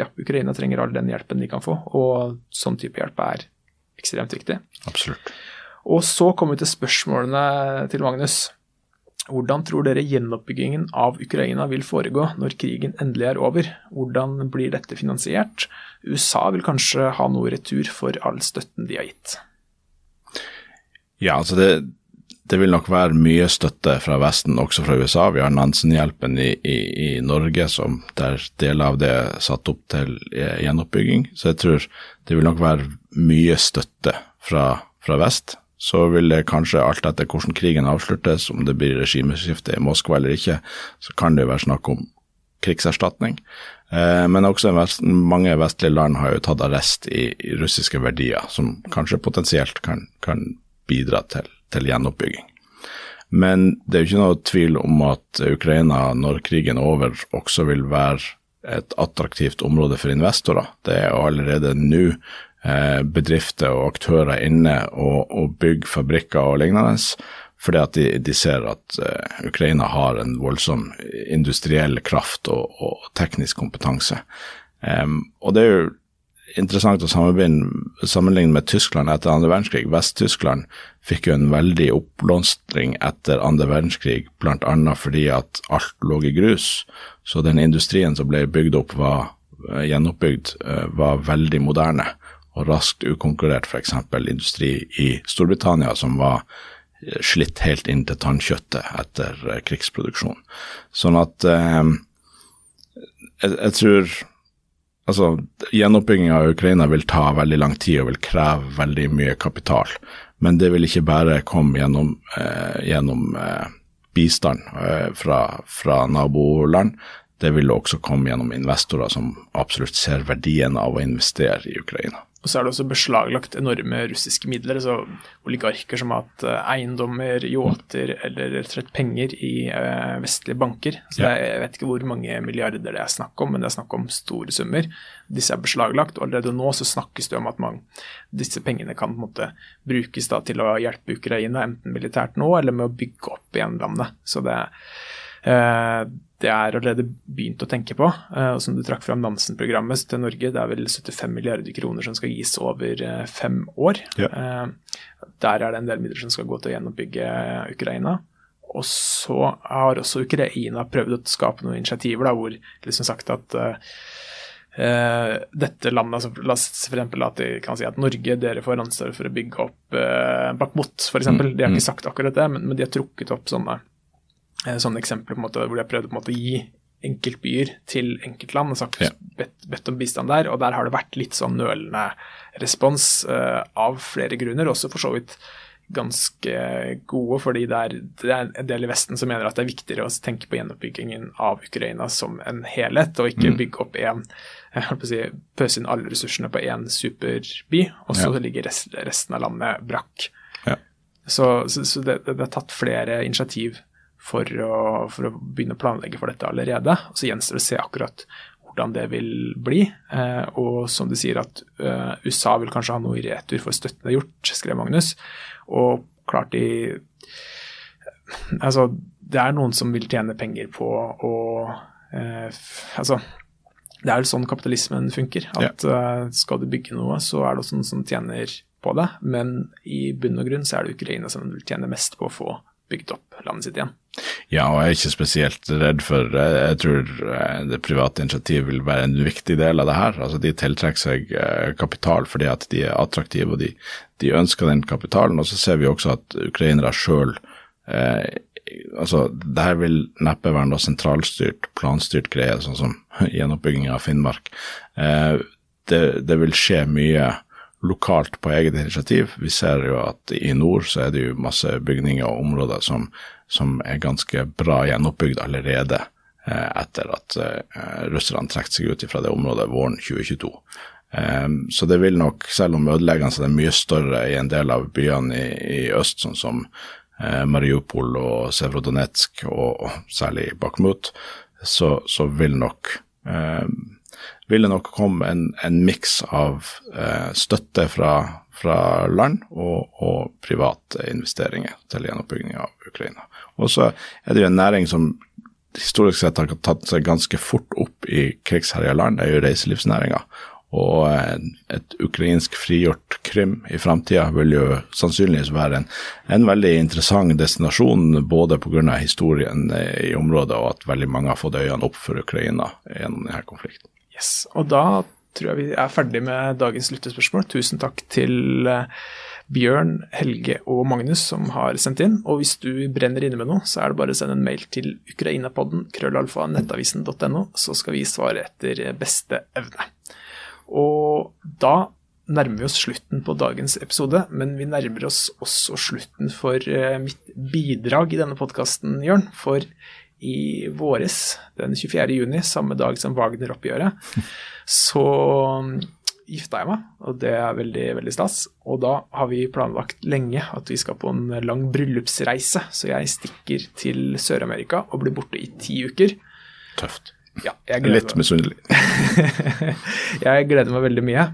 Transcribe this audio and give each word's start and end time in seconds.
ja, 0.00 0.08
Ukraina 0.16 0.54
trenger 0.56 0.82
all 0.82 0.94
den 0.96 1.12
hjelpen 1.12 1.42
de 1.42 1.50
kan 1.52 1.64
få, 1.64 1.76
og 1.98 2.40
sånn 2.48 2.78
type 2.80 3.00
hjelp 3.02 3.20
er 3.26 3.46
ekstremt 4.00 4.32
viktig. 4.36 4.58
Absolutt. 4.88 5.32
Og 5.86 6.02
så 6.02 6.32
kommer 6.34 6.56
vi 6.56 6.64
til 6.64 6.72
spørsmålene 6.72 7.86
til 7.92 8.02
Magnus. 8.02 8.48
Hvordan 9.26 9.64
tror 9.66 9.86
dere 9.86 10.04
gjenoppbyggingen 10.06 10.86
av 10.94 11.18
Ukraina 11.22 11.66
vil 11.70 11.82
foregå 11.86 12.28
når 12.38 12.54
krigen 12.60 12.94
endelig 13.02 13.32
er 13.32 13.40
over? 13.42 13.68
Hvordan 13.90 14.38
blir 14.54 14.70
dette 14.74 14.98
finansiert? 14.98 15.66
USA 16.06 16.46
vil 16.54 16.64
kanskje 16.66 17.10
ha 17.18 17.28
noe 17.32 17.50
retur 17.54 17.90
for 17.90 18.18
all 18.26 18.38
støtten 18.44 18.86
de 18.86 19.00
har 19.00 19.08
gitt. 19.08 19.38
Ja, 21.18 21.40
altså 21.40 21.58
det, 21.58 21.70
det 22.46 22.60
vil 22.60 22.70
nok 22.70 22.90
være 22.92 23.18
mye 23.18 23.48
støtte 23.50 23.96
fra 24.04 24.20
Vesten, 24.22 24.60
også 24.62 24.86
fra 24.86 24.98
USA. 25.00 25.26
Vi 25.34 25.42
har 25.42 25.50
Nansen-hjelpen 25.50 26.38
i, 26.38 26.52
i, 26.62 26.78
i, 27.08 27.10
Norge, 27.24 27.66
som 27.72 28.02
der 28.20 28.38
deler 28.62 28.92
av 28.92 29.02
det 29.02 29.10
er 29.10 29.36
satt 29.42 29.66
opp 29.72 29.82
til 29.90 30.20
eh, 30.30 30.60
gjenoppbygging. 30.62 31.32
Så 31.34 31.50
jeg 31.50 31.62
tror 31.64 31.90
det 32.28 32.38
vil 32.38 32.46
nok 32.46 32.62
være 32.62 32.90
mye 33.18 33.58
støtte 33.58 34.14
fra, 34.38 34.68
fra 35.02 35.18
vest 35.18 35.58
så 35.76 36.06
vil 36.08 36.30
det 36.32 36.46
kanskje, 36.48 36.80
alt 36.80 37.06
etter 37.06 37.28
hvordan 37.28 37.56
krigen 37.56 37.88
avsluttes, 37.88 38.48
om 38.50 38.64
det 38.64 38.76
blir 38.80 38.96
regimeskifte 38.96 39.76
i 39.76 39.82
Moskva 39.82 40.16
eller 40.16 40.36
ikke, 40.36 40.60
så 41.04 41.16
kan 41.20 41.36
det 41.36 41.44
jo 41.44 41.52
være 41.52 41.66
snakk 41.66 41.90
om 41.92 42.06
krigserstatning. 42.64 43.36
Eh, 43.92 44.24
men 44.32 44.48
også 44.48 44.72
vest, 44.76 45.02
mange 45.04 45.54
vestlige 45.60 45.94
land 45.94 46.18
har 46.20 46.34
jo 46.34 46.44
tatt 46.48 46.64
arrest 46.64 47.08
i, 47.12 47.28
i 47.36 47.58
russiske 47.60 48.00
verdier, 48.02 48.48
som 48.52 48.78
kanskje 48.94 49.20
potensielt 49.22 49.82
kan, 49.86 50.06
kan 50.24 50.42
bidra 50.90 51.22
til, 51.30 51.50
til, 51.74 51.90
gjenoppbygging. 51.90 52.48
Men 53.36 53.68
det 53.84 53.98
er 53.98 54.04
jo 54.04 54.08
ikke 54.10 54.24
noe 54.24 54.40
tvil 54.46 54.80
om 54.80 55.04
at 55.10 55.44
Ukraina, 55.44 56.00
når 56.14 56.40
krigen 56.46 56.80
er 56.80 56.88
over, 56.88 57.14
også 57.36 57.66
vil 57.68 57.84
være 57.90 58.22
et 58.66 58.94
attraktivt 58.98 59.62
område 59.66 59.98
for 60.00 60.10
investorer. 60.10 60.70
Det 60.86 60.94
er 60.94 61.10
jo 61.12 61.26
allerede 61.28 61.74
nå 61.78 62.04
bedrifter 63.14 63.70
og 63.70 63.92
aktører 63.92 64.40
inne 64.42 64.80
og, 64.90 65.30
og 65.30 65.52
bygger 65.60 65.86
fabrikker 65.86 66.40
og 66.40 66.58
lignende. 66.64 66.96
Fordi 67.62 67.80
at 67.80 67.94
de, 67.96 68.06
de 68.20 68.34
ser 68.36 68.64
at 68.68 68.98
uh, 69.00 69.46
Ukraina 69.48 69.88
har 69.90 70.20
en 70.20 70.36
voldsom 70.42 70.90
industriell 71.26 72.00
kraft 72.04 72.50
og, 72.52 72.74
og 72.82 73.06
teknisk 73.18 73.58
kompetanse. 73.62 74.20
Um, 74.84 75.32
og 75.40 75.56
det 75.56 75.62
er 75.64 75.72
jo 75.72 75.86
interessant 76.60 77.02
å 77.02 77.08
sammenligne 77.10 78.54
med 78.54 78.68
Tyskland 78.70 79.10
etter 79.12 79.32
andre 79.32 79.50
verdenskrig. 79.50 79.88
Vest-Tyskland 79.92 80.68
fikk 81.04 81.26
jo 81.28 81.34
en 81.34 81.48
veldig 81.52 81.88
oppblomstring 81.96 82.94
etter 83.04 83.42
andre 83.44 83.66
verdenskrig, 83.72 84.28
bl.a. 84.40 84.76
fordi 84.96 85.26
at 85.34 85.60
alt 85.72 85.96
lå 86.06 86.20
i 86.24 86.32
grus. 86.36 86.84
Så 87.26 87.42
den 87.44 87.58
industrien 87.60 88.16
som 88.16 88.30
ble 88.30 88.44
bygd 88.46 88.78
opp, 88.78 88.94
var 89.00 89.32
uh, 89.72 89.82
gjenoppbygd, 89.82 90.54
var 90.96 91.24
veldig 91.26 91.64
moderne 91.66 92.12
og 92.56 92.70
raskt 92.70 93.04
ukonkurrert 93.04 93.68
f.eks. 93.68 93.92
industri 94.16 94.72
i 94.98 95.10
Storbritannia 95.28 95.94
som 95.98 96.16
var 96.20 96.42
eh, 97.04 97.20
slitt 97.20 97.60
helt 97.64 97.88
inn 97.92 98.06
til 98.08 98.18
tannkjøttet 98.22 98.96
etter 99.00 99.36
eh, 99.50 99.60
krigsproduksjon. 99.66 100.40
Sånn 100.92 101.20
at 101.20 101.44
eh, 101.44 101.92
jeg, 103.44 103.52
jeg, 103.52 103.74
tror 103.80 104.16
altså 105.06 105.32
Gjenoppbygging 105.76 106.32
av 106.34 106.50
Ukraina 106.54 106.88
vil 106.90 107.04
ta 107.08 107.28
veldig 107.36 107.58
lang 107.60 107.76
tid 107.82 108.02
og 108.02 108.10
vil 108.10 108.22
kreve 108.24 108.72
veldig 108.80 109.10
mye 109.12 109.36
kapital. 109.38 109.92
Men 110.38 110.58
det 110.60 110.72
vil 110.74 110.84
ikke 110.84 111.04
bare 111.06 111.40
komme 111.48 111.80
gjennom, 111.80 112.16
eh, 112.36 112.88
gjennom 112.90 113.36
eh, 113.40 113.68
bistand 114.16 114.60
eh, 114.80 115.12
fra, 115.14 115.60
fra 115.66 116.04
naboland. 116.06 116.96
Det 117.40 117.52
vil 117.56 117.72
også 117.72 118.00
komme 118.04 118.30
gjennom 118.30 118.52
investorer 118.52 119.12
som 119.12 119.34
absolutt 119.52 119.96
ser 119.96 120.24
verdien 120.28 120.76
av 120.80 120.96
å 120.96 121.04
investere 121.04 121.68
i 121.68 121.78
Ukraina. 121.80 122.24
Og 122.46 122.50
så 122.52 122.60
er 122.60 122.66
det 122.66 122.70
også 122.70 122.84
beslaglagt 122.86 123.56
enorme 123.58 124.04
russiske 124.06 124.46
midler. 124.46 124.78
altså 124.78 125.00
Oligarker 125.48 125.98
som 125.98 126.12
har 126.14 126.20
hatt 126.22 126.44
eh, 126.46 126.68
eiendommer, 126.76 127.42
yachter 127.42 128.12
eller 128.22 128.52
rett 128.54 128.70
og 128.70 128.76
slett 128.76 128.92
penger 128.94 129.34
i 129.34 129.66
uh, 129.66 130.20
vestlige 130.22 130.58
banker. 130.62 131.00
Så 131.10 131.24
ja. 131.24 131.32
Jeg 131.42 131.64
vet 131.64 131.78
ikke 131.78 131.88
hvor 131.90 132.06
mange 132.06 132.36
milliarder 132.46 132.84
det 132.84 132.94
er 132.94 133.10
snakk 133.10 133.34
om, 133.42 133.50
men 133.50 133.64
det 133.64 133.72
er 133.72 133.74
snakk 133.80 133.96
om 133.98 134.06
store 134.14 134.54
summer. 134.54 134.86
Disse 135.26 135.56
er 135.56 135.64
beslaglagt, 135.64 136.20
og 136.20 136.28
allerede 136.28 136.54
nå 136.54 136.70
så 136.70 136.86
snakkes 136.86 137.32
det 137.32 137.40
om 137.40 137.50
at 137.50 137.58
man, 137.62 137.82
disse 138.30 138.62
pengene 138.62 138.94
kan 138.94 139.16
på 139.16 139.18
en 139.18 139.26
måte 139.26 139.50
brukes 139.90 140.30
da, 140.30 140.38
til 140.46 140.62
å 140.62 140.76
hjelpe 140.78 141.18
Ukraina, 141.18 141.66
enten 141.66 141.98
militært 141.98 142.38
nå 142.38 142.52
eller 142.60 142.78
med 142.78 142.86
å 142.86 142.94
bygge 143.02 143.34
opp 143.34 143.58
igjen 143.58 143.80
landet. 143.82 144.14
Så 144.22 144.46
det 144.46 144.60
uh, 145.50 146.06
det 146.42 146.50
er 146.52 146.76
allerede 146.76 147.06
begynt 147.24 147.62
å 147.64 147.68
tenke 147.70 147.96
på. 147.96 148.08
Eh, 148.36 148.50
og 148.56 148.60
som 148.62 148.76
du 148.76 148.82
trakk 148.84 149.04
fram 149.06 149.22
Nansen-programmet 149.24 150.04
til 150.10 150.20
Norge, 150.20 150.52
det 150.52 150.60
er 150.60 150.68
vel 150.68 150.84
75 150.84 151.32
milliarder 151.32 151.76
kroner 151.76 152.04
som 152.04 152.16
skal 152.18 152.32
gis 152.32 152.52
over 152.60 153.00
eh, 153.02 153.24
fem 153.30 153.62
år. 153.80 154.02
Ja. 154.20 154.28
Eh, 154.28 155.30
der 155.44 155.64
er 155.64 155.72
det 155.72 155.80
en 155.80 155.88
del 155.88 156.02
midler 156.04 156.20
som 156.20 156.34
skal 156.34 156.48
gå 156.50 156.60
til 156.60 156.72
å 156.72 156.76
gjenoppbygge 156.76 157.30
Ukraina. 157.72 158.18
Og 158.76 158.84
så 158.84 159.40
har 159.64 160.02
også 160.02 160.26
Ukraina 160.26 160.84
prøvd 160.92 161.16
å 161.16 161.22
skape 161.30 161.64
noen 161.64 161.80
initiativer 161.80 162.28
da, 162.28 162.36
hvor 162.36 162.56
liksom 162.86 163.08
sagt 163.08 163.32
at 163.32 163.60
Uh, 164.76 165.38
dette 165.56 165.88
landet, 165.88 166.18
altså, 166.18 166.42
La 166.44 166.52
oss 166.52 166.82
for 166.92 167.00
at 167.00 167.38
de 167.38 167.46
kan 167.64 167.78
si 167.80 167.86
at 167.88 167.96
Norge 167.96 168.34
dere 168.36 168.60
får 168.60 168.82
ansvar 168.82 169.14
for 169.16 169.24
å 169.24 169.30
bygge 169.32 169.62
opp 169.64 169.96
uh, 169.96 170.50
Bakhmut, 170.60 171.00
f.eks. 171.00 171.30
Mm, 171.32 171.38
de 171.40 171.64
har 171.64 171.70
ikke 171.72 171.80
mm. 171.80 171.86
sagt 171.86 172.08
akkurat 172.10 172.36
det, 172.36 172.44
men, 172.52 172.66
men 172.68 172.76
de 172.76 172.84
har 172.84 172.90
trukket 172.92 173.32
opp 173.32 173.48
sånne 173.48 173.78
sånne 174.82 175.02
eksempler 175.02 175.36
på 175.36 175.40
en 175.40 175.46
måte, 175.46 175.64
hvor 175.64 175.78
de 175.78 175.84
har 175.84 175.90
prøvd 175.90 176.08
på 176.08 176.14
en 176.14 176.20
måte 176.20 176.34
å 176.34 176.38
gi 176.38 176.58
enkeltbyer 177.06 177.74
til 177.88 178.16
enkeltland 178.26 178.72
og 178.72 178.80
sagt, 178.80 178.98
ja. 179.04 179.12
bedt, 179.38 179.68
bedt, 179.68 179.90
om 179.90 179.98
bistand 180.00 180.32
der. 180.32 180.50
Og 180.50 180.58
der 180.62 180.74
har 180.76 180.88
det 180.88 180.96
vært 180.96 181.18
litt 181.18 181.36
sånn 181.36 181.58
nølende 181.58 182.08
respons 182.62 183.26
uh, 183.28 183.62
av 183.78 184.00
flere 184.02 184.38
grunner, 184.40 184.70
også 184.72 184.90
for 184.92 185.02
så 185.02 185.12
vidt 185.16 185.36
ganske 185.94 186.54
gode, 187.06 187.38
fordi 187.44 187.62
det 187.70 187.78
er, 187.78 187.92
det 188.22 188.30
er, 188.34 188.48
en 188.58 188.66
del 188.66 188.86
i 188.86 188.88
Vesten 188.90 189.18
som 189.18 189.30
mener 189.30 189.46
at 189.46 189.54
det 189.54 189.62
er 189.62 189.68
viktigere 189.68 190.06
å 190.06 190.14
tenke 190.22 190.48
på 190.50 190.58
gjenoppbyggingen 190.58 191.28
av 191.42 191.62
Ukraina 191.62 192.08
som 192.10 192.40
en 192.42 192.64
helhet, 192.66 193.20
og 193.22 193.30
ikke 193.30 193.52
mm. 193.52 193.58
bygge 193.60 193.84
opp 193.84 193.98
en 194.02 194.24
si, 195.06 195.20
Pøse 195.56 195.80
inn 195.80 195.86
alle 195.90 196.10
ressursene 196.10 196.50
på 196.50 196.64
én 196.66 196.88
superby, 196.90 197.84
og 198.08 198.18
så 198.18 198.32
ja. 198.32 198.42
ligger 198.42 198.66
rest, 198.66 198.90
resten 199.06 199.38
av 199.38 199.44
landet 199.46 199.86
brakk. 199.86 200.26
Ja. 200.66 200.80
Så, 201.22 201.68
så, 201.70 201.86
så 201.86 202.02
det, 202.02 202.24
det, 202.26 202.34
er 202.34 202.50
tatt 202.58 202.74
flere 202.74 203.22
initiativ 203.26 203.78
for 204.26 204.50
å, 204.62 205.06
for 205.12 205.28
å, 205.28 205.32
begynne 205.38 205.76
å 205.76 205.80
planlegge 205.80 206.20
for 206.20 206.32
dette 206.32 206.48
allerede. 206.48 206.96
Og 207.10 207.18
så 207.18 207.30
gjenstår 207.30 207.58
det 207.58 207.62
å 207.62 207.66
se 207.66 207.80
akkurat 207.80 208.26
hvordan 208.66 208.96
det 208.96 209.06
vil 209.12 209.30
bli. 209.56 209.84
Eh, 210.12 210.44
og 210.60 210.90
som 210.92 211.10
du 211.10 211.16
sier 211.18 211.40
at 211.40 211.62
eh, 211.78 212.12
USA 212.26 212.56
vil 212.62 212.72
kanskje 212.74 212.96
ha 212.96 213.02
noe 213.02 213.20
i 213.20 213.24
retur 213.24 213.62
for 213.62 213.76
støtten 213.76 214.02
det 214.04 214.12
er 214.14 214.18
gjort, 214.18 214.52
skrev 214.52 214.80
Magnus. 214.80 215.14
Og 215.66 216.06
klart 216.26 216.52
de 216.54 216.66
Altså, 218.58 218.88
det 219.22 219.38
er 219.38 219.52
noen 219.54 219.70
som 219.76 219.92
vil 219.94 220.08
tjene 220.10 220.34
penger 220.38 220.66
på 220.74 220.86
å 220.88 221.34
eh, 222.10 222.48
Altså, 222.98 223.20
det 224.02 224.12
er 224.12 224.22
jo 224.22 224.30
sånn 224.30 224.46
kapitalismen 224.50 225.10
funker. 225.14 225.48
At 225.58 225.86
ja. 225.86 225.98
Eh, 225.98 226.22
skal 226.34 226.62
du 226.62 226.68
bygge 226.70 226.96
noe, 226.98 227.20
så 227.22 227.44
er 227.46 227.54
det 227.54 227.64
også 227.64 227.78
noen 227.78 227.88
som 227.88 228.04
tjener 228.06 228.50
på 228.84 228.94
det. 228.98 229.06
Men 229.22 229.54
i 229.86 230.10
bunn 230.12 230.38
og 230.42 230.50
grunn 230.50 230.66
så 230.66 230.80
er 230.80 230.86
det 230.86 230.98
Ukraina 230.98 231.30
som 231.32 231.48
vil 231.54 231.64
tjene 231.66 231.90
mest 231.90 232.18
på 232.18 232.28
å 232.28 232.32
få 232.32 232.56
bygd 232.92 233.14
opp 233.16 233.40
landet 233.46 233.68
sitt 233.68 233.78
igjen. 233.78 233.94
Ja, 234.48 234.68
og 234.70 234.78
jeg 234.80 234.88
er 234.88 234.96
ikke 234.96 235.12
spesielt 235.12 235.70
redd 235.82 236.00
for 236.04 236.32
Jeg 236.32 236.78
tror 236.80 237.10
eh, 237.34 237.64
det 237.68 237.82
private 237.84 238.24
initiativet 238.24 238.70
vil 238.70 238.86
være 238.86 239.10
en 239.10 239.18
viktig 239.26 239.58
del 239.60 239.82
av 239.82 239.90
det 239.90 239.98
her. 239.98 240.20
Altså, 240.24 240.40
De 240.40 240.54
tiltrekker 240.56 241.02
seg 241.02 241.34
eh, 241.36 241.74
kapital 241.76 242.28
fordi 242.30 242.48
at 242.48 242.64
de 242.72 242.86
er 242.86 242.96
attraktive 242.96 243.56
og 243.56 243.60
de, 243.60 243.74
de 244.24 244.32
ønsker 244.38 244.70
den 244.70 244.86
kapitalen. 244.88 245.42
Og 245.42 245.50
så 245.50 245.60
ser 245.60 245.82
vi 245.82 245.90
også 245.90 246.16
at 246.16 246.38
ukrainere 246.46 246.94
sjøl 246.96 247.36
eh, 247.90 248.24
altså, 248.98 249.26
det 249.32 249.62
her 249.62 249.78
vil 249.80 249.98
neppe 250.24 250.52
være 250.54 250.70
noe 250.70 250.82
sentralstyrt, 250.82 251.68
planstyrt 251.78 252.30
greie, 252.34 252.56
sånn 252.62 252.78
som 252.78 252.96
gjenoppbygging 253.36 253.90
av 253.92 254.04
Finnmark. 254.06 254.50
Eh, 254.96 255.42
det, 255.90 256.02
det, 256.26 256.38
vil 256.40 256.54
skje 256.56 256.82
mye 256.90 257.28
lokalt 257.86 258.40
på 258.42 258.52
eget 258.52 258.74
initiativ. 258.74 259.32
Vi 259.42 259.50
ser 259.52 259.84
jo 259.86 260.00
at 260.02 260.34
i 260.34 260.52
nord 260.56 260.88
så 260.90 261.06
er 261.06 261.14
det 261.14 261.24
jo 261.28 261.40
masse 261.40 261.70
bygninger 261.86 262.26
og 262.26 262.44
områder 262.44 262.84
som 262.84 263.08
som 263.48 263.80
er 263.84 264.02
ganske 264.02 264.44
bra 264.58 264.82
gjenoppbygd 264.88 265.40
allerede 265.42 266.00
eh, 266.46 266.68
etter 266.82 267.10
at 267.14 267.38
eh, 267.40 268.02
russerne 268.12 268.50
trakk 268.50 268.70
seg 268.72 268.90
ut 268.90 269.06
fra 269.10 269.22
det 269.22 269.32
området 269.32 269.68
våren 269.70 269.98
2022. 270.00 270.50
Eh, 271.14 271.48
så 271.70 271.86
det 271.86 272.00
vil 272.02 272.18
nok, 272.18 272.48
selv 272.50 272.78
om 272.78 272.90
ødeleggelsene 272.90 273.48
er 273.50 273.58
mye 273.60 273.74
større 273.74 274.26
i 274.30 274.36
en 274.40 274.50
del 274.52 274.74
av 274.74 274.88
byene 274.94 275.38
i, 275.38 275.48
i 275.78 275.82
øst, 275.94 276.22
sånn 276.24 276.38
som 276.38 276.68
Mariupol 277.16 278.18
og 278.20 278.50
Sevrodonetsk, 278.52 279.46
og, 279.48 279.86
særlig 280.12 280.50
Bakhmut, 280.60 281.14
så, 281.64 281.94
så 282.04 282.26
vil 282.28 282.58
nok 282.60 282.90
vil 284.48 284.62
det 284.62 284.70
nok 284.70 284.90
komme 284.94 285.26
en, 285.26 285.46
en 285.66 285.78
miks 285.84 286.20
av 286.28 286.66
eh, 286.94 287.30
støtte 287.34 287.88
fra, 287.90 288.12
fra 288.54 288.78
land 289.10 289.42
og, 289.50 289.88
og, 289.98 290.34
private 290.46 291.08
investeringer 291.10 291.74
til 291.90 292.06
gjenoppbygging 292.06 292.54
av 292.62 292.70
Ukraina. 292.86 293.26
Og 293.58 293.72
så 293.72 293.90
er 293.90 294.34
det 294.34 294.44
jo 294.44 294.50
en 294.50 294.60
næring 294.60 294.86
som 294.90 295.14
historisk 295.76 296.22
sett 296.22 296.38
har 296.40 296.52
tatt 296.64 296.86
seg 296.88 297.04
ganske 297.04 297.38
fort 297.40 297.74
opp 297.76 298.06
i 298.08 298.30
krigsherja 298.46 298.94
land, 298.96 299.18
det 299.18 299.26
er 299.26 299.36
jo 299.36 299.42
reiselivsnæringa. 299.44 300.22
Og 300.76 301.06
et 301.72 301.94
ukrainsk 302.02 302.56
frigjort 302.58 303.18
Krim 303.24 303.60
i 303.70 303.78
framtida 303.78 304.26
vil 304.34 304.54
jo 304.56 304.64
sannsynligvis 304.98 305.52
være 305.54 305.80
en, 305.80 305.86
en 306.32 306.46
veldig 306.48 306.72
interessant 306.80 307.36
destinasjon, 307.38 308.24
både 308.28 308.58
pga. 308.62 308.98
historien 308.98 309.70
i 310.02 310.14
området 310.18 310.56
og 310.56 310.72
at 310.74 310.88
veldig 310.90 311.08
mange 311.08 311.32
har 311.32 311.40
fått 311.40 311.60
øynene 311.60 311.86
opp 311.86 311.96
for 311.96 312.18
Ukraina 312.18 312.72
gjennom 312.90 313.28
denne 313.28 313.44
konflikten. 313.46 313.90
Yes, 314.16 314.32
og 314.56 314.70
da 314.72 315.04
tror 315.36 315.52
jeg 315.52 315.58
vi 315.60 315.66
er 315.76 315.92
ferdig 315.92 316.22
med 316.24 316.60
dagens 316.60 316.88
lyttespørsmål. 316.94 317.44
Tusen 317.52 317.80
takk 317.82 318.00
til 318.12 318.64
Bjørn, 319.52 319.98
Helge 320.16 320.58
og 320.66 320.86
Magnus 320.90 321.22
som 321.28 321.50
har 321.54 321.76
sendt 321.80 322.00
inn. 322.02 322.16
Og 322.24 322.40
hvis 322.40 322.56
du 322.62 322.70
brenner 322.92 323.26
inne 323.26 323.38
med 323.38 323.50
noe, 323.50 323.66
så 323.68 323.82
er 323.82 323.92
det 323.92 324.00
bare 324.00 324.16
å 324.16 324.18
sende 324.18 324.38
en 324.38 324.46
mail 324.46 324.64
til 324.74 324.96
ukrainapodden 325.12 325.86
krøllalfa 325.94 326.48
nettavisen.no, 326.50 327.44
så 327.54 327.76
skal 327.76 327.98
vi 327.98 328.06
svare 328.08 328.46
etter 328.48 328.80
beste 328.98 329.44
evne. 329.58 329.90
Og 330.66 331.36
da 331.62 331.90
nærmer 332.26 332.58
vi 332.58 332.66
oss 332.66 332.80
slutten 332.80 333.20
på 333.22 333.36
dagens 333.38 333.76
episode, 333.78 334.24
men 334.34 334.56
vi 334.58 334.66
nærmer 334.66 335.06
oss 335.06 335.28
også 335.38 335.78
slutten 335.78 336.32
for 336.34 336.58
mitt 337.04 337.36
bidrag 337.36 338.16
i 338.16 338.18
denne 338.18 338.38
podkasten, 338.38 338.98
Jørn. 339.06 339.28
For 339.36 339.62
i 340.24 340.68
våres, 340.72 341.36
den 341.60 341.76
24. 341.76 342.06
juni, 342.16 342.40
samme 342.42 342.76
dag 342.78 342.98
som 342.98 343.16
Wagner-oppgjøret, 343.16 344.00
så 344.86 345.06
gifta 346.26 346.62
jeg 346.62 346.70
meg, 346.72 346.86
og 347.06 347.18
det 347.22 347.32
er 347.38 347.58
veldig 347.58 347.84
veldig 348.00 348.14
stas. 348.14 348.38
Og 348.66 348.80
da 348.82 348.94
har 349.14 349.28
vi 349.30 349.44
planlagt 349.52 350.06
lenge 350.08 350.42
at 350.42 350.72
vi 350.72 350.78
skal 350.80 350.98
på 350.98 351.12
en 351.12 351.28
lang 351.46 351.68
bryllupsreise, 351.74 352.64
så 352.74 352.90
jeg 352.90 353.12
stikker 353.12 353.68
til 353.78 354.16
Sør-Amerika 354.20 354.86
og 354.90 355.04
blir 355.04 355.14
borte 355.14 355.38
i 355.38 355.50
ti 355.60 355.84
uker. 355.86 356.16
Tøft. 356.80 357.12
Ja, 357.44 357.52
Litt 357.84 358.14
misunnelig. 358.16 358.56
jeg 360.26 360.46
gleder 360.48 360.72
meg 360.72 360.86
veldig 360.86 361.02
mye. 361.04 361.24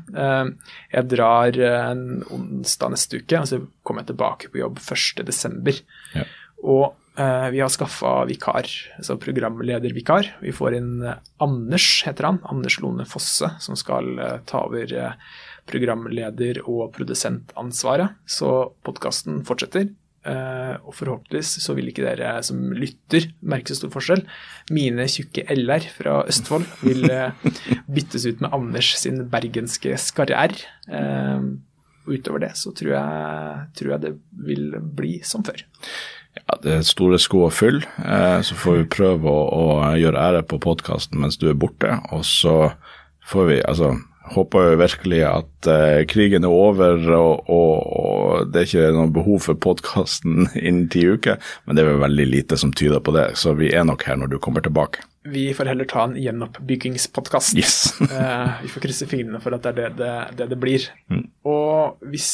Jeg 0.90 1.08
drar 1.12 1.58
en 1.68 2.02
onsdag 2.34 2.94
neste 2.96 3.20
uke, 3.22 3.38
og 3.38 3.46
så 3.48 3.60
kommer 3.86 4.02
jeg 4.02 4.10
tilbake 4.10 4.50
på 4.50 4.60
jobb 4.64 4.80
1.12. 4.82 5.78
Ja. 6.16 6.26
Og 6.62 6.98
vi 7.14 7.60
har 7.60 7.68
skaffa 7.68 8.22
vikar, 8.24 8.68
altså 8.96 9.18
programledervikar. 9.20 10.30
Vi 10.40 10.52
får 10.56 10.78
inn 10.78 10.92
uh, 11.04 11.18
Anders, 11.44 11.88
heter 12.06 12.30
han. 12.30 12.38
Anders 12.48 12.78
Lone 12.80 13.04
Fosse, 13.08 13.50
som 13.60 13.76
skal 13.76 14.14
uh, 14.16 14.38
ta 14.48 14.64
over 14.64 14.94
programleder- 15.68 16.62
og 16.64 16.94
produsentansvaret. 16.96 18.16
Så 18.24 18.72
podkasten 18.86 19.42
fortsetter. 19.48 19.92
og 20.86 20.94
forhåpentligvis 20.94 21.48
så 21.64 21.74
vil 21.74 21.88
ikke 21.90 22.04
dere 22.04 22.36
som 22.46 22.58
lytter 22.78 23.24
merke 23.42 23.72
så 23.72 23.80
stor 23.80 23.90
forskjell. 23.90 24.20
Mine 24.70 25.08
tjukke 25.10 25.42
l-er 25.50 25.88
fra 25.90 26.20
Østfold 26.30 26.66
vil 26.86 27.10
byttes 27.94 28.28
ut 28.28 28.44
med 28.44 28.54
Anders 28.54 28.92
sin 29.02 29.24
bergenske 29.30 29.96
skarre-r. 29.98 30.54
utover 32.06 32.44
det 32.46 32.52
så 32.58 32.70
tror 32.70 32.94
jeg, 32.94 33.66
tror 33.78 33.94
jeg 33.96 34.04
det 34.06 34.14
vil 34.46 34.78
bli 34.78 35.16
som 35.26 35.42
før. 35.42 35.66
Ja, 36.36 36.56
Det 36.62 36.72
er 36.72 36.86
store 36.86 37.18
sko 37.20 37.46
å 37.46 37.52
fylle. 37.52 37.84
Eh, 38.00 38.38
så 38.46 38.56
får 38.56 38.78
vi 38.78 38.92
prøve 38.96 39.28
å, 39.28 39.42
å 39.52 39.92
gjøre 40.00 40.22
ære 40.30 40.46
på 40.48 40.60
podkasten 40.62 41.20
mens 41.20 41.36
du 41.40 41.48
er 41.50 41.58
borte. 41.58 41.98
Og 42.12 42.24
så 42.26 42.72
får 43.28 43.48
vi 43.50 43.60
altså 43.60 43.92
håper 44.32 44.70
jo 44.70 44.80
virkelig 44.80 45.20
at 45.26 45.68
eh, 45.70 46.02
krigen 46.08 46.46
er 46.46 46.54
over 46.54 47.00
og, 47.16 47.50
og, 47.50 47.72
og, 47.82 48.52
det 48.52 48.62
er 48.62 48.68
ikke 48.68 48.92
noe 48.96 49.12
behov 49.12 49.42
for 49.48 49.58
podkasten 49.60 50.46
innen 50.66 50.88
ti 50.92 51.04
uker. 51.08 51.40
Men 51.66 51.76
det 51.76 51.84
er 51.84 51.92
vel 51.92 52.04
veldig 52.06 52.28
lite 52.30 52.60
som 52.60 52.72
tyder 52.72 53.02
på 53.04 53.14
det, 53.16 53.32
så 53.40 53.56
vi 53.58 53.72
er 53.74 53.86
nok 53.88 54.06
her 54.08 54.20
når 54.20 54.34
du 54.34 54.38
kommer 54.42 54.64
tilbake. 54.64 55.04
Vi 55.24 55.54
får 55.54 55.64
heller 55.70 55.84
ta 55.84 56.04
en 56.04 56.16
gjenoppbyggingspodkast. 56.16 57.56
Yes. 57.56 58.00
eh, 58.12 58.50
vi 58.62 58.68
får 58.68 58.82
krysse 58.82 59.06
fingrene 59.06 59.38
for 59.42 59.54
at 59.54 59.62
det 59.62 59.70
er 59.70 59.76
det 59.76 59.90
det, 60.00 60.14
det, 60.38 60.46
det 60.50 60.58
blir. 60.58 60.86
Mm. 61.12 61.24
Og 61.48 62.02
hvis 62.10 62.30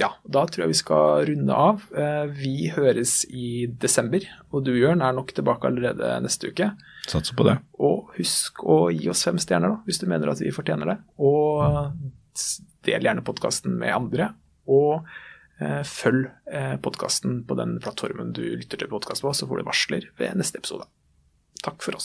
Ja, 0.00 0.08
da 0.24 0.42
tror 0.48 0.64
jeg 0.64 0.72
vi 0.72 0.80
skal 0.80 1.26
runde 1.28 1.54
av. 1.54 1.84
Eh, 1.94 2.24
vi 2.34 2.70
høres 2.74 3.20
i 3.28 3.68
desember, 3.68 4.24
og 4.50 4.64
du, 4.66 4.72
Jørn, 4.74 5.04
er 5.04 5.14
nok 5.14 5.34
tilbake 5.36 5.68
allerede 5.68 6.14
neste 6.24 6.50
uke. 6.50 6.72
Satser 7.06 7.36
på 7.38 7.46
det. 7.46 7.58
Og 7.78 8.10
husk 8.16 8.64
å 8.64 8.86
gi 8.94 9.10
oss 9.12 9.22
fem 9.28 9.38
stjerner, 9.42 9.76
da, 9.76 9.82
hvis 9.86 10.00
du 10.02 10.08
mener 10.10 10.32
at 10.32 10.42
vi 10.42 10.54
fortjener 10.54 10.94
det. 10.94 10.96
Og 11.22 11.92
del 12.88 13.06
gjerne 13.06 13.26
podkasten 13.26 13.76
med 13.78 13.94
andre. 13.94 14.32
Og 14.72 15.04
eh, 15.60 15.82
følg 15.86 16.32
podkasten 16.82 17.42
på 17.46 17.58
den 17.60 17.76
plattformen 17.84 18.34
du 18.34 18.42
lytter 18.56 18.80
til 18.80 18.90
podkast 18.90 19.22
på, 19.22 19.36
så 19.36 19.46
får 19.46 19.60
du 19.60 19.68
varsler 19.68 20.10
ved 20.18 20.40
neste 20.40 20.58
episode. 20.62 20.88
Takk 21.62 21.84
for 21.84 21.94
oss. 21.94 22.00